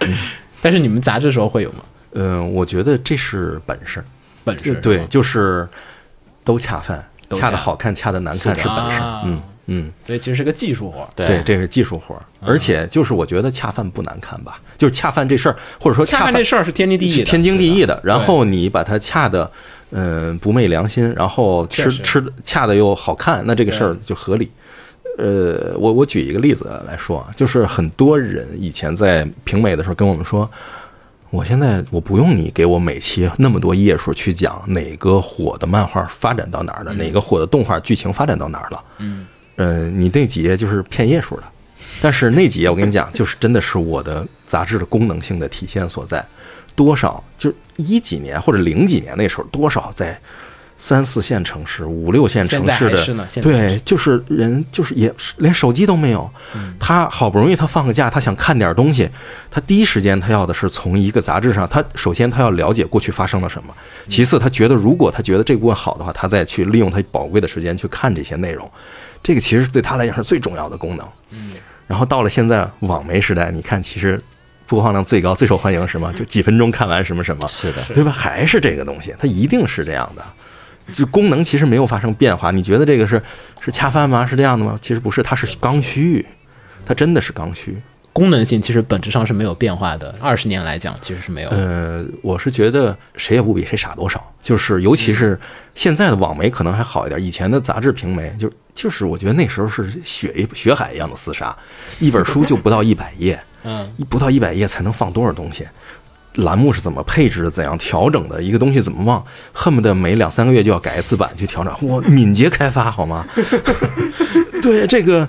[0.62, 1.80] 但是你们杂志的时候会有吗？
[2.12, 4.02] 嗯，我觉得这是本事，
[4.44, 5.68] 本事对，就是
[6.44, 9.92] 都恰饭，恰恰的好看，恰的难看是本事啊，嗯嗯。
[10.06, 11.08] 所以其实是个技术活儿。
[11.16, 18.00] 对，这是技术活儿，而且就是我觉得恰饭不难看吧，就是恰饭这事儿，或者说恰恰饭这事儿是天经地义的，天经地义的。
[18.04, 19.50] 然后你把它恰的，
[19.90, 24.50] 嗯，不昧良心，然后吃吃恰的又好看，那这个事儿就合理。
[25.18, 30.50] 呃，我我举一个例子来说啊，就是很多人以前在评美的时候跟我们说，
[31.30, 41.44] 我现在我不用你给我每期那么多页数去讲哪个火的漫画发展到哪儿了，哪个火的动画剧情发展到哪儿了，嗯，呃，你那几页就是骗页数的。
[42.00, 46.24] 但是那几页我跟你讲，就是真的是我的杂志的功能性的体现所在。
[46.74, 50.18] 多少就是一几年或者零几年那时候，多少在
[50.82, 52.96] 三四线城市、五六线城市的
[53.40, 56.28] 对，就是人就是也是连手机都没有。
[56.80, 59.08] 他好不容易他放个假，他想看点东西，
[59.48, 63.72] 他第一时间他要的是从一个杂志上，他首先他要了解过去发生了什么，
[64.08, 68.68] 其次他觉得如果他觉得这部分好的话，他再去利用他宝贵的时间去看这些内容，
[69.22, 71.06] 这个其实对他来讲是最重要的功能。
[71.86, 74.20] 然后到了现在网媒时代，你看其实
[74.66, 76.12] 播放量最高、最受欢迎是什么？
[76.12, 78.10] 就几分钟看完什么什么，是的，对吧？
[78.10, 80.24] 还是这个东西，它一定是这样的。
[80.90, 83.22] 就功能其实没有发生变化，你觉得这个是
[83.60, 84.26] 是恰饭吗？
[84.26, 84.78] 是这样的吗？
[84.80, 86.26] 其实不是，它是刚需，
[86.84, 87.76] 它真的是刚需。
[88.12, 90.14] 功能性其实本质上是没有变化的。
[90.20, 91.48] 二十年来讲，其实是没有。
[91.48, 95.40] 呃，我是觉得谁也不比谁傻多少，就是尤其是
[95.74, 101.56] 现在的网媒可能还好一点，以前的杂志评媒就就是我觉得那时候是血血海一样的厮杀，
[102.00, 105.66] 一本书就不到一百页， 嗯，一不到一百页才能放多少东西？
[106.36, 107.50] 栏目是怎么配置的？
[107.50, 108.42] 怎样调整的？
[108.42, 109.22] 一个东西怎么忘？
[109.52, 111.74] 恨不得每两三个月就要改一次版去调整。
[111.82, 113.26] 我敏捷开发好吗？
[114.62, 115.28] 对，这个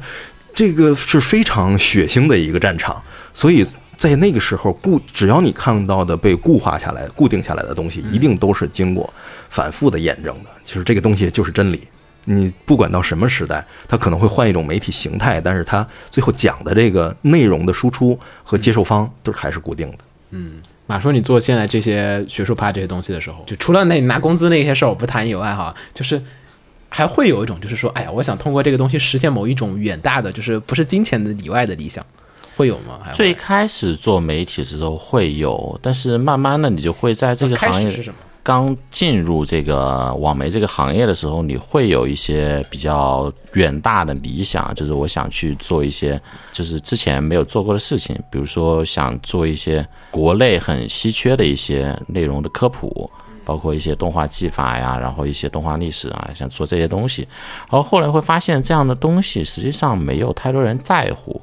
[0.54, 3.02] 这个是非常血腥的一个战场，
[3.34, 3.66] 所以
[3.98, 9.12] 在那个时候固，只要你看到的被固化下来、固定下来的东西，一定都是经过
[9.50, 10.50] 反复的验证的。
[10.64, 11.88] 其实这个东西就是真理。
[12.26, 19.98] 你不管到什么时代，它可能会换一种媒体形态，但是它最后讲的这个内容的输出和接受方都还是固定的。
[20.86, 26.22] 马叔，你做现在这些学术趴这些东西的时候，就除了那拿工资那些事儿我不谈以外，哈，就是
[26.90, 32.06] 还会有一种就是说，哎呀，我想通过这个东西实现某一种远大的，就是不是金钱的以外的理想，
[32.58, 33.00] 会有吗？
[33.14, 38.18] 最开始做媒体的时候会有，但是慢慢的你就会在这个行业是什么？
[38.44, 46.22] 刚进入这个网媒这个行业的时候，你会有一些比较远大的理想，就是我想去做一些
[46.52, 53.10] 就是之前没有做过的事情，比如说想做一些国内很稀缺的一些内容的科普。
[53.46, 57.28] 包括一些动画技法呀，然后一些动画历史啊，想做这些东西，
[57.70, 61.42] 然后后来会发现这样的东西实际上没有太多人在乎，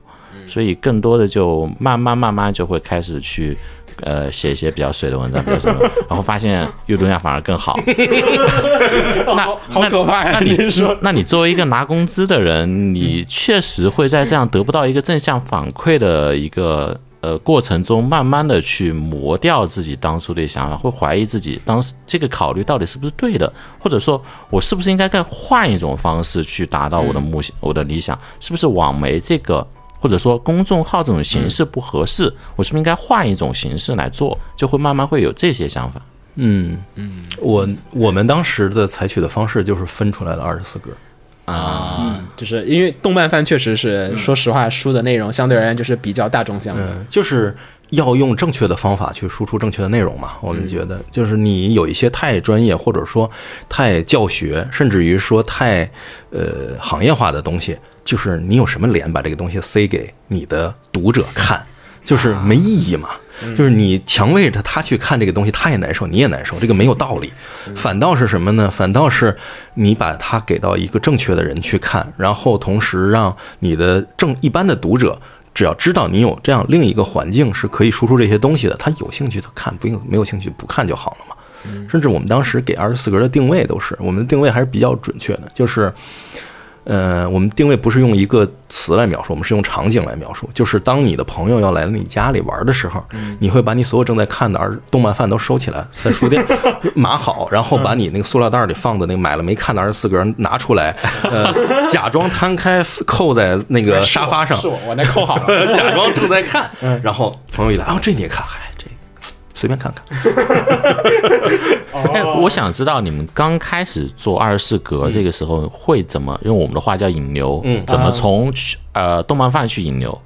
[0.48, 3.55] 所以更多的就慢慢慢慢就会开始去。
[4.03, 7.78] 呃，写一些比较水的文章，比如什么， 然后发现阅读量反而更好。
[9.26, 10.30] 那好可怕呀！
[10.34, 24.20] 那你你说那你作为一个拿工资的人，你确实会在这样得不到一个正向反馈的一个呃过程中，慢慢的去磨掉自己当初的想法，会怀疑自己当时这个考虑到底是不是对的，或者说
[24.51, 29.66] 我是不是应该再换一种方式去达到我的目标、我的理想，是不是网媒这个
[30.01, 32.24] 或者说公众号这种形式不合适，
[32.57, 36.01] 我是不是应该换一种形式来做，就会慢慢会有这些想法。
[36.36, 40.90] 嗯嗯，我我们当时的采取的方式就是分出来了二十四格。
[41.44, 46.82] 啊，就是因为动漫番确实是，说实话，书的内容相对而言就是比较大众向的。
[46.82, 47.55] 嗯，就是
[47.91, 50.32] 要用正确的方法去输出正确的内容嘛。
[50.41, 53.30] 我们觉得，就是你有一些太专业，或者说
[53.68, 55.91] 太教学，甚至于说太
[56.30, 61.64] 呃行业化的东西，就是你有什么脸把这个东西塞给你的读者看，
[62.05, 63.11] 就是没意义嘛。
[63.57, 67.32] 就是你强喂着他去看这个东西，他也难受，你也难受，这个没有道理。
[67.74, 68.70] 反倒是什么呢？
[68.70, 69.34] 反倒是
[69.72, 75.18] 你把它给到一个正确的人去看，然后同时让你的正一般的读者，
[75.55, 81.36] 只要知道你有这样另一个环境是可以输出这些东西的，他有兴趣他看，不用没有兴趣不看就好了嘛。
[81.88, 85.92] 甚至我们当时给二十四格的定位都是，我们的定位还是比较准确的，就是。
[86.85, 90.49] 呃，我们定位不是用一个词来描述，我们是用场景来描述。
[90.55, 93.05] 就是当你的朋友要来你家里玩的时候，
[93.39, 96.45] 你会把你所有正在看的儿动漫饭都收起来，在书店
[96.95, 101.53] 码好，然后把你那个塑料袋里放的那个买了没看的二十四格拿出来， 呃，
[101.89, 105.74] 假装摊开扣在那个沙发上，是我，我那扣好了。
[105.74, 106.70] 假装正在看，
[107.03, 108.87] 然后朋友一来，哦，这你也看，嗨，这
[109.61, 110.03] 随便看看。
[112.15, 118.51] 哎，我想知道你们刚开始做二十四格这个时候会怎么用我们的话叫引流，嗯怎么从
[118.95, 120.19] 呃动漫范去引流？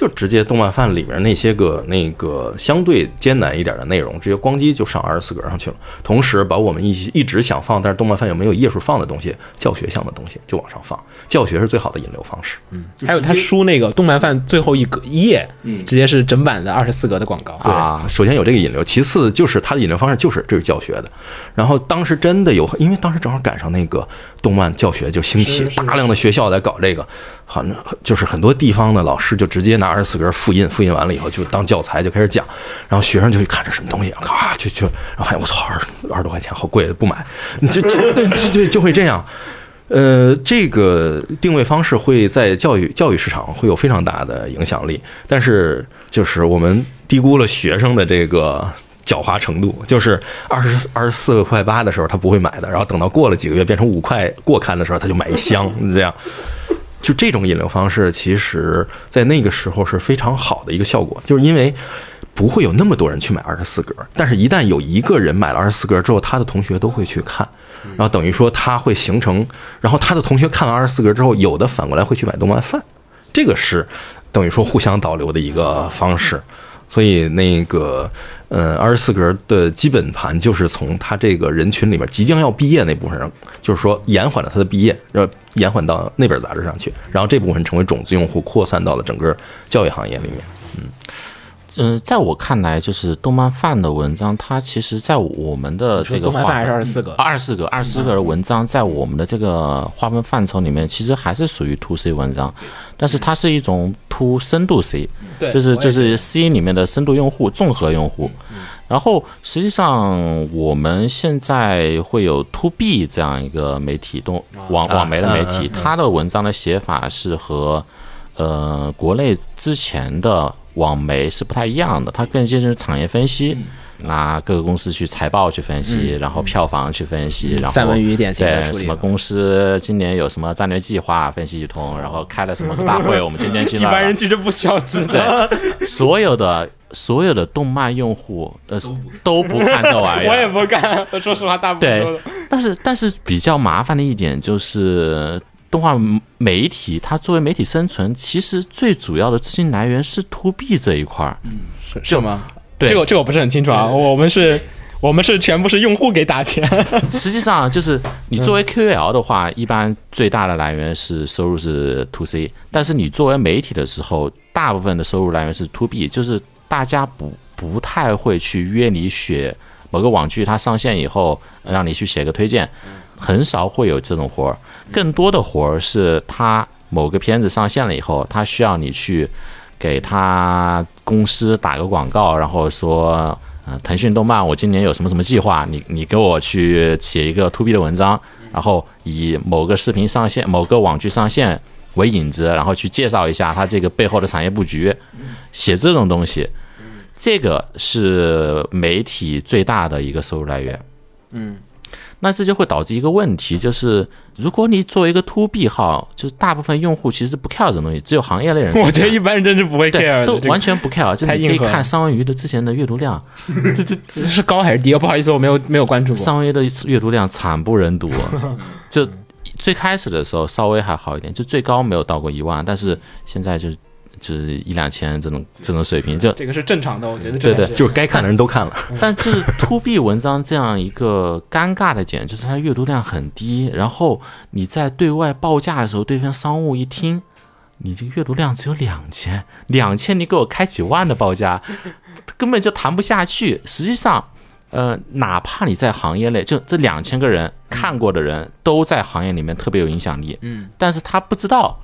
[0.00, 5.76] 就直接动漫饭里面那些个那个相对艰难一点的内容，直接咣叽就上二十四格上去了。
[6.02, 10.98] 同时把我们一一直想放，但是动漫饭又没有页数放的东西，教学项的东西就往上放。
[11.28, 12.56] 教学是最好的引流方式。
[12.70, 17.60] 嗯，还有他书那个动漫饭最后一格一页，嗯，直接是整版的二十四格的广告。
[17.62, 21.04] 对，啊首先有这个引流，其次就是它的引流方式就是这是教学的。
[21.54, 24.08] 然后当时真的有，因为当时正好赶上那个
[24.40, 27.06] 动漫教学就兴起，大量的学校在搞这个，
[27.44, 32.46] 好像就是很多地方的老师就直接拿二十四格复印，复印完了以后就当教材就开始讲，
[32.88, 34.86] 然后学生就去看这什么东西，咔就就，
[35.16, 37.26] 然后哎我操，二十二十多块钱好贵，不买，
[37.70, 39.24] 就就就就就会这样。
[39.88, 48.64] 呃，这个定位方式会在教育教育市场会有非常大的影响力，但是就是我们低估了学生的这个
[49.04, 56.14] 狡猾程度，就是二十二十四块八的时候他不会买的，然后等到过了几个月变成五块过刊的时候他就买一箱，这样。
[57.00, 61.74] 就这种引流方式，其实在那个时候是非常好的一个效果，就是因为
[62.34, 67.46] 不会有那么多人去买二十四格，但是一旦有一个人买了二十四格之后，他的同学都会去看，
[67.96, 69.46] 然后等于说他会形成，
[69.80, 72.82] 然后他的同学看完二十四格之后，有的反过来会去买动漫饭，
[73.32, 73.86] 这个是
[74.30, 76.40] 等于说互相导流的一个方式。
[76.90, 78.10] 所以那个，
[78.48, 83.30] 呃，二十四格的基本盘就是从他这个人群里面即将要毕业那部分上，
[83.62, 89.34] 就是说延缓了他的毕业，要延缓到那本杂志上去，然后这部分成为种子用户，扩散到了整个
[89.68, 90.38] 教育行业里面。
[90.76, 90.84] 嗯、
[92.02, 97.12] 在我看来，就是动漫范的文章，它其实在我们的这个划动漫饭还是二十四个？
[97.14, 102.52] 二十四个二十四个的文章，在我们的这个划分范畴里面，其实还是属于 to C 文章，
[102.96, 105.08] 但是它是一种 to 深度 C，
[105.38, 108.30] 对就是就是 C 里面的深度用户、综合用户。
[108.88, 117.84] 然后实际上我们现在会有 to B 这样一个媒体动网网媒的媒体，它的文章的写法是和
[118.40, 123.56] 呃国内之前的网媒是不太一样的，它更接近于产业分析。
[124.02, 135.46] 拿各个公司去财报去分析，然后票房去分析，然后三文鱼典型的处理对什么公司今年有什么战略计划分析一通，然后开了什么个大会， 我们今天去那儿了其实不需要知道。
[135.48, 138.80] 对，所有的所有的动漫用户呃
[139.22, 145.38] 都不看这玩意儿， 我也不看，说实话，大部分对。，但是但是比较麻烦的一点就是。
[145.70, 145.96] 动画
[146.38, 151.38] 媒体它作为媒体生存，其实最主要的资金来源是 to B 这一块儿。
[151.82, 152.42] 是是吗？
[152.76, 153.86] 对这个这个我不是很清楚啊。
[153.86, 154.60] 我们是，
[155.00, 156.66] 我们是全部是用户给打钱。
[157.12, 158.00] 实际上就是
[158.30, 169.54] 你作为 QL 的话，一般最大的来源是收入是 to C，但是你作为媒体的时候，大部分的收入来源是 to B，就是大家不不太会去约你写
[169.90, 172.68] 某个网剧，它上线以后让你去写个推荐，
[173.20, 174.56] 很少会有这种活儿，
[174.90, 179.28] 更多的活儿是他某个片子上线了以后，他需要你去
[179.78, 183.38] 给他公司打个广告，然后说。
[183.66, 185.66] 呃，腾讯动漫，我今年有什么什么计划？
[185.70, 188.18] 你你给我去写一个 to B 的文章，
[188.50, 191.60] 然后以某个视频上线、某个网剧上线
[191.94, 194.92] 为引子，然后去介绍一下它这个背后的产业布局，
[195.52, 196.48] 写这种东西，
[197.14, 200.80] 这个是媒体最大的一个收入来源。
[201.32, 201.58] 嗯，
[202.20, 204.06] 那这就会导致一个问题，就是
[204.36, 213.22] 如果你作为一个 to B 号，就是大部分用户其实不 care 这种东西，只有行业类人 才我觉得一般人真是不会 care 都完全不 care，就你可以看三文鱼的之前的阅读量，
[213.74, 214.94] 这这这是高还是低？
[215.00, 216.22] 不好意思，我没有没有关注过。
[216.22, 218.10] 上微的阅读量惨不忍睹，
[218.90, 219.08] 就
[219.58, 223.68] 最开始的时候稍微还好一点，就最高没有到过一万，但是现在就
[224.20, 228.72] 就是一两千这种这种水平，就这个是正常的，我觉得对对这才是就是该看的人都看了。
[229.00, 237.22] 但这 to B 文章这样一个尴尬的点，就是它阅读量很低，然后你在对外报价的时候，对方商务一听。
[237.82, 241.62] 你这个阅读量只有两千，两千你给我开几万的报价，
[242.36, 243.62] 根本就谈不下去。
[243.64, 244.22] 实际上，
[244.68, 251.80] 呃，哪怕你在行业内，就这两千个人看过的人都在行业里面特别有影响力，嗯，但是他不知道，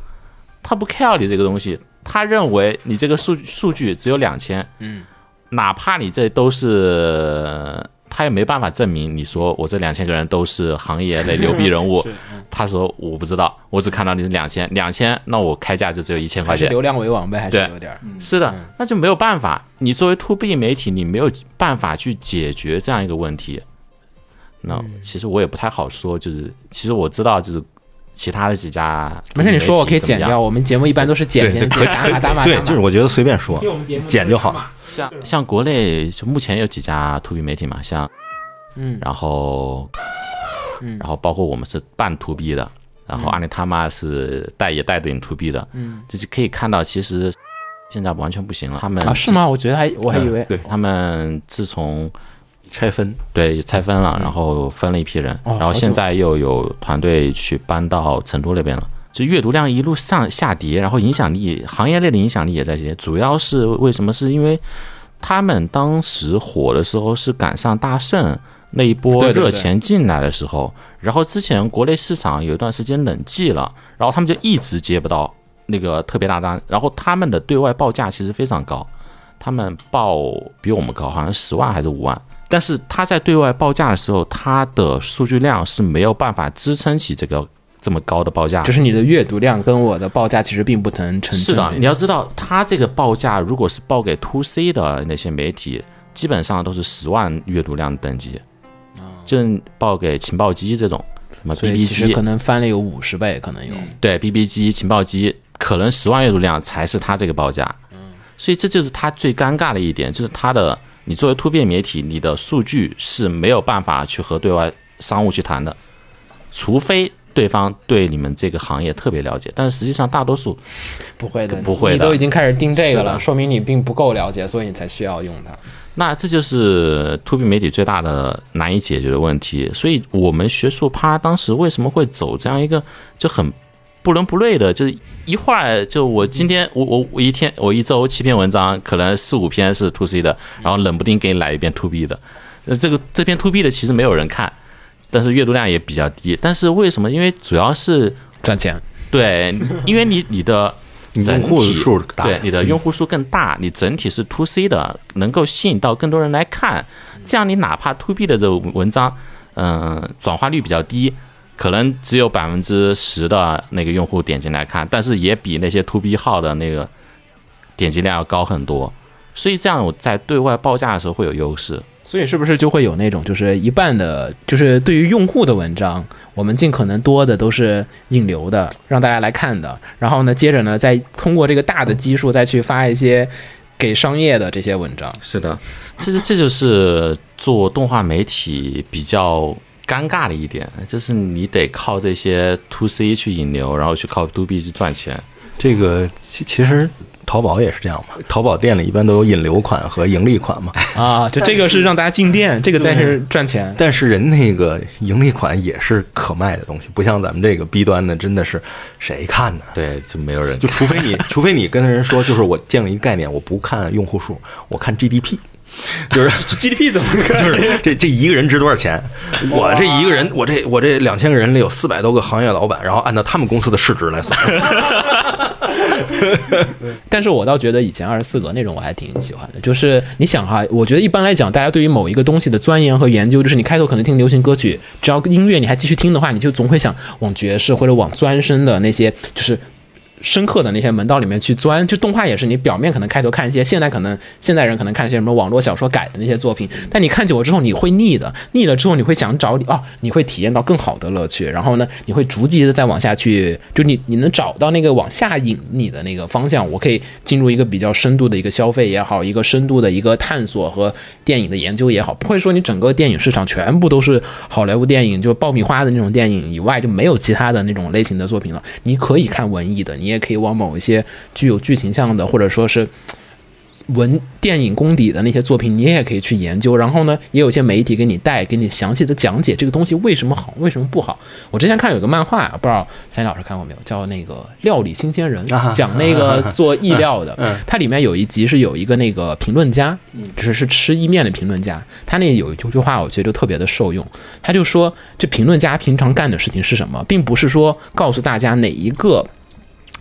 [0.63, 5.05] 他不 care 你这个东西，他认为你这个数数据只有两千，嗯，
[5.51, 12.15] 哪怕你这都是，他也没办法证明你说我这两千个人都是行业内牛逼人物 是，
[12.51, 18.01] 他说我不知道，我只看到你是两千，两千，那我开价就只有一千块钱，流量为王呗，还是对有点儿。
[18.21, 19.67] 是的，那就没有办法。
[19.79, 23.61] 你作为 to B 媒体，你没有办法去解决这样一个问题。
[24.63, 27.63] 那嗯其实我也不太好说，就是其实我知道，就是
[28.17, 30.41] 其他的几家，没事，你说我可以剪掉。。
[30.41, 33.63] 我们节目一般都是剪剪剪打码打码对打，码就是我觉得随便说，
[34.09, 34.67] 剪就好。
[34.89, 38.11] 像像国内就目前有几家 to B 媒体嘛，像
[38.77, 39.89] 嗯然后
[40.81, 42.69] 嗯然后包括我们是半 to B 的，
[43.07, 47.31] 然后阿里他妈是带也带点 to B 的，嗯就是可以看到其实
[47.91, 48.79] 现在完全不行了。
[48.81, 49.31] 他们啊是？
[49.33, 49.47] 吗？
[49.47, 52.11] 我觉得还我还以为对他们自从
[52.71, 58.91] 拆分，对，拆分了，然后分了一批人，然后现在又有团队去搬到成都那边了。
[59.13, 64.13] 就阅读量一路上下跌，然后影响力行业内的影响力也在跌，主要是为什么？
[64.13, 64.61] 是因为
[65.19, 68.39] 他们当时火的时候是赶上大圣
[68.73, 75.33] 那一波热钱进来的时候，然后之前国内市场有一段时间冷寂了，然后他们就一直接不到
[75.65, 78.87] 那个特别大单，然后他们的对外报价其实非常高，
[79.39, 80.19] 他们报
[80.61, 82.21] 比我们高，好像十万还是五万。
[82.49, 87.47] 但是他在对外报价的时候，他的数据量是没有办法支撑起这个
[87.81, 88.63] 这么高的报价。
[88.63, 95.83] 就是你的阅读量跟我的报价其实并不能成是的，正比你要知道，他这个报价如果是报给 to C 的那些媒体，
[96.15, 98.41] 基本上都是十万阅读量的等级，
[99.25, 99.39] 就
[99.77, 101.05] 报给情报机这种
[101.43, 103.75] 什么 BB 机可，能翻了有五十倍，可能有。
[104.01, 107.75] 对 BB 机、情报机，可能十万阅读量才是他这个报价。
[108.39, 115.75] 所以这就是他最尴尬的一点，就是他的你作为突变媒体，你的数据是没有办法去和对外商务去谈的，
[116.53, 120.57] 除非对方对你们这个行业特别了解，但是实际上大多数
[121.17, 125.57] 不会的，不会的你都已经开始盯这个了，说明你并不够了解，所以你才需要用它。
[125.95, 132.83] 那这就是突变媒体最大的难以解决的问题，所以我们学术趴当时为什么会走这样一个
[133.17, 133.51] 就很
[134.07, 142.17] 不伦不类的，就是一会儿就我今天我我我一天我一周七篇文章，可能四五篇是 to C 的，然后冷不丁给你来一遍 to B 的，
[142.67, 144.53] 呃，这个这篇 to B 的其实没有人看，
[145.11, 147.11] 但是阅读量也比较低，但是为什么？
[147.11, 148.81] 因为主要是赚钱，
[149.11, 149.53] 对，
[149.85, 150.73] 因为你你的
[151.15, 156.87] 整用户体数大对你的用户数更大，你整体是 to C 的，能够吸引到更多人来看。
[157.25, 159.13] 这样你哪怕 to B 的这个文章，
[159.55, 161.13] 嗯、转化率比较低，
[161.57, 166.89] 可能只有百分之十的那个用户点进来看，但是也比那些 to B 号的那个
[167.77, 168.93] 点击量要高很多。
[169.35, 171.83] 所以这样我在对外报价的时候会有优势。
[172.09, 179.77] 所以是不是就会有那种就是一半的，就是对于用户的文章，我们尽可能多的都是引流的，让大家来看的。
[179.99, 183.29] 然后呢，接着呢，再通过这个大的基数再去发一些
[183.77, 185.13] 给商业的这些文章。
[185.21, 185.59] 是的，
[185.99, 189.53] 其实这就是做动画媒体比较
[189.87, 195.19] 尴尬的一点，就是你得靠这些 to C 去引流，然后去靠 to B 去赚钱。
[195.59, 196.89] 这个其其实
[197.25, 203.75] 淘宝也是这样嘛，淘宝店里一般都有引流款和盈利款嘛， 啊，就这个是让大家进店，这个才是赚钱。
[203.79, 208.63] 但是人那个盈利款也是可卖的东西，不像咱们这个 B 端的，真的是
[208.99, 209.65] 谁看呢？
[209.73, 215.39] 对，就没有人就除非你，除非你跟人说，就是我建了一个概念，我不看用户数，我看 GDP，
[216.11, 217.43] 就是 GDP 怎么看？
[217.43, 219.03] 就是这这一个人值多少钱？
[219.51, 224.39] 我这一个人，我这我这两千个人里有四百多个行业老板，然后按照他们公司的市值来算。
[227.09, 229.61] 但是我倒觉得以前二十四格那种我还挺喜欢的。
[229.61, 239.59] 就是你想哈，我觉得一般来讲，大家对于某一个东西的钻研和研究，就是你开头可能听流行歌曲，只要音乐你还继续听的话，你就总会想往爵士或者往钻深的那些，就是。
[240.27, 260.93] 深刻的那些门道里面去钻，就动画也是，你表面可能开头看一些，现在可能现代人可能看一些什么网络小说改的那些作品，但你看久了之后你会腻的，腻了之后你会想找哦，你会体验到更好的乐趣，然后呢，你会逐级的再往下去，就你你能找到那个往下引你的那个方向，我可以进入一个比较深度的一个消费也好，一个深度的一个探索和
[261.25, 271.05] 电影的研究也好，不会说你整个电影市场全部都是好莱坞电影，就爆米花的那种电影以外就没有其他的那种类型的作品了，你可以看文艺的，你也可以往某一些
[271.35, 272.89] 具有剧情向的，或者说是
[273.91, 276.77] 文电影功底的那些作品，你也可以去研究。
[276.77, 281.17] 然后呢，也有一些媒体给你带，给你详细的讲解这个东西为什么好，为什么不好。
[281.53, 287.39] 我之前看有个漫画，不知道三一老师看过没有，叫那个《料理新鲜人》，讲那个做意料的。
[287.65, 289.97] 它里面有一集是有一个那个评论家，
[290.35, 294.05] 就是是吃意面的评论家，他那有一句话，我觉得就特别的受用。
[294.43, 299.25] 他就说，这评论家平常干的事情是什么，并不是说告诉大家哪一个。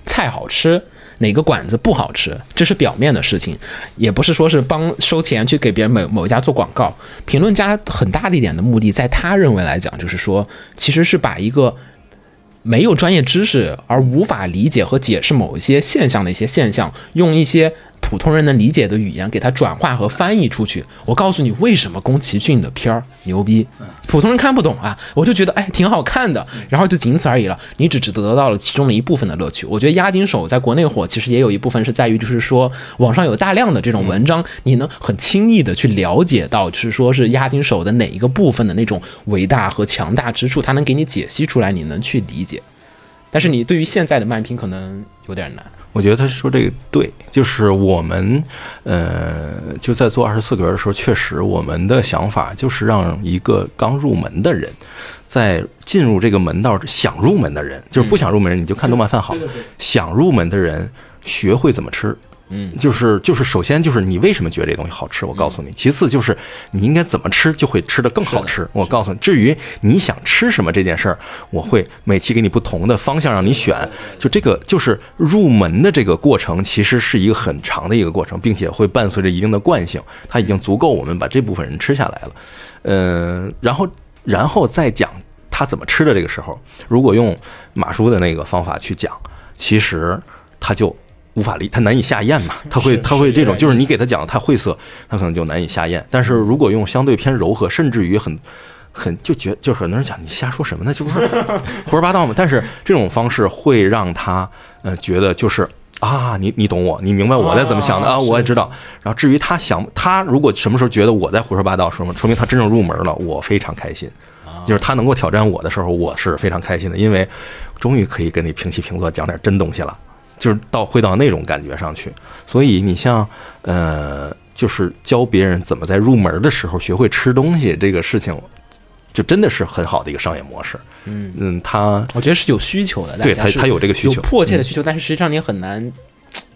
[0.06, 0.82] 菜好吃，
[1.20, 3.58] 哪个馆子不好吃，这是表面的事情，
[3.95, 6.95] 也不是说是帮收钱去给别人某某一家做广告。
[7.26, 11.76] 评论家很大的一点的目的，在他认为来讲，就是说，其实是把一个
[12.62, 17.74] 没有专业知识而无法理解和解释某一些现象的一些现象，用一些
[18.08, 20.86] 普通人能理解的语言给它转化和翻译出去。
[21.06, 23.66] 我告诉你，为什么宫崎骏的片儿牛逼，
[24.08, 27.60] 普通人看不懂啊，我就觉得哎挺好看的，然后就仅此而已了。
[27.78, 29.66] 你只只得到了其中的一部分的乐趣。
[29.66, 42.62] 我觉得押金手在国内火，其实也有一部分是在于，就是说网上有大量的这种文章，你能很轻易的去了解到，就是说是押金手的哪一个部分的那种伟大和强大之处，它能给你解析出来，你能去理解。
[43.32, 45.66] 但是你对于现在的漫评可能有点难。
[45.96, 48.43] 我觉得他说这个对，就是我们，
[48.84, 54.70] 呃，就在做二十四格的时候，确实我们的想法就是让一个刚入门的人，
[55.26, 59.34] 在进入这个门道想入门的人，就是不想入门人你就看动漫饭好，
[59.78, 60.91] 想入门的人
[61.24, 62.14] 学会怎么吃。
[62.50, 65.72] 嗯，就是就是，首先就是你为什么觉得这东西好吃，我告诉你。
[65.72, 66.38] 其次就是
[66.72, 68.68] 你应该怎么吃，就会吃得更好吃。
[68.72, 71.18] 我告诉你，至于你想吃什么这件事儿，
[71.50, 73.76] 我会每期给你不同的方向让你选。
[74.20, 80.00] 就这个就是入门的这个过程，其实是一个很长的一个过程，并且会伴随着一定的惯性。
[80.30, 82.32] 它已经足够我们把这部分人吃下来了。
[82.84, 83.88] 嗯，然后
[84.24, 85.10] 然后再讲
[85.50, 87.36] 他怎么吃的这个时候，如果用
[87.74, 89.12] 马叔的那个方法去讲，
[89.58, 90.22] 其实
[90.60, 90.96] 他就。
[91.36, 94.78] 无法理，他难以下咽嘛，他会他会这种，就是你给他讲的太晦涩，
[95.08, 96.06] 他可能就难以下咽。
[96.10, 98.38] 但是如果用相对偏柔和，甚至于很
[98.92, 100.94] 很就觉，就很多人讲你瞎说什么呢？
[100.94, 101.28] 就不是
[101.86, 102.34] 胡说八道嘛。
[102.36, 104.50] 但是这种方式会让他
[104.82, 105.68] 呃觉得就是
[106.00, 108.72] 啊，你你懂我，你明白我在怎么想的啊，我也知道。
[109.04, 114.10] 然后至于他想，他如果什么时候觉得我在胡说八道，说说明他真正入门了，我非常开心。
[114.66, 117.28] 就是他能够挑战我的时候，我是非常开心的，因为
[117.80, 119.96] 终于可以跟你平起平坐讲点真东西了。
[120.38, 122.12] 就是到会到那种感觉上去，
[122.46, 123.28] 所以你像
[123.62, 128.38] 呃，就是教别人怎么在入门的时候学会吃东西这个事情，
[129.14, 130.78] 就真的是很好的一个商业模式。
[131.06, 135.92] 嗯嗯，他我觉得是有需求的，对他他有这个需求，迫切的需求，但是实际上你很难，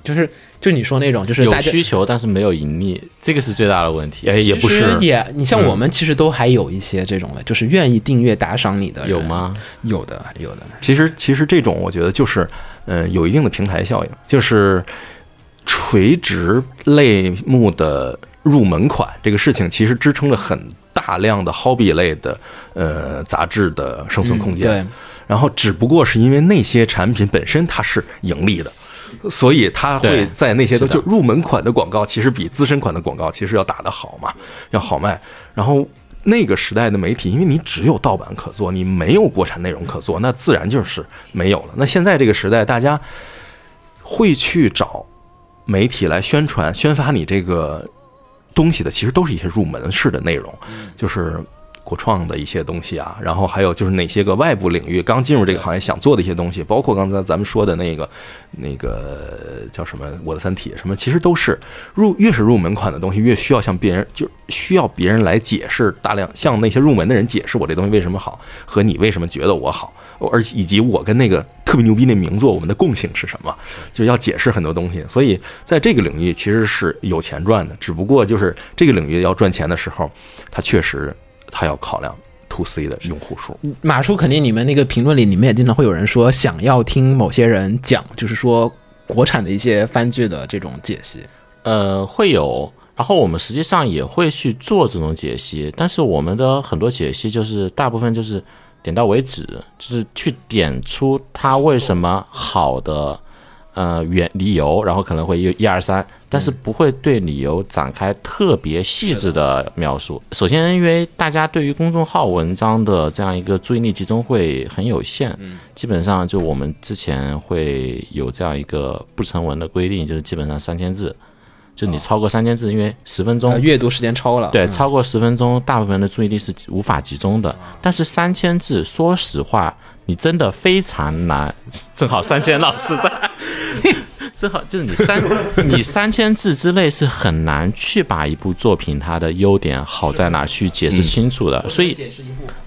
[0.04, 4.28] 就是就你说那种，就是有需求但是没有盈利，这个是最大的问题。
[4.28, 9.54] 哎，也不是，也你像我们其实都还有一些这种的，就是愿意订阅打赏你的，有吗？
[9.84, 10.64] 有的，有的。
[10.82, 12.48] 其实其实这种我觉得就是。
[12.92, 14.84] 嗯，有一定的平台效应，就是
[15.64, 20.60] 垂直类目的入门款这个事情，其实支撑了很
[20.92, 22.36] 大量的 hobby 类的
[22.74, 24.66] 呃杂志的生存空间。
[24.66, 24.86] 对，
[25.28, 28.72] 然后只不过是因为那些产品本身它是盈利的，
[29.30, 34.34] 所以它会在那些就入门款的广告，其实比资深款的广告其实要打得好嘛，
[34.72, 35.22] 要好卖。
[35.54, 35.88] 然后。
[36.30, 41.74] 那个时代的媒体，因为你只有盗版可做，你没有国产内容可做，那自然就是没有了。
[41.76, 43.00] 那现在这个时代，大家
[44.02, 45.06] 会去找
[45.66, 47.86] 媒体来宣传、宣发你这个
[48.54, 50.58] 东西的，其实都是一些入门式的内容，
[50.96, 51.44] 就是。
[51.90, 58.08] 国创的一些东西啊，然后还有就是哪些个外部领域刚进入这个行业想做的一些东西，包括刚才咱们说的那个
[58.52, 61.60] 那个叫什么《我的三体》什么，其实都是
[61.96, 69.92] 入越是入门款的东西，越需要向别人就需要别人来解释大量向那些入门的人解释我这东西为什么好，和你为什么觉得我好，
[70.32, 73.56] 而以及我跟那个特别牛逼那名作我们的共性是什么，
[73.92, 75.04] 就要解释很多东西。
[75.10, 80.12] 所以在这个领域其实是有钱赚的，只不过就是这个领域要赚钱的时候，
[80.52, 81.16] 它确实
[81.52, 82.16] 它要考量
[82.48, 83.58] to C 的用户数。
[83.82, 88.72] 马叔肯定你们那个评论里，你们也经常会有人说想要听某些人讲，就是说
[89.08, 91.20] 国产的一些番剧的这种解析。
[91.64, 92.72] 呃，会有。
[92.96, 98.44] 然后我们实际上也会去做这种解析，但是我们的很多解析就是大部分就是
[98.84, 99.44] 点到为止，
[99.78, 103.18] 就是去点出它为什么好的
[103.74, 110.22] 呃原理由，然后可能会有一二三，但是不会对理由展开特别细致的描述。
[110.32, 115.38] 首先，因为大家对于公众号文章的这样一个注意力集中会很有限，
[115.76, 121.16] 基本上就我们之前会有这样一个不成文的规定，就是基本上三千字。
[121.76, 127.56] 就你超过三千字，因为十分钟呃阅读时间超了，对，嗯超过十分钟，大部分人的注意力是无法集中的。
[127.82, 129.74] 但是三千字，说实话，
[130.06, 131.56] 你真的非常难。
[131.96, 133.10] 正好三千老师在，
[134.40, 135.22] 正好就是你三
[135.68, 141.98] 你三千字之内是很难去把一部作品它的优点好在哪去解释清楚的，所以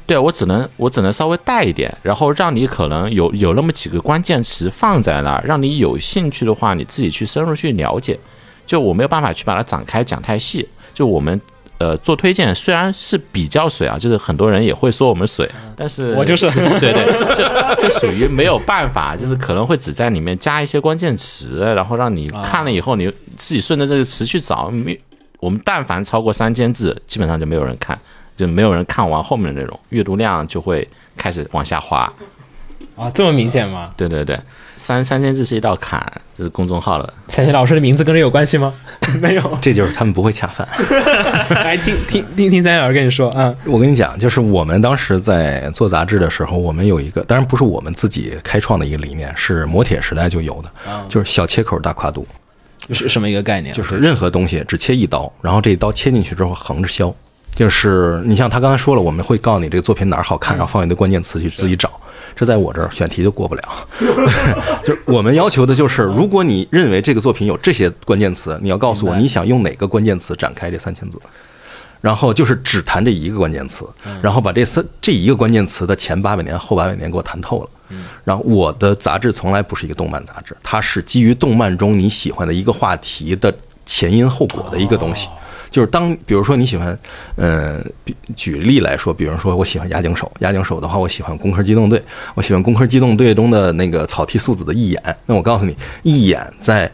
[0.07, 8.19] 对我只能我只能稍微带一点，然后让你可能有有那么几个关键词放在那儿，让你有兴趣的话，你自己去深入去了解。
[8.67, 10.69] 就我没有办法去把它展开讲太细。
[10.95, 11.41] 就我们
[11.83, 16.49] 呃做推荐虽然是比较水啊，就是很多人也会说我们水，但是我就是
[16.79, 24.71] 对对，就就属于没有办法，就是可能会只在里面加一些关键词，然后让你看了以后你自己顺着这个词去找。
[24.71, 24.99] 没
[25.41, 27.99] 我们但凡超过三千字，基本上就没有人看，
[28.37, 32.13] 就没有人看完后面的内容，阅读量就会开始往下滑。
[32.95, 33.91] 啊，这么明显吗？
[33.97, 34.39] 对对对，
[34.77, 36.01] 三三千字是一道坎，
[36.37, 37.15] 这是公众号了。
[37.29, 38.73] 三千老师的名字跟这有关系吗？
[39.21, 39.59] 没有。
[39.61, 40.67] 这就是他们不会恰饭。
[41.65, 50.71] 来听听听听三千老师跟你说啊，我跟你讲，就是我们当时在做杂志的时候，我们有一个，当然不是我们自己开创的一个理念，是磨铁时代就有的，
[51.09, 52.27] 就是小切口大跨度，
[52.91, 53.75] 是什么一个概念？
[53.75, 57.15] 就是任何东西只切一刀，然后这一刀切进去之后横着削。
[57.55, 61.91] 就是你像他刚才说了，我们会告诉你这个作品哪儿好看，然后放一堆关键词去自己找。
[62.35, 63.63] 这在我这儿选题就过不了。
[64.85, 71.21] 就我们要求的就是，如果你认为这个作品有这些关键词，你要告诉我你想用哪个关键词展开这三千字。
[72.01, 73.87] 然后就是只谈这一个关键词，
[74.21, 77.71] 然后把这三这一个关键词的前八百年、后八百年给我谈透了。
[78.25, 83.55] 然后我的杂志从来不是一个动漫杂志，它是基于动漫中你喜欢的一个话题的
[83.87, 85.29] 前因后果的一个东西。
[85.73, 86.97] 就是当比如说你喜欢，
[87.37, 91.99] 呃，比举例来说，比如说我喜欢押井守，押井守的话，我喜欢《工科机动队》，
[92.35, 95.17] 我喜欢《工科机动队》中的那个草剃素子的义眼。
[95.25, 96.93] 那我告诉你，义眼在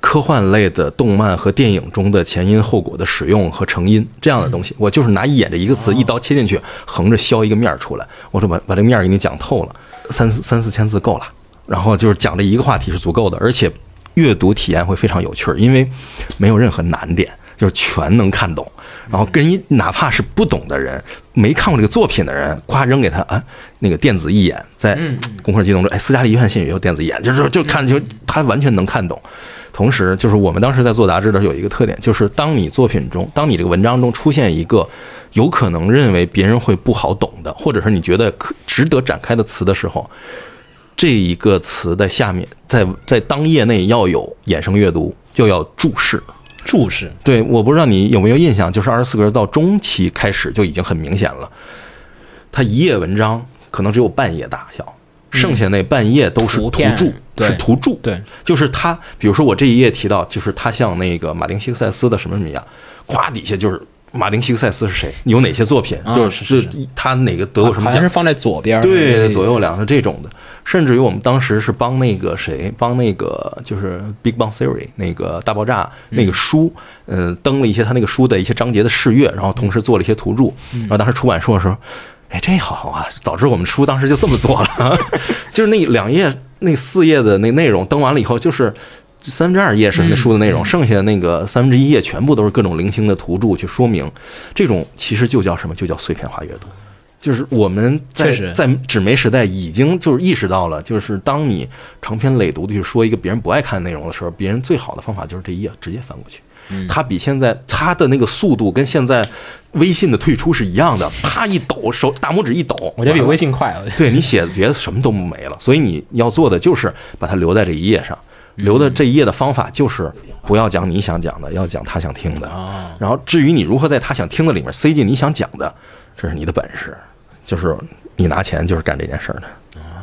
[0.00, 9.74] 科幻类的动漫和电影中的前因后果的使用和成因这样的东西，我就是拿“义眼”这一个词一刀切进去，横着削一个面儿出来，我说把把这个面儿给你讲透了，
[10.10, 11.24] 三四三四千字够了，
[11.66, 13.72] 然后就是讲这一个话题是足够的，而且
[14.14, 15.88] 阅读体验会非常有趣儿，因为
[16.36, 17.32] 没有任何难点。
[17.64, 18.70] 就是全能看懂，
[19.10, 23.42] 然后跟一哪怕是不懂的人、没看过这个作品的人，夸扔给他啊，
[23.78, 24.94] 那个电子一眼在
[25.42, 29.18] 《攻壳机动中》，哎，斯嘉丽·约翰逊也有电子一眼，就是就看就他完全能看懂。
[29.72, 34.86] 同时，就是我们当时在做杂志的时候有一个特点，就是当你作品中，当你这个文章中出现一个
[35.32, 40.10] 有可能认为别人会不好懂的，或者是你觉得可值得展开的词的时候，
[40.94, 46.22] 这一个词的下面，在在当页内要有衍生阅读，就要注释。
[46.64, 51.50] 注释对，我不知道你有没有印象，就是二十四格到中期开始就已经很明显了，
[52.50, 54.96] 它一页文章可能只有半页大小，
[55.30, 57.48] 剩下那半页都是图注，对。
[57.48, 62.64] 是图注，对，就是他，比如说我这一页提到，就是他像那个马丁西克塞斯的什么什么一样，
[63.06, 63.80] 咵底下就是
[64.14, 66.88] 马丁希克塞斯是谁，有哪些作品，啊就是是是是。
[66.94, 68.00] 他哪个得过什么奖？
[68.00, 70.30] 是，放在左边，对，左右两个这种的，
[70.64, 76.72] 甚至于我们当时是帮那个谁，帮那个就是《Big Bang Theory》那个大爆炸那个书，
[77.06, 81.76] 嗯、登了一些他那个书的一些章节的试阅，然后同时做了一些图注，然后当时出版社说。
[82.30, 83.06] 哎，这好啊！
[83.22, 84.98] 早知我们书当时就这么做了，
[85.52, 88.74] 就是那两页、那四页的那内容登完了以后，就是
[89.24, 94.10] 三分之二页是那书的内容，剩下的那个三分之一页全部都是各种零星的图注去说明。
[94.54, 95.74] 这种其实就叫什么？
[95.74, 96.66] 就叫碎片化阅读。
[97.20, 101.66] 就是我们在在纸媒时代已经就是意识到了，就是当你
[102.02, 106.42] 长篇累牍的去说一个别人不爱看的内容的时候，别人最好的方法就是这一页直接翻过去，
[106.86, 109.26] 它比现在它的那个速度跟现在
[109.72, 113.88] 微信的退出是一样的， 啪一抖，手大拇指一抖，我觉得比微信快了。
[113.96, 118.18] 对你写的别的什么都没了，所以你要做的就是把它留在这一页上。
[118.56, 120.12] 留的这一页的方法就是
[120.46, 122.48] 不要讲你想讲的，要讲他想听的。
[122.98, 125.74] 然后至于你如何在他想听的里面塞进你想讲的，
[126.16, 126.96] 这是你的本事，
[127.44, 127.76] 就是
[128.16, 129.42] 你拿钱就是干这件事儿的。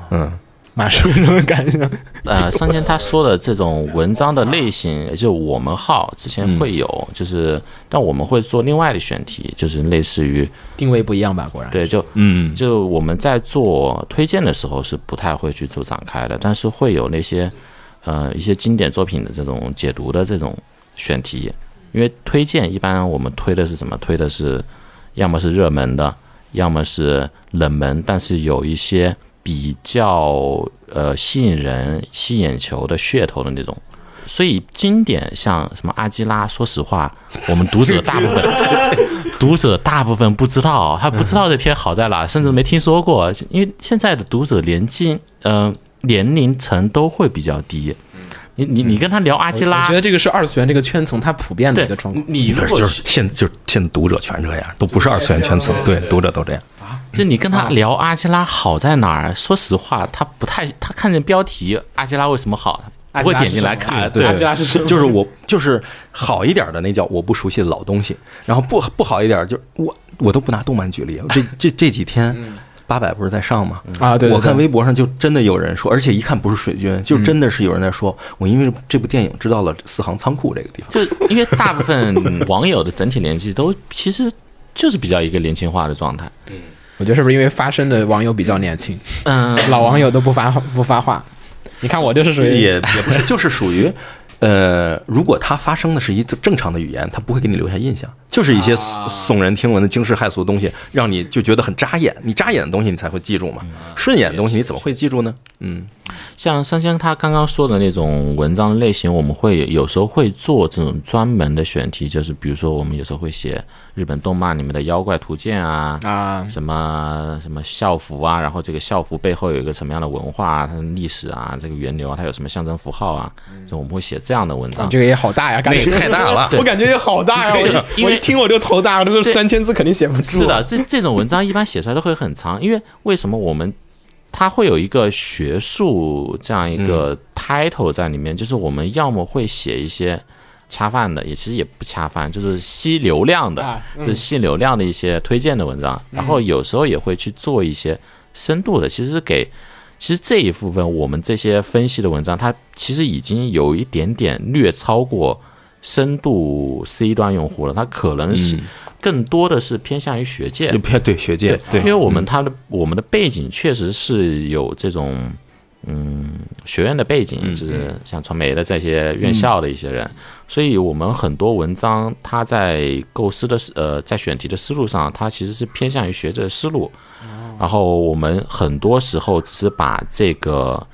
[0.10, 0.30] 嗯，
[0.74, 1.90] 马叔有什么感想？
[2.26, 10.46] 呃，上天他说的这种文章的类型，就我们号之前会有，就是但我们会做另外的选题，就是类似于
[10.76, 11.50] 定位不一样吧？
[11.54, 17.50] 果然，对，就嗯就我们在做推荐的时候是不太会去做展开的，但是会有那些
[18.04, 20.58] 呃一些经典作品的这种解读的这种
[20.96, 21.52] 选题，
[21.92, 23.98] 因为推荐一般我们推的是什么？
[23.98, 24.64] 推的是
[25.16, 26.14] 要么是热门的，
[26.54, 33.76] 要么是冷门，但是有一些比较呃吸引人、吸眼球的噱头的那种。
[34.26, 37.14] 所以经典像什么阿基拉，说实话，
[37.48, 38.44] 我们读者大部分
[39.40, 43.34] 读者大部分不知道，他不知道这篇好在哪，甚至没听说过。
[43.50, 47.96] 因为现在的读者年纪，嗯、年龄层都会比较低。
[48.56, 52.24] 你你你跟他聊阿基拉，我觉得这个是二次元这个圈层它普遍的一个状况。
[52.28, 56.62] 你如果就是现就是现在读者全这样，都不是二次元圈层，对，读者都这样。
[57.14, 59.34] 就你跟他聊阿基拉好在哪儿？
[59.34, 62.84] 说实话，他不太，他看见标题阿基拉为什么好，
[63.14, 64.12] 他不会点进来看。
[64.12, 68.16] 对阿基拉是什么就是我就是好一点的那叫我不熟悉的老东西，
[68.46, 72.36] 然后不不好一点就我我都不拿动漫举例，这这这几天
[72.92, 73.80] 八百不是在上吗？
[74.02, 80.90] 啊，对，对我看微博上就真的有人说，而且一看不是水军，就真的是有人在说，我因为这部电影知道了四行仓库这个地方。
[80.90, 84.30] 就因为大部分网友的整体年纪都其实
[84.76, 86.30] 就是比较一个年轻化的状态。
[86.98, 91.24] 我觉得是不是因为发声的网友比较年轻，嗯，老网友都不发不发话？
[91.80, 93.90] 你看我就是属于也也不是，就是属于，
[94.42, 102.16] 呃，如果它发生的是一个正常的语言，它不会给你留下印象，就是一些耸耸人听闻的惊世骇俗的东西，让你就觉得很扎眼。
[102.24, 103.62] 你扎眼的东西，你才会记住嘛。
[103.96, 105.34] 顺眼的东西，你怎么会记住呢？
[105.60, 105.86] 嗯，
[106.36, 113.64] 像三香他刚刚说的那种文章类型，我们会有时候会做这种专门的选题，就是比如说我们有时候会写
[113.94, 123.32] 日本动漫里面的妖怪图鉴啊，啊，什么什么校服啊，然后这个校服背后有一个什么样的文化啊，它的历史啊，这个源流啊，它有什么象征符号啊，
[123.68, 124.90] 就我们会写这样的文章。
[124.90, 130.24] 这个也好大呀，感觉太大了 我感觉也好大呀，我因为我一听我就头大，这个对三千字肯定写不住。
[130.24, 133.74] 是的，，这这种文章一般写出来都会很长，因为为什么我们
[134.32, 140.22] 它会有一个学术这样一个 title 在里面，就是我们要么会写一些
[140.70, 148.00] 恰饭的，也其实也不恰饭，就是吸流量的，啊嗯就是吸流量的一些推荐的文章，然后有时候也会去做一些
[148.34, 149.50] 深度的，其实是给。
[150.02, 155.40] 其实这一部分我们这些分析的文章，它其实已经有一点点略超过
[155.84, 158.58] 深度 C 端用户了，它可能是
[159.00, 160.72] 更多的是偏向于学界。
[160.72, 165.32] 就，偏对学界对，因为我们它的我们的背景确实是有这种
[165.88, 170.10] 嗯学院的背景，就是像传媒的这些院校的一些人，
[170.48, 176.92] 所以我们很多文章它在构思的思呃在选题的思路上，它其实是偏向于学者思路，
[177.60, 180.86] 然后我们很多时候只是把这个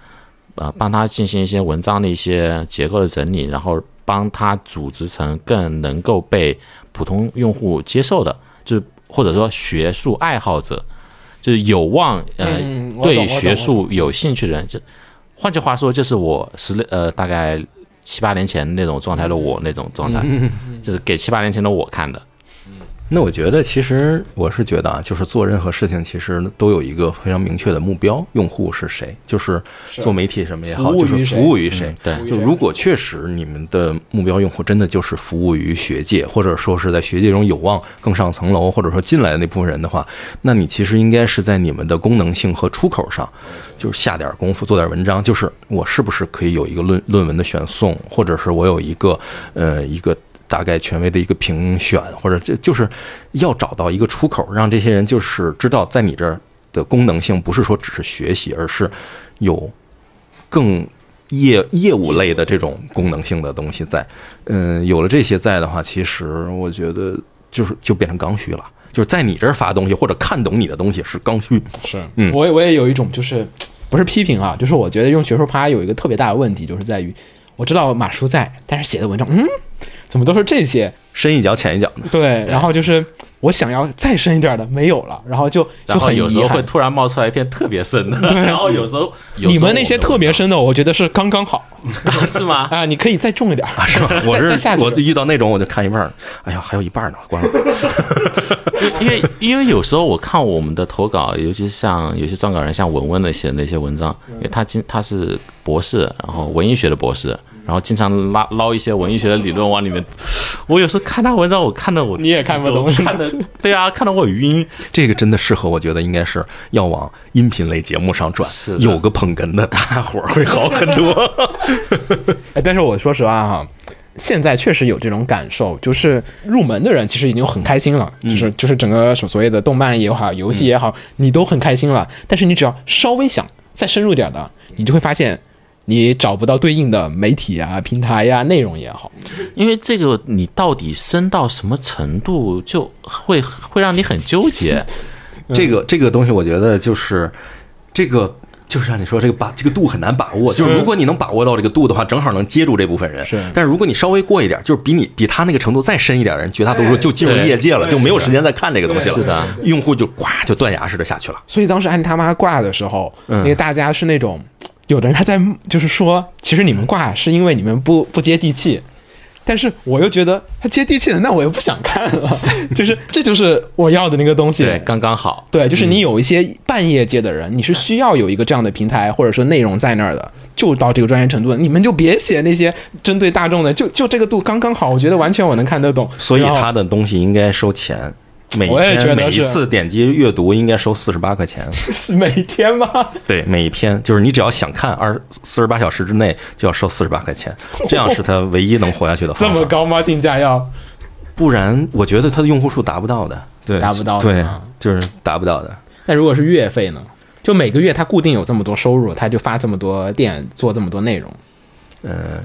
[0.56, 6.58] 呃帮他进行一些文章的一些结构的整理，然后帮他组织成更能够被
[6.94, 8.34] 普通用户接受的，
[8.64, 10.84] 就是或者说学术爱好者，
[11.48, 14.78] 就是有望呃、嗯对学术有兴趣的人，就
[15.34, 17.58] 换句话说，就是我十六呃大概
[18.04, 20.22] 七八年前那种状态的我那种状态，
[20.82, 22.22] 就是给七八年前的我看的。
[23.10, 31.96] 那我觉得，其实我是觉得啊，就是做任何事情，其实都有一个非常明确的目标，用户是谁，就是做媒体什么也好，就是服务于谁。
[32.04, 40.06] 对就如果确实你们的目标用户真的就是服务于学界，或者说是在学界中有望更上层楼，或者说进来的那部分人的话，
[40.42, 43.28] 那你其实应该是在你们的功能性和出口上，
[43.78, 45.24] 就是下点功夫，做点文章。
[45.24, 49.18] 就是我是不是可以有一个论论文的选送，或者是我有一个
[49.54, 50.14] 呃一个。
[50.48, 52.88] 大概权威的一个评选，或者这就是
[53.34, 56.40] 要找到一个出口，让这些人就是知道在你这儿
[56.74, 58.90] 的功能性不是说只是学习，而是
[59.40, 59.72] 有
[60.50, 60.88] 更
[61.30, 64.06] 业业务类的这种功能性的东西在。
[64.46, 67.18] 嗯，有了这些在的话，其实我觉得
[67.52, 68.64] 就是就变成刚需了。
[68.94, 73.46] 就是在你这儿发东西或者看懂你的东西是刚需，是，嗯我也我也有一种就是
[73.90, 77.14] 不是批评啊，就是我觉得用学术趴有一个特别大的问题，就是在于
[77.56, 79.46] 我知道马叔在，但是写的文章，嗯，
[80.08, 80.94] 怎么都是这些？
[81.14, 82.04] 深一脚浅一脚的。
[82.12, 83.04] 对，然后就是
[83.40, 86.62] 我想要再深一点的没有了，然后就就然后很有时候会。
[86.62, 91.66] 突然冒出来一片特别深的， 然后有时候你们那些特别深的，我觉得是刚刚好
[92.28, 92.68] 是吗？
[92.72, 94.10] 啊，你可以再重一点啊，是吗？
[94.26, 94.92] 我再再下是我。
[94.92, 96.14] 遇到那种我就看一半儿，
[96.44, 97.50] 哎呀，还有一半儿呢，关了。
[99.00, 107.38] 因为因为有时候我看我们的投稿，尤其像有些撰稿人像文文的写的那些文章，因为他经他是博士，然后文艺学的博士，
[107.68, 110.04] 然后经常拉捞一些文艺学的理论往里面。
[110.68, 113.32] 我有时候看他文章，我看的我你也看不懂 看的
[113.62, 114.66] 对啊，看得我晕。
[114.92, 121.14] 这个真的适合，我觉得应该是要往音频类节目上转是，有个捧哏的，大伙儿会好很多。
[122.56, 123.68] 哎，但是我说实话哈，
[124.16, 132.08] 现在确实有这种感受，就是入门的人其实已经很开心了，就是就是整个所所谓的动漫也好，游戏也好，你都很开心了。
[132.28, 135.40] 但是你只要稍微想再深入点的，你就会发现
[135.90, 139.12] 你找不到对应的媒体啊、平台呀、内容也好。
[139.56, 144.86] 因为这个你到底深到什么程度，就会会让你很纠结。
[145.54, 147.32] 这个这个东西，我觉得就是
[147.92, 148.38] 这个。
[148.70, 153.26] 就是像你说这个把这个度很难把握，就是如果你能把握到这个度的话，正好能接住这部分人。
[153.26, 159.16] 是但是如果你稍微过一点，就是比你比他那个程度再深一点的人，绝大多数就进入业界了，就没有时间再看这个东西了。
[159.16, 161.42] 是的，用户就呱就断崖式的下去了。
[161.48, 164.38] 所以当时安妮他妈挂的时候，嗯那个大家是那种，
[164.88, 165.40] 有的人他在
[165.70, 168.82] 就是说，其实你们挂是因为你们不不接地气。
[169.50, 172.38] 但是我又觉得他接地气了，那我又不想看了，
[172.76, 174.62] 就是这就是我要的那个东西。
[174.64, 175.48] 对，刚刚好。
[175.50, 186.10] 对，就是你有一些半业界的人，你是需要有一个这样的平台或者说内容在那儿的，就到这个专业程度的，你们就别写那些针对大众的，就就这个度刚刚好，我觉得完全我能看得懂。
[186.18, 188.14] 所以他的东西应该收钱，
[188.56, 191.68] 每天每一次点击阅读应该收四十八块钱。
[191.74, 193.10] 是每天吗？
[193.28, 197.56] 对，每一篇就是你只要想看二四十八小时之内就要收四十八块钱，
[197.90, 199.60] 这样是他唯一能活下去的这方法。
[199.60, 200.02] 么高吗？
[200.02, 200.66] 定价要？
[201.36, 205.78] 不然我觉得他的用户数达不到的，对，达不到的对啊，就是达不到的。
[206.06, 207.02] 那如果是月费呢？
[207.44, 211.32] 就每个月他固定有这么多收入，他就发这么多店，做这么多内容。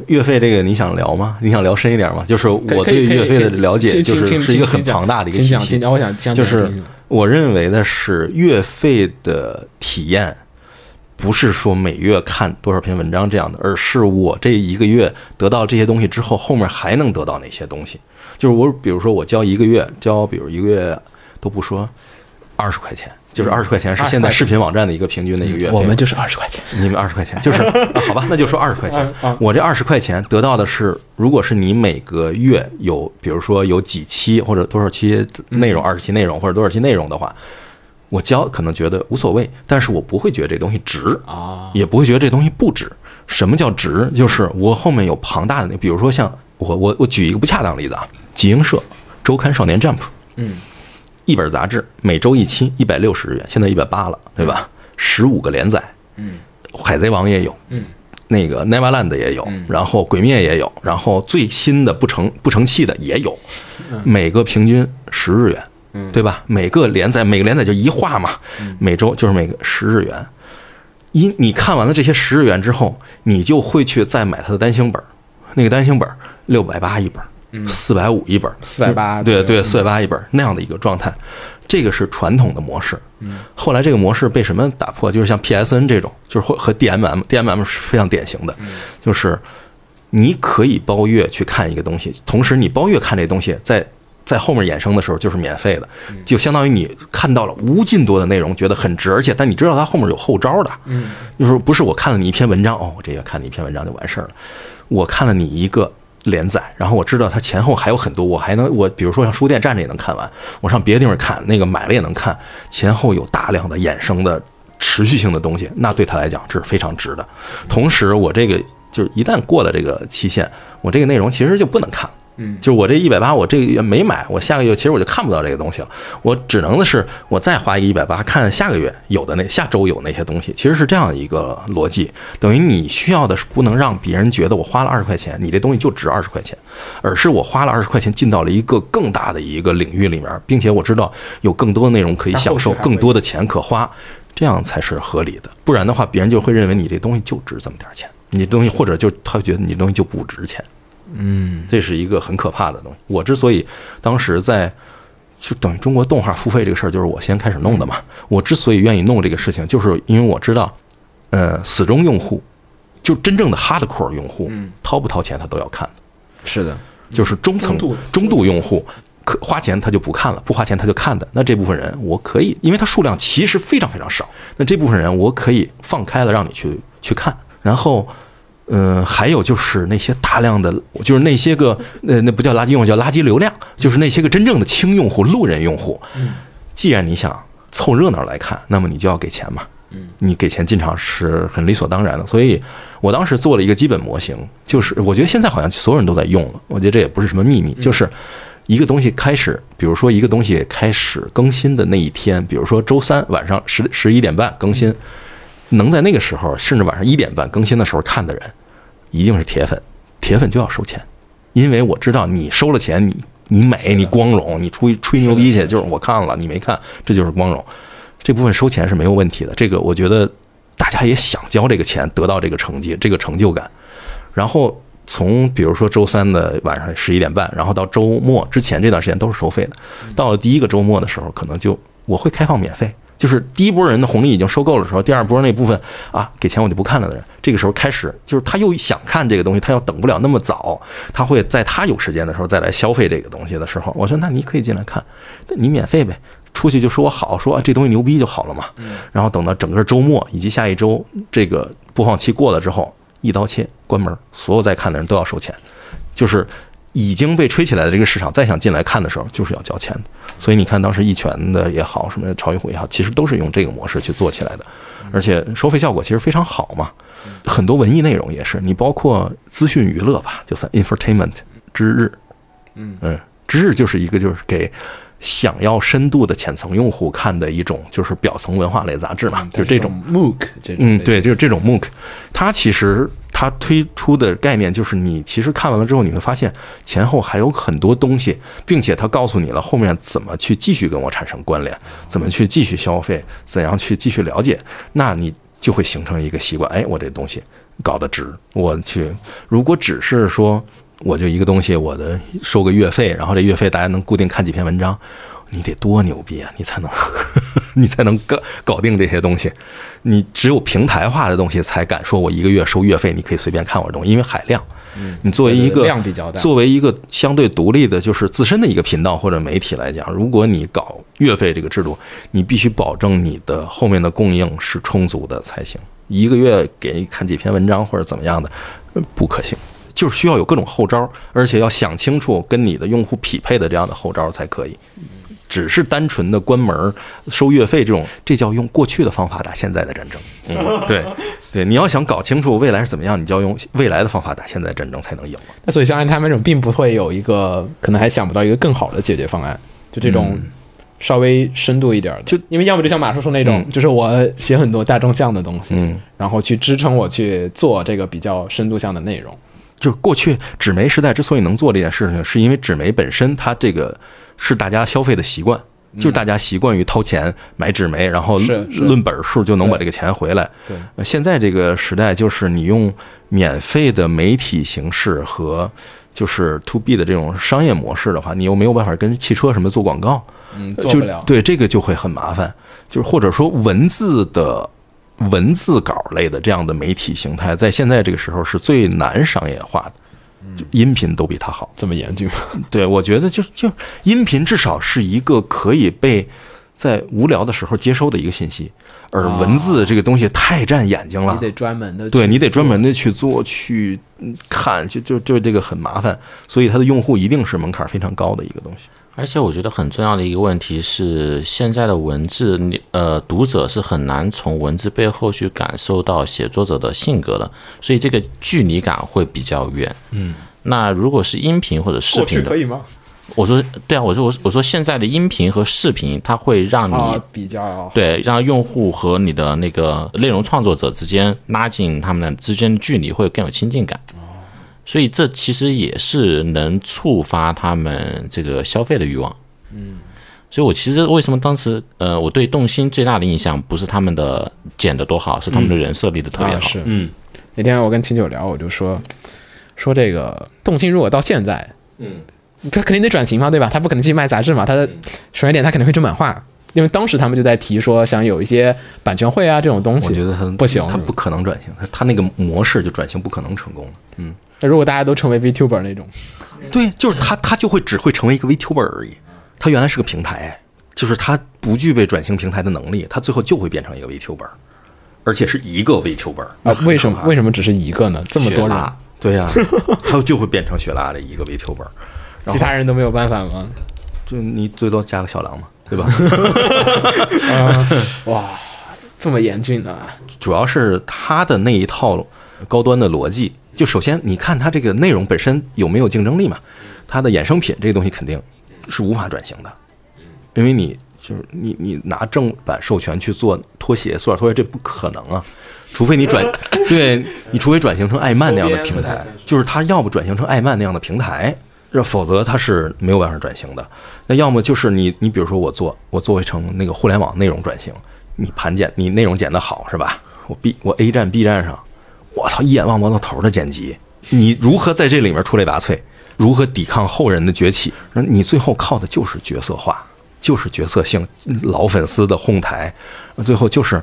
[0.07, 1.39] 月费这个你想聊吗？
[1.41, 2.24] 你想聊深一点吗？
[2.27, 5.81] 就是我对月费的了解，就是是一个很庞大的一个体系讲。
[5.81, 6.70] 讲，我想想就是
[7.09, 10.35] 我认为的是月费的体验，
[11.16, 18.01] 不是说每月看多少篇文章这样的，而是我这一个月得到这些东西之后，后面还能得到哪些东西。
[18.39, 20.99] 就是我比如说我交一个月，交比如一个月
[21.41, 21.89] 都不说
[22.57, 25.75] 二十块钱，就是二十块钱是现在视频网站的一个平均的一个月费。
[25.75, 26.63] 我们就是二十块钱。
[26.73, 27.73] 你们二十块钱，就是、啊
[28.07, 29.13] 好吧， 那就说二十块钱。
[29.39, 37.35] 我这二十块钱得到的是，如果是你每个月有，比如说有几期或者多少期内容，二十期内容或者多少期内容的话，
[38.09, 42.91] 我交可能觉得无所谓，但是我不会觉得这东西值啊，也不会觉得这东西不值。
[43.27, 44.11] 什么叫值？
[44.15, 48.83] 就是我后面有庞大的那，比如说像我我我举一个不恰当的例子啊，集英社
[49.25, 49.99] 周刊少年 Jump，
[50.37, 50.57] 嗯，
[51.24, 54.69] 一本杂志每周一期，一百六十日元，现在一百八了，对吧？
[54.97, 55.82] 十五个连载，
[56.16, 56.39] 嗯，
[56.74, 57.85] 海贼王也有，嗯，
[58.28, 63.36] 那个 Neverland 也有，然后鬼灭也有，然后最新的不成不成器的也有，
[64.05, 66.43] 每个平均十日元，对吧？
[66.47, 68.31] 每个连载每个连载就一话嘛，
[68.78, 70.27] 每周就是每个十日元。
[71.12, 75.03] 一你看完了这些十日元之后，你就会去再买它的单行本，
[75.55, 76.09] 那个单行本
[76.47, 77.28] 六百八一本儿，
[77.69, 79.65] 四百五一本四百八对对，嗯。
[79.65, 81.12] 四百八一本那样的一个状态，
[81.66, 82.99] 这个是传统的模式。
[83.55, 85.11] 后来这个模式被什么打破？
[85.12, 88.57] 就是像 PSN 这种，就是或和 DMM，DMM 是非常典型的，
[89.01, 89.39] 就是
[90.11, 93.87] 你可以包月去看一个东西，同时你包月看这东西，在
[94.24, 95.89] 在后面衍生的时候就是免费的，
[96.24, 104.31] 就相当于你看到了无尽多的内容，觉得很值，而且但你知道它后面有后招的，嗯，就是不是我看了你一篇文章，哦，我这个看你一篇文章就完事儿了，
[104.89, 105.93] 我看了你一个
[106.24, 110.31] 连载，然后我知道它前后还有很多，我还能我比如说像书店站着也能看完，
[110.61, 112.39] 我上别的地方看，那个买了也能看，
[112.70, 114.40] 前后有大量的衍生的
[114.78, 117.27] 持续性的东西，那对他来讲这是非常值的。
[117.69, 118.57] 同时，我这个
[118.90, 120.51] 就是一旦过了这个期限，
[120.81, 122.15] 我这个内容其实就不能看了。
[122.37, 125.89] 嗯，就是我这一百八，我这个月没买，我下个月其实我就看不到这个东西了。
[126.23, 132.11] 我只能的是，我再花一个一百八，看下个月有的那下周有那些东西，其实是这样一个逻辑。
[132.41, 136.57] 等于你需要的是不能让别人觉得我花了二十块钱，你这东西就值二十块钱，
[137.03, 143.89] 而是我花了二十块钱进到了一个更大的一个领域里面，并且我知道有更多的内容可以享受，更多的钱可花，
[144.35, 145.51] 这样才是合理的。
[145.65, 150.65] 不然的话，别人就会认为你这东西就值这么点钱，你东西或者就他觉得你东西就不值钱。
[151.14, 152.98] 嗯，这是一个很可怕的东西。
[153.06, 153.66] 我之所以
[154.01, 154.72] 当时在
[155.39, 157.97] 就等于中国动画付费这个事儿，就是我先开始弄的嘛。
[158.28, 160.74] 我之所以愿意弄这个事情，就是因为我知道，
[161.30, 162.43] 呃，死忠用户，
[163.02, 164.51] 就真正的 hardcore 用户，
[164.82, 165.94] 掏不掏钱他都要看的。
[166.44, 166.76] 是的，
[167.10, 168.84] 就是中层中度中度用户。
[169.24, 171.26] 可花钱他就不看了，不花钱他就看的。
[171.30, 174.28] 那这部分人我可以，因为他数量其实非常非常少。
[174.56, 177.32] 那这部分人我可以放开了让你去去看。
[177.62, 178.05] 然后，
[178.68, 180.72] 嗯、还有就是那些大量的，
[181.05, 186.01] 就是那些个呃，那不叫垃圾用户，叫垃圾流量，就是那些个真正的轻用户、路人用户。
[186.74, 187.39] 既然你想
[187.70, 189.62] 凑热闹来看，那么你就要给钱嘛。
[190.20, 192.26] 你给钱进场是很理所当然的。
[192.26, 192.59] 所以
[193.02, 194.34] 我当时做了一个基本模型，
[194.64, 198.09] 就是我觉得现在好像所有人都在用了，我觉得这也不是什么秘密，就是
[198.68, 204.94] 一个东西开始，比如说一个东西开始更新的那一天，比如说周三晚上十十一点半更新，
[205.73, 208.43] 能在那个时候甚至晚上一点半更新的时候看的人，
[209.11, 209.81] 一定是铁粉，
[210.20, 211.01] 铁粉就要收钱，
[211.53, 213.16] 因为我知道你收了钱，你
[213.49, 217.65] 你美，你光荣，你出去吹牛逼去，就是我看了，你没看，这就是光荣。
[218.23, 220.31] 这部分收钱是没有问题的，这个我觉得
[220.77, 223.69] 大家也想交这个钱，得到这个成绩，这个成就感。
[224.32, 229.77] 然后从比如说周三的晚上十一点半，然后到周末之前这段时间都是收费的。
[230.15, 235.81] 到了第一个周末的时候，可能就我会开放免费，就是第一波人的红利已经收购了的时候，第二波那部分
[236.11, 240.81] 啊给钱我就不看了的人，这个时候开始就是他又想看这个东西，他要等不了那么早，
[241.15, 245.01] 他会在他有时间的时候再来消费这个东西的时候，我说那你可以进来看，
[245.47, 246.19] 那你免费呗。
[246.53, 248.65] 出去就说我好，说啊这东西牛逼就好了嘛。
[249.12, 255.55] 然后等到整个周末以及下一周这个播放期过了之后，一刀切关门，所有在看的人都要收钱，
[256.12, 256.44] 就是
[256.93, 260.01] 已经被吹起来的这个市场，再想进来看的时候，就是要交钱的。
[260.39, 264.66] 所以你看，当时一拳的也好，什么超级虎也好，其实都是用这个模式去做起来的，
[265.12, 266.90] 而且收费效果其实非常好嘛。
[267.44, 271.32] 很多文艺内容也是，你包括资讯娱乐吧，就算 infertainment
[271.73, 272.12] 之日，
[272.74, 274.70] 嗯嗯，之日就是一个就是给。
[275.20, 280.35] 想要深度的浅层用户看的一种，就是表层文化类杂志嘛，就是这种 MOOC，
[280.81, 281.85] 嗯，对，就是这种 MOOC，
[282.32, 286.53] 它其实它推出的概念就是你其实看完了之后，你会发现
[286.85, 291.77] 前后还有很多东西，并且它告诉你了后面怎么去继续跟我产生关联，
[292.07, 294.61] 怎么去继续消费，怎样去继续了解，
[294.93, 297.43] 那你就会形成一个习惯，哎，我这东西
[297.83, 299.11] 搞得值，我去，
[299.49, 300.65] 如果只是说。
[301.05, 304.97] 我就一个东西，我的收个月费，然后这月费大家能固定看几篇文章，
[305.55, 306.91] 你得多牛逼啊，你才能
[307.77, 309.53] 你才能搞搞定这些东西。
[310.03, 314.62] 你只有平台化的东西才敢说，我一个月收月费，你可以随便看我的东西，因为海量。
[315.23, 321.99] 你作为一个量比较大作为一个相对独立的，就是自身的一个频道或者媒体来讲，如果你搞月费这个制度，
[322.33, 325.81] 你必须保证你的后面的供应是充足的才行。
[326.09, 328.51] 一个月给你看几篇文章或者怎么样的，
[328.95, 329.57] 呃不可行。
[329.95, 334.77] 就是需要有各种后招，而且要想清楚跟你的用户匹配的这样的后招才可以。
[335.53, 336.74] 只是单纯的关门
[337.29, 340.19] 收月费这种，这叫用过去的方法打现在的战争。
[340.49, 340.57] 嗯，
[340.89, 341.05] 对
[341.53, 345.37] 对，你要想搞清楚未来是怎么样，你就要用未来的方法打现在的战争才能赢。
[345.66, 349.61] 那所以像他们这种，并不会有一个可能还想不到一个更好的解决方案，
[349.93, 350.41] 就这种
[350.99, 359.37] 稍微深度一点的，就因为要么就像马叔叔那种，就是我写很多大众向的东西，嗯，然后去支撑我去做这个比较深度向的内容。
[359.83, 363.93] 就是过去纸媒时代之所以能做这件事情，是因为纸媒本身它这个
[364.37, 365.61] 是大家消费的习惯，
[365.97, 370.49] 就是大家习惯于掏钱买纸媒，然后论本数就能把这个钱回来。
[370.69, 372.95] 对呃现在这个时代，就是你用
[373.29, 375.69] 免费的媒体形式和
[376.15, 380.25] 就是 to B 的这种商业模式的话，你又没有办法跟汽车什么做广告，
[380.57, 381.25] 嗯，就做不了。
[381.27, 382.55] 对这个就会很麻烦，
[382.89, 384.71] 就是或者说文字的
[385.31, 389.93] 文字稿类的这样的媒体形态，在现在这个时候是最难商业化的，
[390.57, 391.73] 就音频都比它好。
[391.77, 392.35] 这么严峻吗？
[392.70, 393.70] 对，我觉得就就
[394.05, 396.28] 音频至少是一个可以被
[396.74, 398.70] 在无聊的时候接收的一个信息，
[399.11, 401.40] 而文字这个东西太占眼睛了你。
[401.40, 406.19] 得专门的，对你得专门的去做去嗯看，就就就这个很麻烦，
[406.49, 408.89] 所以它的用户一定是门槛非常高的一个东西。
[409.14, 419.94] 而且我觉得很重要的一个问题是，现在的文字，你呃，读者是很难从文字背后去感受到写作者的性格的，所以这个距离感会比较远。
[420.12, 422.80] 嗯，那如果是音频或者视频的，以吗？
[423.36, 433.98] 我说对啊，我说我我说现在的音频和视频，它会让你、啊，比较对让用户和你的那个内容创作者之间拉近他们的之间的距离，会更有亲近感。
[434.85, 439.35] 所以这其实也是能触发他们这个消费的欲望。
[439.73, 439.99] 嗯，
[440.51, 446.59] 所以我其实为什么当时呃，我对动心最大的印象不是他们的剪得多好，是他们的人设立的特别好。
[446.59, 446.83] 啊是。
[446.85, 447.09] 嗯
[447.55, 448.99] 那天我跟秦九聊，我就说
[449.77, 452.23] 说这个动心如果到现在，嗯，
[452.71, 453.69] 他肯定得转型嘛，对吧？
[453.71, 454.87] 他不可能继续卖杂志嘛，他的
[455.35, 456.43] 首先一点他肯定会正版化，
[456.73, 463.93] 因为当时他们就在提说想有一些版权会啊这种东西，我觉得他不行他不可能转型，他他那个模式就转型不可能成功了。
[464.17, 466.09] 嗯，那如果大家都成为 VTuber 那种，
[466.70, 469.10] 对，就是他，他就会只会成为一个 VTuber 而已。
[469.59, 470.59] 他原来是个平台，
[470.94, 474.48] 就是他不具备转型平台的能力，他最后就会变成一个 VTuber，
[475.24, 478.22] 而且是一个 VTuber 啊，为什么为什什么只是一个呢？
[478.28, 479.51] 这么多人，对呀、
[480.05, 481.86] 他就会变成雪拉的一个 VTuber，
[482.47, 483.68] 其他人都没有办法吗？
[484.24, 486.06] 就你最多加个小狼嘛，对吧？
[488.26, 488.51] 哇，
[489.18, 490.06] 这么严峻的、啊，
[490.40, 492.24] 主要是他的那一套
[492.68, 496.59] 高端的逻辑，就首先你看它这个内容本身有没有竞争力嘛？
[497.06, 498.40] 它的衍生品这个东西肯定
[498.89, 499.72] 是无法转型的，
[500.55, 505.44] 因为你就是你你拿正版授权去做拖鞋，塑料拖鞋这不可能啊，
[505.93, 506.44] 除非你转，
[506.89, 511.56] 对你除非转型成爱漫那样的平台，就是它要不转型成爱漫那样的平台。
[512.02, 513.86] 否则它是没有办法转型的。
[514.26, 517.93] 那要么就是你，你比如说我做，我做为成那个互联网内容转型，
[518.34, 520.22] 你盘剪，你内容剪得好是吧？
[520.47, 521.78] 我 B 我 A 站 B 站上，
[522.35, 523.97] 我操，一眼望不到头的剪辑，
[524.31, 525.99] 你如何在这里面出类拔萃？
[526.37, 527.93] 如何抵抗后人的崛起？
[528.15, 530.05] 那你最后靠的就是角色化，
[530.41, 531.27] 就是角色性，
[531.63, 532.93] 老粉丝的哄抬，
[533.45, 534.03] 最后就是。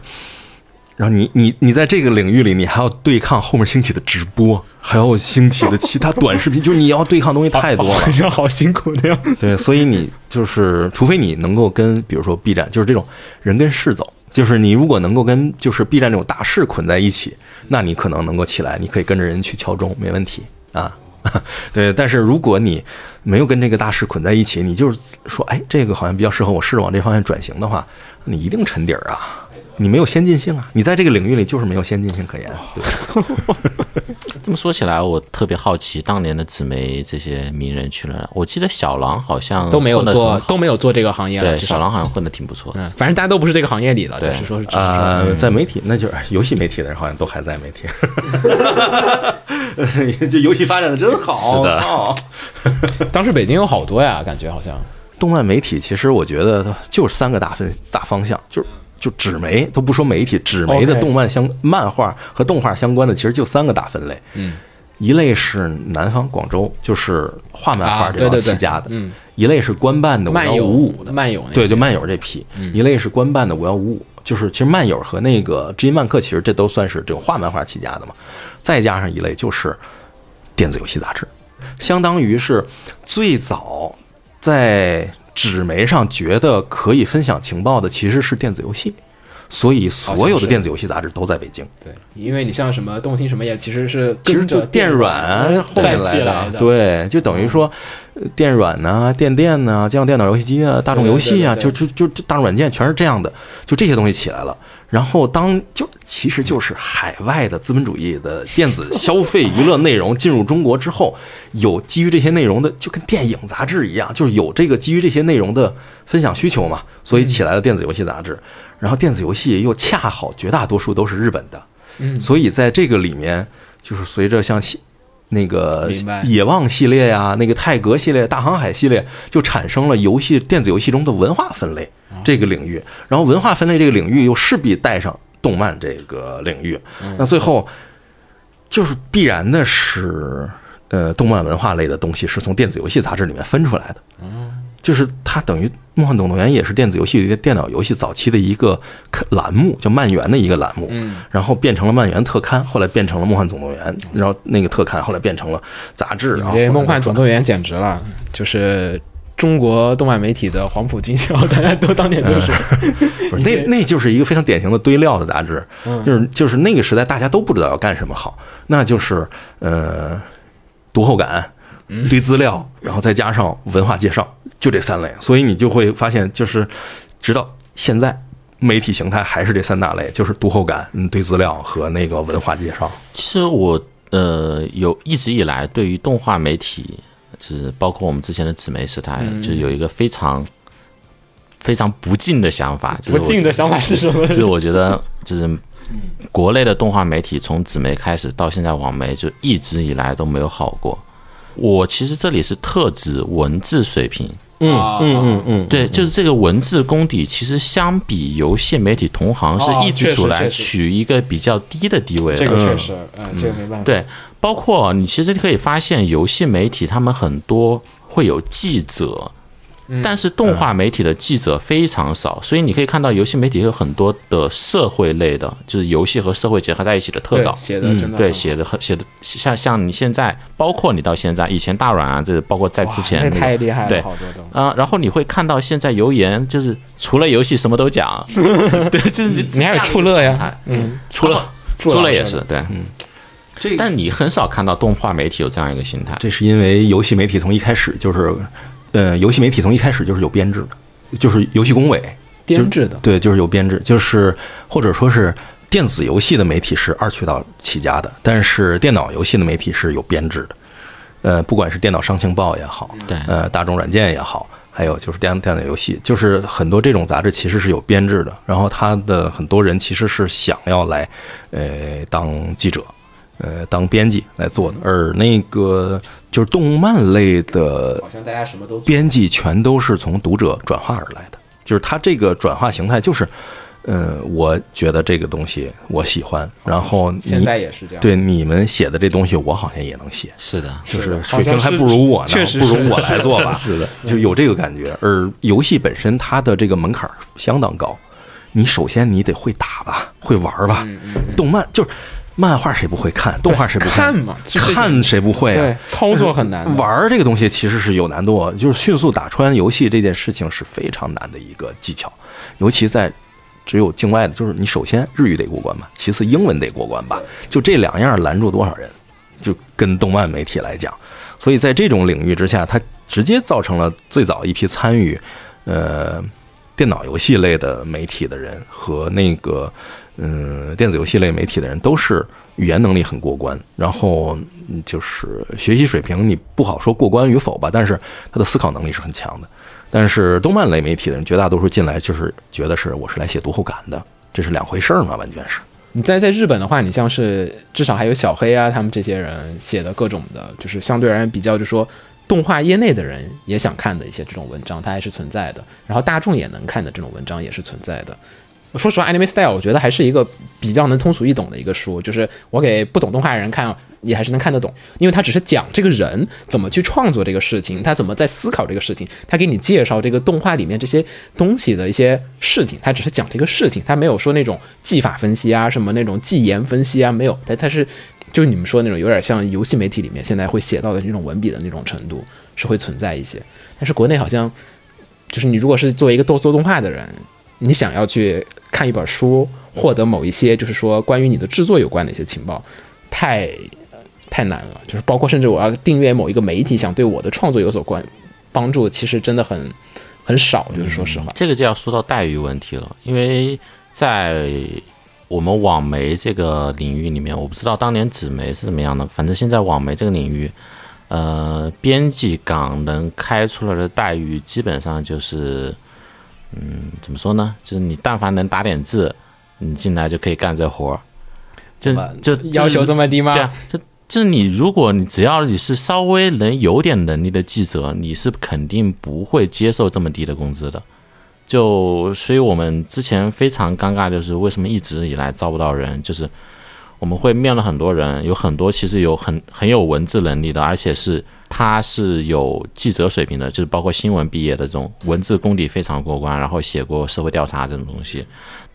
[0.95, 7.95] 然后你你你在这个领域里，你还要对抗后面兴起的直播，还要兴起的其他短视频，就是你要对抗东西太多了。
[8.01, 9.17] 好像好辛苦的样。
[9.39, 13.07] 对，所以你就是，除非你能够跟，比如说 B 站，就是这种
[13.41, 17.35] 人跟事走，就是你如果能够跟就是 B 站这种大势捆在一起，
[17.67, 20.95] 那你可能能够起来，你可以跟着人去敲钟，没问题啊。
[21.73, 22.83] 对，但是如果你
[23.23, 27.85] 没有跟这个大势捆在一起，你就是说，哎，这个好像比较适合我，试着往这方向转型的话，
[28.23, 29.47] 你一定沉底儿啊。
[29.81, 30.69] 你没有先进性啊！
[30.73, 32.83] 你在这个领域里就是没有先进性可言，对？
[34.43, 38.29] 这么说起来，我特别好奇当年的紫媒这些名人去了哪。
[38.33, 42.73] 我记得小狼好像都没有做都没有做这个行业了，对，小狼好像混的挺不错。
[42.75, 47.87] 嗯，反正大家都不是这个行业里的，对只是说是呃，在媒体，那就是游戏媒体的人好像都还在媒体，
[50.29, 51.35] 这游戏发展的真好。
[51.37, 52.15] 是的哦
[53.13, 54.77] 当时北京有好多呀，感觉好像
[55.17, 58.67] 动漫媒体其实我觉得就是三个大分大方向，就是
[58.99, 64.21] 就纸媒都不说媒体，纸媒的动漫相漫画和动画相关的，其实就三个大分类。
[64.33, 64.53] 嗯，
[64.97, 78.13] 一类是南方广州，就是画漫画这帮啊对对对起家的，嗯，一类是官办的五幺五五的，漫友对，就漫友这批，一类是官办的五幺五五，就是其实漫友和那个知音漫客，其实这都算是这种画漫画起家的嘛。
[78.61, 79.73] 再加上一类就是
[80.55, 81.25] 电子游戏杂志，
[81.79, 82.65] 相当于是
[83.05, 83.95] 最早
[84.41, 85.09] 在
[85.39, 88.93] 纸媒上觉得可以分享情报的，其实是电子游戏。
[89.51, 97.67] 所以所有的电子游戏杂志都在北京，对，因为你像什么动心什么也其实是其实就电软后再来的，，对，就等于说，
[98.13, 103.33] 呃电软呐、电电呐、家用电脑游戏机啊、大众游戏啊，对对就就就就大众软件全是这样的，
[103.65, 104.55] 就这些东西起来了。
[104.87, 111.15] 然后当就其实就是海外的资本主义的电子消费娱乐内容进入中国之后，
[111.51, 115.71] 有基于这些内容的，就跟电影杂志一样，就是有这个基于这些内容的
[116.07, 118.39] 分享需求嘛，所以起来了电子游戏杂志。
[118.79, 121.63] 然后电子游戏又恰好绝大多数都是日本的，
[121.99, 123.45] 嗯所以在这个里面，
[123.83, 124.59] 就是随着像
[125.29, 125.91] 那个
[126.23, 132.81] 野望系列呀、那个泰格系列、大航海系列，就产生了游戏电子游戏中的文化分类哦这个领域。
[133.07, 137.67] 然后文化分类这个领域又势必带上动漫这个领域，嗯那最后
[138.69, 140.49] 就是必然的是，
[140.89, 143.95] 呃，动漫文化类的东西是从电子游戏杂志里面分出来的。
[144.81, 148.79] 就是它等于《梦幻总动员》也是电子游戏的电脑游戏早期的一个
[149.31, 155.61] 栏目，叫漫园的一个栏目，嗯，然后变成了漫园特刊，后来变成了《梦幻总动员》，然后那个特刊后来变成了
[155.95, 158.01] 杂志，然后梦幻总动员》简直了，
[158.31, 158.99] 就是
[159.39, 162.51] 中国动漫媒体的黄埔军校， 大家都当年都是。
[163.31, 165.65] 不是那那就是一个非常典型的堆料的杂志，
[166.05, 168.37] 就是就是那个时代大家都不知道要干什么好，
[168.67, 169.27] 那就是
[169.59, 170.21] 呃
[170.93, 171.51] 读后感、
[172.09, 176.67] 堆资料，然后再加上文化介绍，就这三类，所以你就会发现，就是
[177.21, 178.21] 直到现在。
[178.61, 182.91] 媒体形态还是这三大类，就是读后感、嗯，堆资料和那个文化介绍。
[183.13, 186.99] 其实我呃有一直以来对于动画媒体，
[187.39, 190.45] 就是包括我们之前的纸媒时代，嗯就是有一个非常
[191.59, 194.27] 非常不敬的想法，不敬的想法是什么？
[194.27, 195.57] 就是我觉得，就是
[196.31, 200.97] 国内的动画媒体从纸媒开始到现在网媒，就一直以来都没有好过。
[201.55, 212.39] 我其实这里是特指文字水平，嗯啊嗯嗯嗯，对，就是这个文字功底，其实相比游戏媒体同行是哦一直处来确实确实取一个比较低的地位的。
[212.39, 213.83] 这个确实，嗯，这个没办法。
[213.83, 214.05] 对，
[214.39, 219.31] 包括你其实可以发现，游戏媒体他们很多会有记者
[220.03, 227.55] 但是动画媒体的记者非常少，所以你可以看到游戏媒体有很多的社会类的，就是游戏和社会结合在一起的特稿。
[227.55, 234.03] 写的真的嗯对，写的很写的像像你现在，包括你到现在，以前大软啊，这包括在之前太厉害了，对。
[234.53, 238.23] 啊、然后你会看到现在游研就是除了游戏什么都讲，
[238.91, 242.63] 对，就是你你还有触乐呀，嗯，嗯，除了除了也是对，
[243.59, 248.33] 这但你很少看到动画媒体有这样一个心态，这是因为游戏媒体从一开始就是，
[248.93, 252.01] 呃，游戏媒体从一开始就是有编制的，就是游戏工委
[252.45, 254.35] 编制的，对，就是有编制，就是
[254.67, 255.35] 或者说是
[255.69, 260.55] 电子游戏的媒体是二渠道起家的，但是电脑游戏的媒体是有编制的。
[261.21, 268.33] 呃，不管是电脑商情报也好，对呃，大众软件也好，还有就是电电脑游戏，就是很多这种杂志其实是有编制的。
[268.45, 271.07] 然后他的很多人其实是想要来，
[271.51, 272.81] 呃，当记者，
[273.39, 274.77] 呃，当编辑来做的。
[274.83, 275.99] 而那个
[276.31, 283.27] 就是动漫类的好像大家什么都编辑全都是从读者转化而来的，就是它这个转化形态就是，
[283.83, 288.01] 呃，我觉得这个东西我喜欢，然后现你在也是这样。
[288.01, 294.95] 对你们写的这东西我好像也能写，是的，就是水平还不如我呢，确实不如我来做吧， 是的，就有这个感觉。
[295.01, 297.97] 而游戏本身它的这个门槛儿相当高，
[298.51, 300.85] 你首先你得会打吧，会玩儿吧，
[301.37, 301.89] 动漫就是
[302.39, 304.37] 漫画谁不会看，动画谁不看嘛
[304.73, 305.61] 看谁不会啊？
[305.61, 306.73] 对，操作很难。
[306.77, 312.09] 玩儿这个东西其实是有难度，就是迅速打穿游戏这件事情是非常难的一个技巧，
[312.59, 313.11] 尤其在
[313.65, 318.89] 只有境外的，就是你首先日语得过关吧，其次英文得过关吧，就这两样拦住多少人，
[319.41, 320.93] 就跟动漫媒体来讲，
[321.37, 325.19] 所以在这种领域之下，它直接造成了最早一批参与
[325.65, 326.23] 呃
[326.77, 329.69] 电脑游戏类的媒体的人和那个
[330.21, 332.25] 嗯电子游戏类媒体的人都是
[332.57, 334.37] 语言能力很过关，然后
[334.85, 337.99] 就是学习水平你不好说过关与否吧，但是
[338.31, 339.47] 他的思考能力是很强的。
[339.89, 345.59] 但是动漫类媒体的人绝大多数进来就是觉得是我是来写读后感的，这是两回事儿嘛，完全是。
[345.93, 351.87] 你在在日本的话，你像是至少还有小黑啊，他们这些人写的各种的，就是相对而言比较，就说
[352.27, 355.63] 动画业内的人也想看的一些这种文章，它还是存在的。
[355.87, 358.15] 然后大众也能看的这种文章也是存在的。
[358.77, 360.25] 说实话，Anime Style 我觉得还是一个
[360.59, 371.03] 比较能通俗易懂的一个书，就是我给不懂动画的人看，也还是能看得懂，因为他只是讲这个人怎么去创作这个事情，他怎么在思考这个事情，他给你介绍这个动画里面这些
[371.35, 377.83] 东西的一些事情，他只是讲这个事情，他没有说那种技法分析啊，什么那种技言分析啊，没有，他他是
[378.31, 382.23] 就是你们说那种有点像游戏媒体里面现在会写到的那种文笔的那种程度
[382.55, 383.41] 是会存在一些，
[383.79, 384.51] 但是国内好像
[385.31, 387.11] 就是你如果是作为一个做做动画的人，
[387.59, 392.61] 你想要去看一本书，获得某一些就是说关于你的制作有关的一些情报，
[393.09, 393.49] 太
[394.29, 394.81] 太难了。
[394.87, 398.03] 就是包括甚至我要订阅某一个媒体，想对我的创作有所关
[398.51, 399.71] 帮助，其实真的很
[400.23, 400.71] 很少。
[400.75, 403.59] 就是说实话，这个就要说到待遇问题了，因为
[403.91, 404.49] 在
[405.27, 410.49] 我们网媒这个领域里面，我不知道当年纸媒是怎么样的，反正现在网媒这个领域，
[411.07, 415.75] 呃，编辑岗能开出来的待遇基本上就是，
[416.51, 417.55] 嗯，怎么说呢？
[417.63, 419.13] 就是你但凡能打点字，
[419.59, 420.99] 你进来就可以干这活儿，
[421.79, 421.93] 就
[422.35, 423.33] 就要求这么低吗？
[423.33, 430.81] 对啊，就就是你，如果你只要你是稍微能有点能力的记者，你是肯定不会接受这么低的工资的。
[431.45, 436.29] 就所以，我们之前非常尴尬，就是为什么一直以来招不到人，就是
[436.99, 448.25] 我们会面了很多人，有很多其实有很很有文字能力的，而且是他是有记者水平的，就是包括新闻毕业的这种文字功底非常过关，然后写过社会调查这种东西。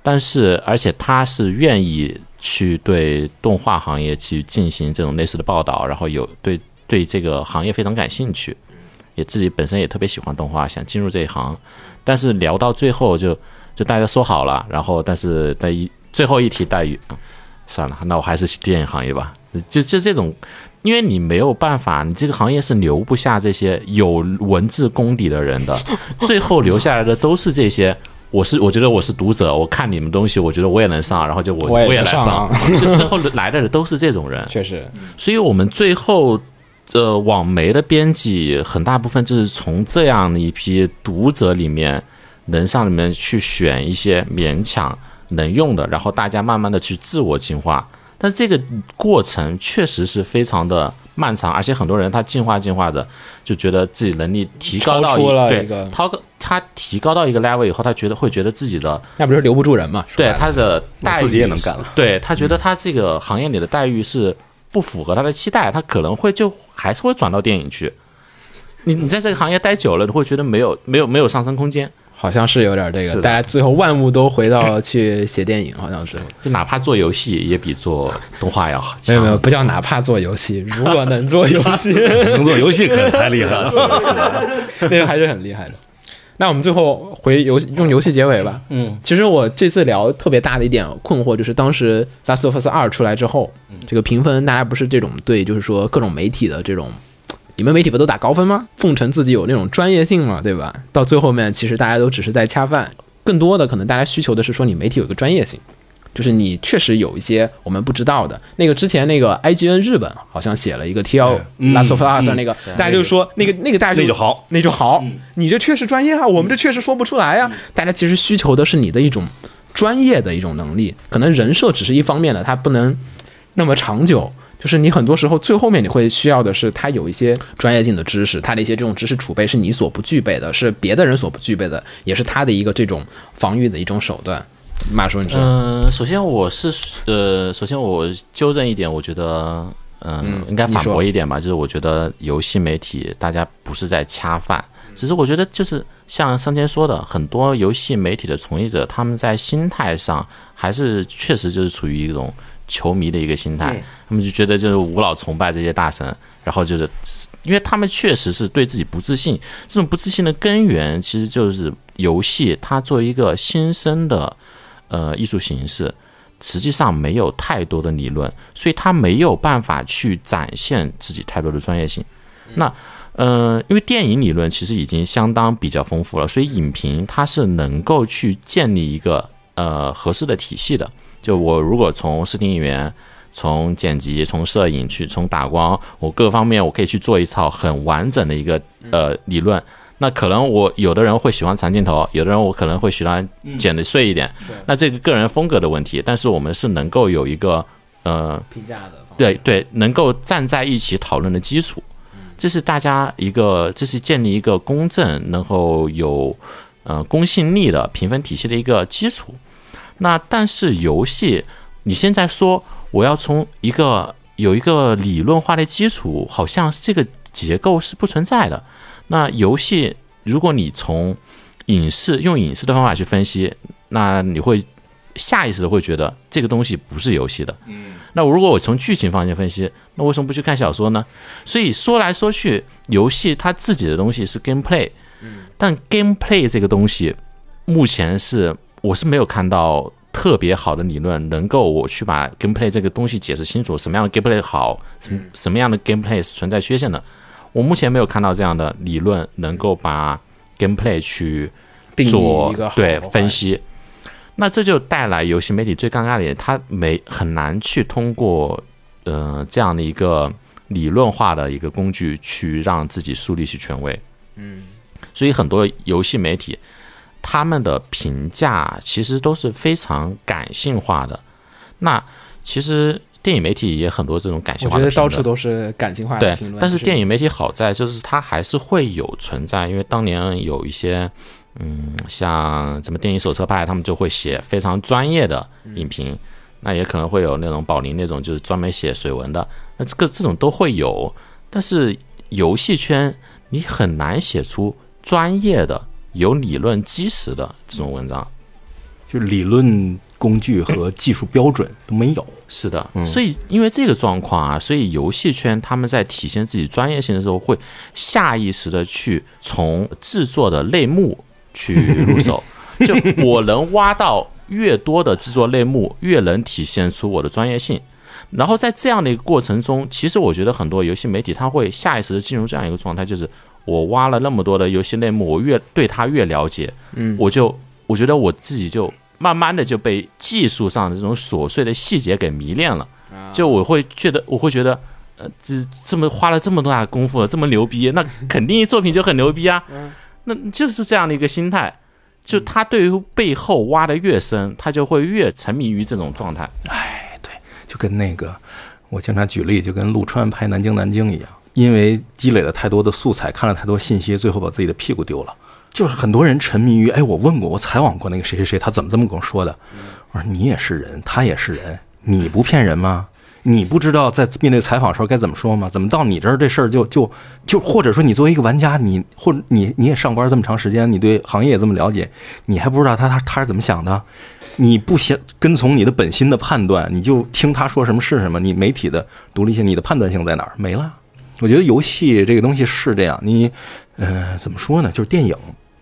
[0.03, 8.57] 但是，而且他是愿意去对动画行业去进行这种类似的报道，然后有对对这个行业非常感兴趣，
[9.15, 11.57] 也自己本身也特别喜欢动画，想进入这一行。
[12.03, 13.35] 但是聊到最后就
[13.75, 17.17] 就大家说好了，然后但是在一最后一提待遇，啊
[17.67, 19.33] 算了，那我还是去电影行业吧。
[19.69, 20.35] 就就这种，
[20.83, 25.79] 因为你没有办法，你这个行业是留不下这些有文字功底的人的，
[26.21, 27.97] 最后留下来的都是这些。
[28.31, 34.45] 我是我觉得我是读者，我看你们东西，我觉得我也能上，然后就我我也来上啊就 最后来的人都是这种人。
[34.51, 34.85] 确实，
[35.17, 36.41] 所以我们最后，
[36.95, 42.03] 呃，网媒的编辑很大部分就是从这样的一批读者里面，
[42.47, 44.99] 能上里面去选一些勉强
[45.29, 47.89] 能用的，然后大家慢慢的去自我进化。
[48.17, 48.59] 但这个
[48.97, 53.07] 过程确实是非常的漫长，而且很多人他进化进化的，
[53.45, 60.05] 就觉得自己能力提高到超出了对一个他他提高到一个 level 以后，他觉得会觉得自己的那不是留不住人嘛？
[60.17, 64.35] 对他的待遇自己也能干了对他觉得他这个行业里的待遇是
[64.71, 67.93] 不符合他的期待，他可能会就还是会转到电影去。
[68.85, 71.91] 你你在这个行业待久了，你会觉得没有没有没有上升空间。
[72.25, 78.97] 好像是有点这个，大家最后万物都回到 去写电影，好像最后就哪怕做游戏，也比做动画要好。
[79.07, 81.93] 没有没有，不叫哪怕做游戏，如果能做游戏，
[82.33, 83.71] 能做游戏可太厉害了。
[84.81, 85.75] 那个还是很厉害的。
[86.39, 88.59] 那我们最后回游戏用游戏结尾吧。
[88.71, 93.53] 嗯，其实我这次聊特别大的一点困惑就是，当时《Last of Us 二》出来之后，
[93.87, 96.91] 这个评分大家不是这种对，就是说各种媒体的这种，
[97.57, 98.67] 你们媒体不都打高分吗？
[98.77, 100.75] 奉承自己有那种专业性嘛，对吧？
[100.93, 102.91] 到最后面，其实大家都只是在恰饭，
[103.23, 105.59] 更多的可能大家需求的是说你媒体有一个专业性。
[106.15, 108.41] 就是你确实有一些我们不知道的。
[108.55, 115.05] 那个之前那个 IGN 日本好像写了一个 TL 嗯 Last of Us 嗯那个，大家就说那个那个大家那就好，那就好。
[115.35, 117.51] 你这确实专业啊，我们这确实说不出来啊。
[117.73, 119.27] 大家其实需求的是你的一种
[119.73, 122.97] 专业的一种能力，可能人设只是一方面的，它不能
[123.55, 124.33] 那么长久。
[124.65, 133.05] 就是你很多时候最后面你会需要的是他有一些专业性的知识，他的一些这种知识储备是你所不具备的，是别的人所不具备的，也是他的一个这种
[133.35, 134.43] 防御的一种手段。
[134.91, 135.39] 马叔，你说？
[135.39, 136.73] 嗯，首先我是
[137.05, 139.67] 呃，首先我纠正一点，我觉得
[140.01, 144.65] 嗯，应该反驳一点吧，就是我觉得游戏媒体大家不是在恰饭，
[144.95, 152.33] 只是我觉得就是像上天说的，很多游戏媒体的从业者，他们在心态上还是确实就是处于一种
[152.67, 156.07] 球迷的一个心态，他们就觉得就是无脑崇拜这些大神，
[156.45, 156.89] 然后就是
[157.43, 159.39] 因为他们确实是对自己不自信，
[159.69, 164.37] 这种不自信的根源其实就是游戏它作为一个新生的
[164.89, 165.95] 呃艺术形式。
[166.41, 172.05] 实际上没有太多的理论，所以它没有办法去展现自己太多的专业性。
[172.57, 172.71] 那，
[173.13, 180.91] 呃，因为电影理论其实已经相当比较丰富了，所以影评它是能够去建立一个呃合适的体系的。
[181.25, 182.93] 就我如果从视听语言、
[183.33, 188.61] 从剪辑、从摄影去从打光，我各方面我可以去做一套很完整的一个
[188.91, 189.61] 呃理论。
[189.97, 193.27] 那可能我有的人会喜欢长镜头，有的人我可能会喜欢
[193.57, 194.31] 剪的碎一点，
[194.67, 196.03] 那这个个人风格的问题。
[196.05, 197.65] 但是我们是能够有一个
[198.03, 201.83] 呃评价的对对，能够站在一起讨论的基础，
[202.37, 206.37] 这是大家一个，这是建立一个公正，然后有
[206.83, 209.35] 呃公信力的评分体系的一个基础。
[209.99, 211.45] 那但是游戏，
[211.85, 218.63] 你现在说我要从一个有一个理论化的基础，好像这个结构是不存在的。
[219.09, 221.17] 那游戏，如果你从
[221.67, 223.55] 影视用影视的方法去分析，
[223.91, 224.65] 那你会
[225.15, 227.57] 下意识的会觉得这个东西不是游戏的。
[228.15, 231.05] 那如果我从剧情方面分析，那为什么不去看小说呢？
[231.45, 234.91] 所以说来说去，游戏它自己的东西是 gameplay，
[235.57, 237.15] 但 gameplay 这个东西，
[237.65, 247.03] 目前是我是没有看到特别好的理论能够我去把 gameplay 这个东西解释清楚，什么样的 gameplay 好，什么什么样的 gameplay 是存在缺陷的，
[247.53, 250.21] 我目前没有看到这样的理论能够把
[250.59, 251.51] gameplay 去
[252.11, 253.59] 做一个对分析。
[254.37, 258.63] 那这就带来游戏媒体最尴尬的点，它没很难去通过
[259.05, 260.31] 呃这样的一个
[260.69, 263.99] 理论化的一个工具去让自己树立起权威。
[264.37, 264.65] 嗯，
[265.15, 266.59] 所以很多游戏媒体
[267.27, 271.19] 他们的评价其实都是非常感性化的。
[271.79, 272.05] 那
[272.43, 281.11] 其实电影媒体也很多这种感性化的评论，得到处都是感情化的对评论。，但是电影媒体好在就是它还是会有存在，因为当年有一些，
[281.59, 286.19] 嗯，像什么电影手册派，他们就会写非常专业的影评，
[286.61, 289.49] 那也可能会有那种宝林那种就是专门写水文的，
[289.79, 291.11] 那这个这种都会有，
[291.49, 291.97] 但是
[292.29, 293.17] 游戏圈
[293.49, 298.27] 你很难写出专业的、有理论基石的这种文章。
[299.07, 302.27] 就理论工具和技术标准都没有。
[302.49, 307.57] 是的，所以因为这个状况啊，所以游戏圈他们在体现自己专业性的时候，会
[307.95, 311.17] 下意识的去从制作的类目
[311.53, 312.43] 去入手。
[312.85, 312.93] 就
[313.25, 317.81] 我能挖到越多的制作类目，越能体现出我的专业性。
[318.31, 323.31] 然后在这样的一个过程中，其实我觉得很多游戏媒体他会下意识的进入这样一个状态，就是
[323.65, 332.87] 我挖了那么多的游戏内幕，我越对他越了解，嗯，我就我觉得我自己就慢慢的就被技术上的这种琐碎的细节给迷恋了，
[333.33, 334.81] 就我会觉得我会觉得。
[335.17, 335.55] 呃，这
[335.85, 339.63] 这么花了这么多大功夫，这么牛逼，那肯定作品就很牛逼啊。
[340.25, 341.73] 那就是这样的一个心态，
[342.25, 346.51] 就他对于背后挖的越深，他就会越沉迷于这种状态。
[346.69, 347.31] 哎，对
[347.69, 348.35] 就跟那个
[348.89, 355.35] 我经常举例，就跟陆川拍《南京南京》一样，因为积累了太多的素材，看了太多信息，最后把自己的屁股丢了。
[355.73, 359.57] 就是很多人沉迷于，哎，我问过，我采访过那个谁谁谁，他怎么这么跟我说的？
[360.13, 363.09] 我说你也是人，他也是人，你不骗人吗？
[363.47, 365.69] 你不知道在面对采访的时候该怎么说吗？
[365.69, 367.11] 怎么到你这儿这事儿就就
[367.45, 372.09] 就或者说你作为一个玩家，你或者你你也上班这么长时间，你对行业也这么了解，
[372.47, 374.01] 你还不知道他他他是怎么想的？
[374.57, 378.41] 你不先跟从你的本心的判断，你就听他说什么是什么？
[378.41, 379.05] 你媒体的
[379.35, 380.53] 独立性，你的判断性在哪儿？
[380.57, 380.95] 没了。
[381.41, 383.51] 我觉得游戏这个东西是这样，你
[383.97, 384.91] 呃怎么说呢？
[384.93, 385.37] 就是电影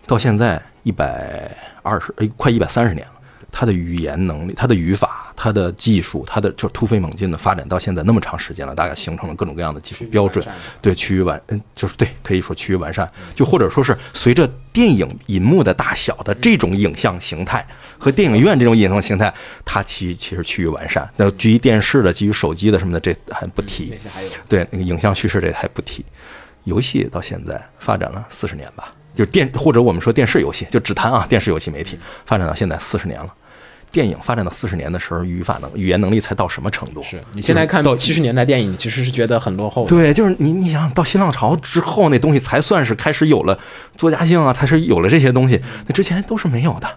[0.07, 1.49] 到现在一百
[1.81, 3.13] 二十，哎，快一百三十年了。
[3.55, 10.43] 它的语言能力、它的语法、它的技术、它的就突飞猛进的发展到现在那么长时间了，大概形成了各种各样的技术标准，
[10.81, 13.07] 对趋于完，嗯，就是对，可以说趋于完善。
[13.35, 17.65] 就或者说是随着电影银幕的大小的这种影像形态
[17.99, 19.31] 和电影院这种影像形态，
[19.63, 21.07] 它其其实趋于完善。
[21.15, 23.95] 那基于电视的、基于手机的什么的，这还不提。
[24.49, 26.03] 对那个影像叙事这还不提。
[26.63, 33.35] 游戏到现在发展了四十年吧，就电或者我们说电视游戏，就只谈啊电视游戏媒体发展到现在四十年了。
[33.93, 37.03] 电影发展到四十年的时候，语法能语言能力才到什么程度？
[37.03, 39.89] 是你现在看到七十年代电影，你其实是觉得很落后的。
[39.89, 43.57] 对，就是你你想到新浪潮之后，那东西才算是开始有了
[43.95, 46.89] 作家性啊，才是有了这些东西，那之前都是没有的。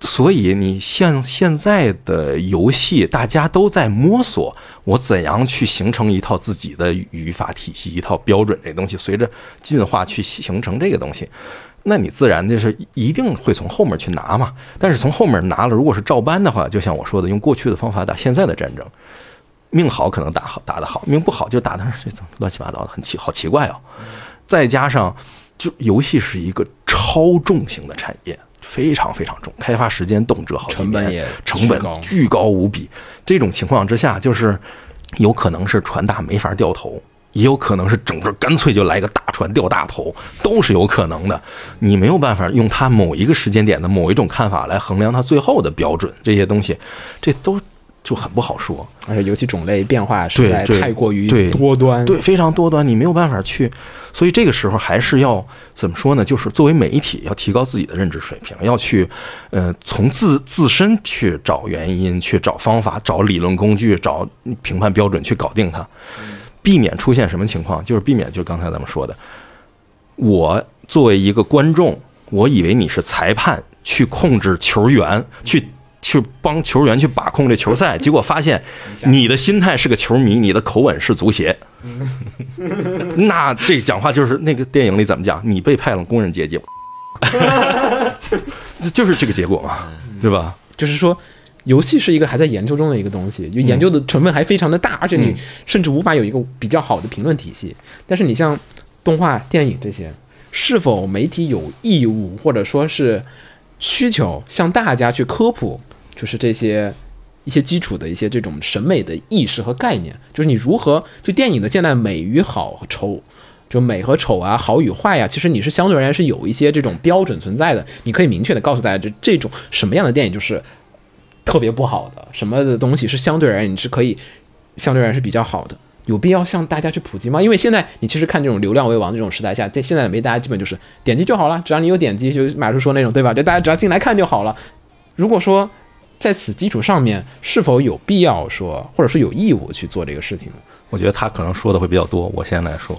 [0.00, 9.30] 所以你像现在的游戏，大家都在摸索我怎样去形成一套自己的语法体系，一套标准这东西，随着
[9.62, 11.28] 进化去形成这个东西。
[11.84, 14.52] 那你自然就是一定会从后面去拿嘛。
[14.78, 18.84] 但是从后面拿了，如果是照搬的话，就像我说的，用过去的方法打现在的战争，
[19.70, 23.76] 命好可能打好打得好，命不好就打的这种乱七八糟的，很奇好奇怪哦。
[24.46, 25.14] 再加上，
[25.56, 32.88] 就游戏是一个超重型的产业，非常非常重，开发时间动辄好几年，成本巨高无比。
[33.26, 34.58] 这种情况之下，就是
[35.16, 37.02] 有可能是船大没法掉头，
[37.34, 41.40] 也有可能是整个干脆就来个大船掉大头，都是有可能的。
[41.80, 46.76] 你没有办法用它某一个时间点的某一种看法来衡量它最后的标准，这些东西，
[47.20, 47.60] 这都
[48.02, 48.86] 就很不好说。
[49.06, 52.04] 而且尤其种类变化实在太过于对多端。
[52.04, 53.70] 对，非常多端，你没有办法去，
[54.12, 55.44] 所以这个时候还是要
[55.74, 56.24] 怎么说呢？
[56.24, 59.08] 就是作为媒体，要提高自己的认知水平，要去，
[59.50, 64.26] 呃，从自自身去找原因，去找方法，找理论工具，找
[64.62, 65.86] 评判标准，去搞定它，
[66.64, 67.84] 避免出现什么情况？
[67.84, 69.16] 就是避免，就是刚才咱们说的，
[70.16, 71.96] 我作为一个观众，
[72.30, 75.68] 我以为你是裁判，去控制球员，去。
[76.06, 78.62] 去帮球员去把控这球赛，结果发现
[79.06, 81.58] 你的心态是个球迷，你的口吻是足协，
[83.16, 85.40] 那这讲话就是那个电影里怎么讲？
[85.42, 86.60] 你被派了工人阶级，
[88.92, 89.88] 就是这个结果嘛，
[90.20, 90.54] 对吧？
[90.76, 91.16] 就是说，
[91.64, 95.34] 游戏是一个还在研究中的一个东西，就研究的成分还非常的大，而且你
[95.66, 97.74] 甚至无法有一个比较好的评论体系。
[98.06, 98.58] 但是你像
[99.02, 100.12] 动画、电影这些，
[100.50, 103.22] 是否媒体有义务或者说是
[103.78, 105.80] 需求向大家去科普，
[106.14, 106.92] 就是这些
[107.44, 113.22] 一些基础的一些这种审美的意识和概念，就是你如何就电影的现在美与好丑。
[113.66, 120.62] 就美和丑啊，好与坏呀、其实你是相对而言是有一些这种标准存在的，你可以明确的告诉大家，这这种什么样的电影就是
[121.44, 124.16] 特别不好的，什么的东西是相对而言你是可以
[124.76, 125.76] 相对而言是比较好的，
[126.06, 127.40] 有必要向大家去普及吗？
[127.40, 133.32] 因为现在你其实看这种流量为王这种时代下，在现在没大家基本就是点击就好了，只要你有点击，就马叔说那种对吧？
[133.32, 134.56] 就大家只要进来看就好了。
[135.16, 135.68] 如果说
[136.18, 140.54] 在此基础上面，是否有必要说，或者是有义务去做这个事情呢？
[140.90, 142.98] 我觉得他可能说的会比较多，我先来说，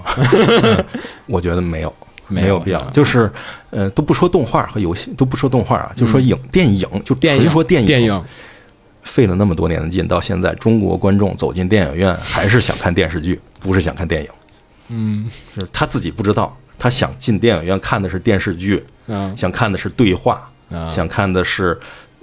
[1.26, 1.94] 我觉得没有。
[2.28, 3.32] 没有必要，就是，
[3.70, 8.24] 呃，都不说动画和游戏，都不说动画啊，就说影、电影，就纯说电影，电影。
[9.04, 14.30] 费了那么多年的劲，到现在中国观众走进电影院还是想看电视剧，不是想看电影。
[14.90, 19.38] 嗯， 是他自己不知道，他想进电影院看的是电视剧，嗯。
[19.38, 21.80] 想看的是对话，啊想看的是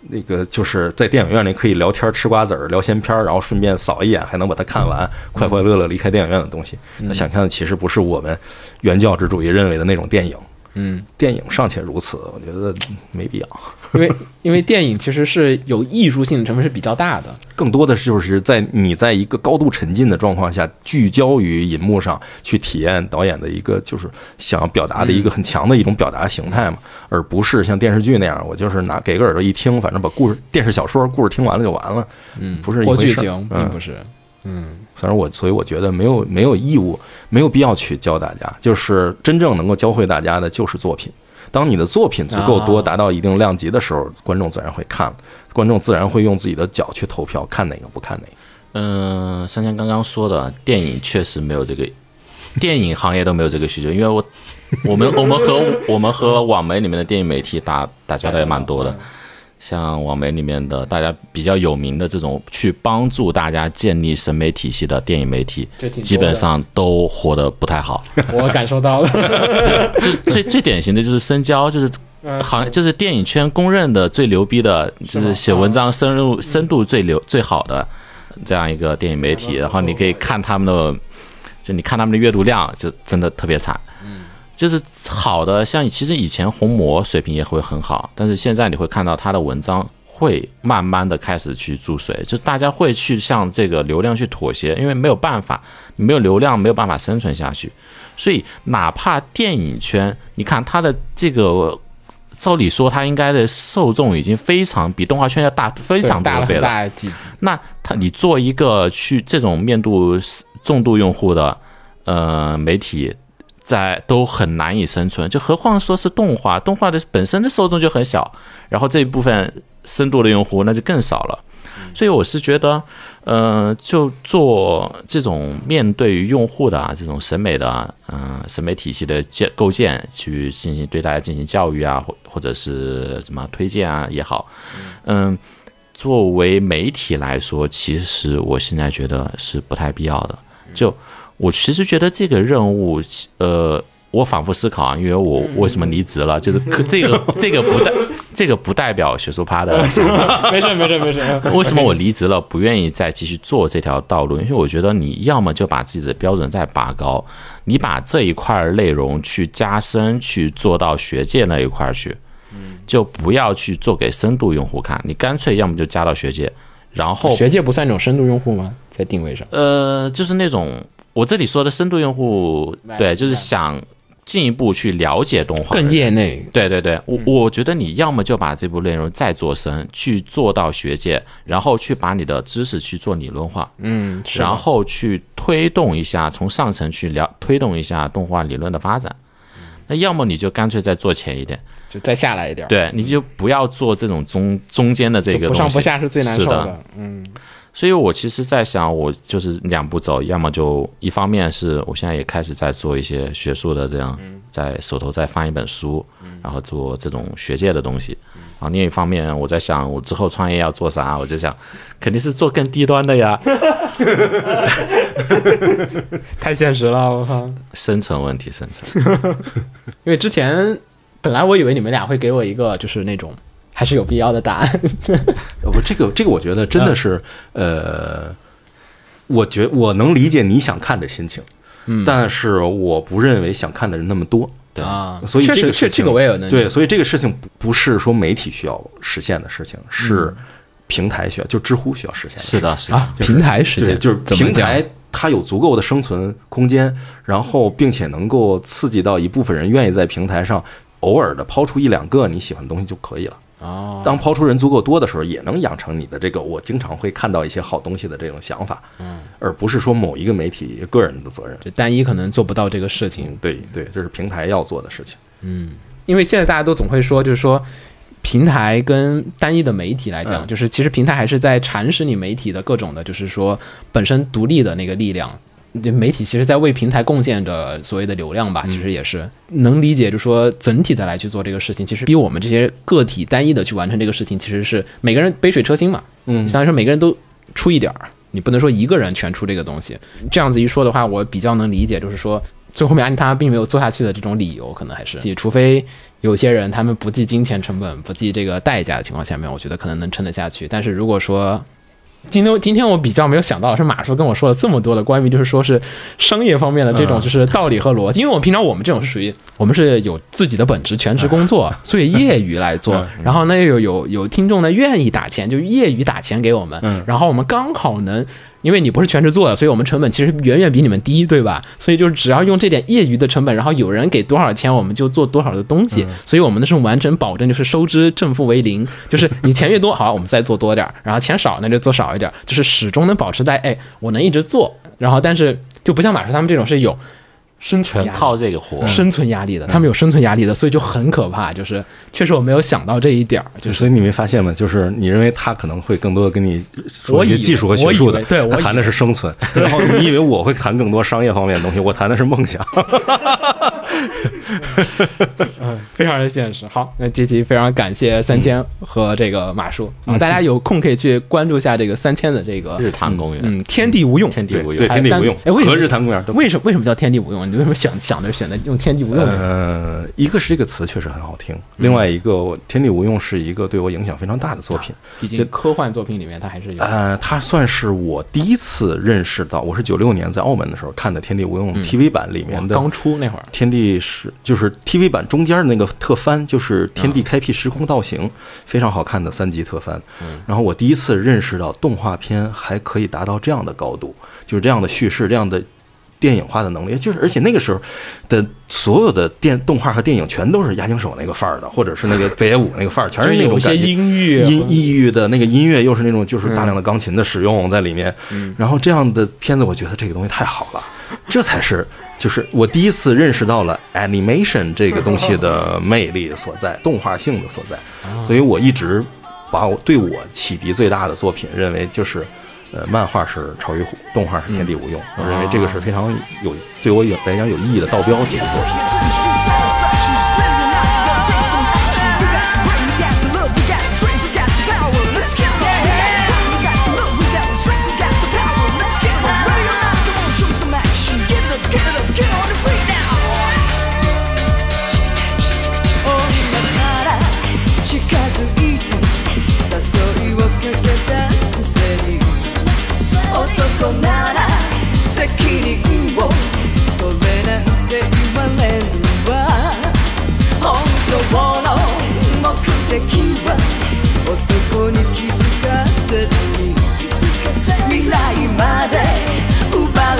[0.08, 6.78] 那个就是在电影院里可以聊天、吃瓜子、聊闲篇，然后顺便扫一眼，还能把它看完，快快乐乐离开电影院的东西。
[7.06, 8.36] 他想看的其实不是我们
[8.80, 10.36] 原教旨主义认为的那种电影。
[10.74, 12.74] 嗯，电影尚且如此，我觉得
[13.10, 13.48] 没必要。
[13.94, 24.08] 因为因为电影其实是有艺术性成分是比较大的，更多的就是在你在一个高度沉浸的状况下，聚焦于银幕上去体验导演的一个就是
[24.38, 26.78] 想要表达的一个很强的一种表达形态嘛，
[27.10, 32.08] 而不是像电视剧那样，我就是拿给个耳朵一听，反正把故事电视小说故事听完了就完了，
[32.40, 33.98] 嗯，不是一或剧回事嗯情并不是，
[34.44, 36.98] 嗯反正我所以我觉得没有没有义务，
[37.28, 41.12] 没有必要去教大家，就是真正能够教会大家的就是作品。
[41.50, 45.14] 当你的作品足够多，啊达到一定量级的时候，观众自然会看，
[45.52, 48.32] 观众自然会用自己的脚去投票，看哪个不看哪个。
[48.74, 51.86] 嗯，三千刚刚说的电影确实没有这个，
[52.58, 54.24] 电影行业都没有这个需求，因为我
[54.84, 58.96] 我们我们和我们和网媒里面的电影媒体打打交道也蛮多的。
[59.62, 65.68] 像网媒里面的大家比较有名的这种去帮助大家建立审美体系的电影媒体
[66.02, 68.02] 基本上都活得不太好。
[68.34, 69.08] 我感受到了。
[70.02, 71.88] 就最最典型的就是深交，就是
[72.42, 77.86] 好像就是电影圈公认的最牛逼的，就是写文章深入深度最流最好的
[78.44, 79.54] 这样一个电影媒体。
[79.54, 81.00] 然后你可以看他们的，
[81.62, 83.80] 就你看他们的阅读量，就真的特别惨。
[84.62, 95.60] 就是好的，像其实以前红魔水平也会很好，但是现在你会看到他的文章会慢慢的开始去注水，就大家会去向这个流量去妥协，因为没有办法，
[95.96, 97.72] 你没有流量没有办法生存下去，
[98.16, 101.76] 所以哪怕电影圈，你看它的这个。
[102.38, 106.90] 照理说，它应该的受众已经非常比动画圈要大非常多倍了。
[107.40, 110.18] 那他你做一个去这种面度
[110.64, 111.56] 重度用户的
[112.04, 113.14] 呃媒体，
[113.62, 118.32] 在都很难以生存，就何况说是动画，动画的本身的受众就很小，
[118.68, 119.52] 然后这一部分
[119.84, 121.44] 深度的用户那就更少了。
[121.94, 122.82] 所以我是觉得，
[123.24, 134.48] 呃，就做这种面对于用户的啊这种审美的，嗯、审美体系的建构建，去进行对大家进行教育啊，或或者是什么推荐啊也好，
[135.04, 135.38] 嗯，
[135.92, 140.38] 作为媒体来说，其实我现在觉得是不太必要的。
[140.74, 140.92] 就
[141.42, 143.00] 我其实觉得这个任务，
[143.38, 143.82] 呃，
[144.12, 147.92] 我反复思考啊，因为我为什么离职了，就是可这个 这个不代
[148.32, 150.50] 这个不代表学术趴的想法。
[150.54, 151.20] 没事没事没事。
[151.52, 154.38] 为什么我离职了，不愿意再继续做这条道路？
[154.38, 157.24] 因为我觉得你要么就把自己的标准再拔高，
[157.64, 162.16] 你把这一块儿内容去加深，去做到学界那一块儿去，
[162.86, 165.00] 就不要去做给深度用户看。
[165.04, 166.52] 你干脆要么就加到学界，
[166.92, 168.72] 然后学界不算一种深度用户吗？
[168.90, 173.80] 在定位上，呃，就是那种我这里说的深度用户，对，就是想
[174.24, 176.42] 进一步去了解动画，更业内。
[176.52, 189.14] 对对对，我我觉得你要么就把这部内容再做深，去做到学界，然后去把你的知识去做理论化，嗯，然后去推动一下，从上层去了推动一下动画理论的发展。
[189.88, 191.58] 那要么你就干脆再做浅一点，
[191.90, 192.66] 就再下来一点。
[192.68, 195.74] 对，你就不要做这种中中间的这个不上东西。
[195.74, 196.64] 不下是最难受的。
[196.64, 196.80] 的。
[196.96, 197.26] 嗯，
[197.74, 204.18] 所以我其实在想，我就是两步走，要么就一方面是我现在也开始在做一些学术的这样，
[204.50, 206.04] 在手头再翻一本书，
[206.42, 208.16] 然后做这种学界的东西。
[208.60, 211.54] 然后另一方面，我在想我之后创业要做啥，我就想
[211.98, 213.40] 肯定是做更低端的呀，
[216.38, 217.50] 太现实了，我靠！
[217.72, 219.08] 生存问题，生存。
[220.04, 220.78] 因为之前
[221.20, 223.34] 本来我以为你们俩会给我一个就是那种
[223.72, 224.80] 还是有必要的答案。
[225.62, 227.22] 呃不，这个这个，我觉得真的是，
[227.52, 228.34] 呃，
[229.26, 231.42] 我觉我能理解你想看的心情，
[231.86, 234.50] 嗯，但是我不认为想看的人那么多，
[234.80, 240.34] 啊，所以确实这个事情这个我也有能对，所以这个事情不不是说媒体需要实现的事情，嗯是
[240.86, 242.60] 平台需要，就知乎需要实现的事情。
[242.60, 242.98] 是的，是的。
[242.98, 246.94] 啊，平台实，现就是平台它有足够的生存空间，
[247.24, 250.62] 然后并且能够刺激到一部分人愿意在平台上
[251.00, 253.36] 偶尔的抛出一两个你喜欢的东西就可以了。
[253.62, 261.56] 哦，当抛出人足够多的时候，也能养成你的这个我经常会看到一些好东西的这种想法，嗯，而不是说某一个媒体个人的责任。
[261.64, 265.16] 就单一可能做不到这个事情，对对，这是平台要做的事情。
[265.40, 265.70] 嗯
[266.06, 267.62] 因为现在大家都总会说，就是说
[268.22, 273.58] 平台跟单一的媒体来讲，嗯就是其实平台还是在蚕食你媒体的各种的，就是说
[273.92, 275.30] 本身独立的那个力量。
[275.82, 286.02] 这媒体其实在为平台贡献着所谓的流量吧，其实也是能理解，就是说整体的来去做这个事情，其实比我们这些个体单一的去完成这个事情，其实是每个人杯水车薪嘛。
[286.26, 287.16] 嗯相当于说每个人都
[287.54, 289.96] 出一点儿，你不能说一个人全出这个东西。
[290.30, 292.42] 这样子一说的话，我比较能理解，就是说
[292.74, 295.84] 最后面安踏并没有做下去的这种理由，可能还是，除非
[296.20, 300.68] 有些人他们不计金钱成本、不计这个代价的情况下面，我觉得可能能撑得下去。
[300.68, 301.62] 但是如果说
[302.30, 305.80] 今天今天我比较没有想到的是马叔跟我说了这么多的关于就是说是
[306.18, 318.24] 商业方面的这种就是道理和逻辑，因为我们平常我们这种是属于 我们是有自己的本职全职工作，所以业余来做，然后呢又有有有听众呢愿意打钱，就业余打钱给我们，然后我们刚好能。
[318.62, 321.62] 因为你不是全职做的，所以我们成本其实远远比你们低，对吧？
[321.78, 326.06] 所以就是只要用这点业余的成本，然后有人给多少钱，我们就做多少的东西。
[326.24, 334.74] 所以我们的是完全保证就是收支正负为零，就是你钱越多，好，我们再做多点儿；然后钱少，那就做少一点儿，就是始终能保持在哎，我能一直做。
[334.98, 336.96] 然后但是就不像马叔他们这种是有
[337.62, 338.84] 生存靠这个活。
[338.86, 341.52] 生存压力的，他们有生存压力的，所以就很可怕。
[341.52, 341.82] 就是
[342.12, 344.52] 确实我没有想到这一点儿，就是所以你没发现吗？
[344.52, 349.32] 就是你认为他可能会更多的跟你说一些技术和学术的，对我谈的是生存。
[349.54, 352.60] 然后你以为我会谈更多商业方面的东西，我谈的是梦想。
[355.92, 356.66] 非常的现实。
[356.66, 364.76] 好，那这期非常感谢三千和这个马叔啊，大家有空可以去关注一下这个三千的这个日坛公园，嗯，天地无用，天地无用。
[364.76, 367.46] 对天地无用哎为什日坛公园为什么为什么叫天地无用？
[367.50, 369.24] 你为什么想想着选择用天地无用？
[369.24, 372.30] 呃，一个是这个词确实很好听，另外一个
[372.68, 374.94] 《天地无用》是一个对我影响非常大的作品。
[375.20, 382.74] 毕竟科幻作品里面它还是有呃，它算是我第一次认识到，我是九六年在澳门的时候看的《天地无用》TV 版里面的。
[382.74, 388.30] 刚出那会儿，天地是就是 TV 版中间的那个特番，就是天地开辟时空倒行，
[388.66, 390.00] 非常好看的三集特番。
[390.46, 394.14] 然后我第一次认识到动画片还可以达到这样的高度，
[394.44, 395.62] 就是这样的叙事，这样的
[396.22, 397.82] 电影化的能力，就是而且那个时候
[398.28, 408.14] 的所有的电动画和电影全都是押井守那个范儿的，或者是那个北野武那个范儿，全是那种感觉音乐音抑郁的那个音乐，又是那种就是大量的钢琴的使用在里面。
[408.56, 410.80] 然后这样的片子，我觉得这个东西太好了，
[411.28, 411.84] 这才是
[412.16, 417.76] 就是我第一次认识到了 animation 这个东西的魅力所在，动画性的所在。
[418.24, 419.02] 所以我一直
[419.50, 422.24] 把我对我启迪最大的作品认为就是。
[422.72, 426.10] 呃，漫画是《超与虎》，动画是《天地无用》，我认为这个是非常
[426.42, 428.72] 有对我有来讲有意义的道标级的作品。「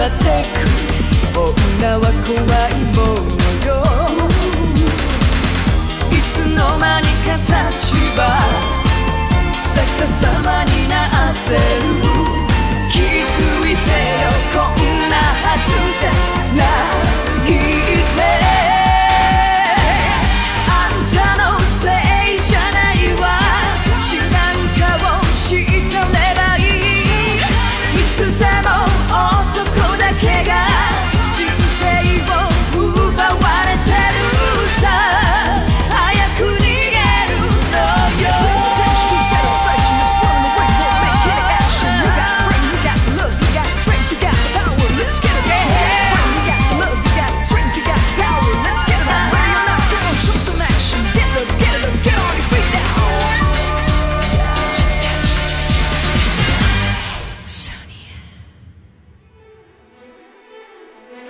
[0.03, 2.35] 奪われてく女は怖
[2.69, 3.71] いものよ」
[6.11, 7.47] 「いつの間にか立
[8.17, 8.21] 場
[9.55, 11.57] 逆さまになってる」
[12.91, 13.03] 気づ
[13.61, 13.91] いて
[14.23, 15.71] よこんなはず
[16.01, 16.32] じゃ。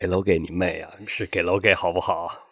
[0.00, 0.90] 给楼给你妹啊！
[1.06, 2.49] 是给楼给好不好？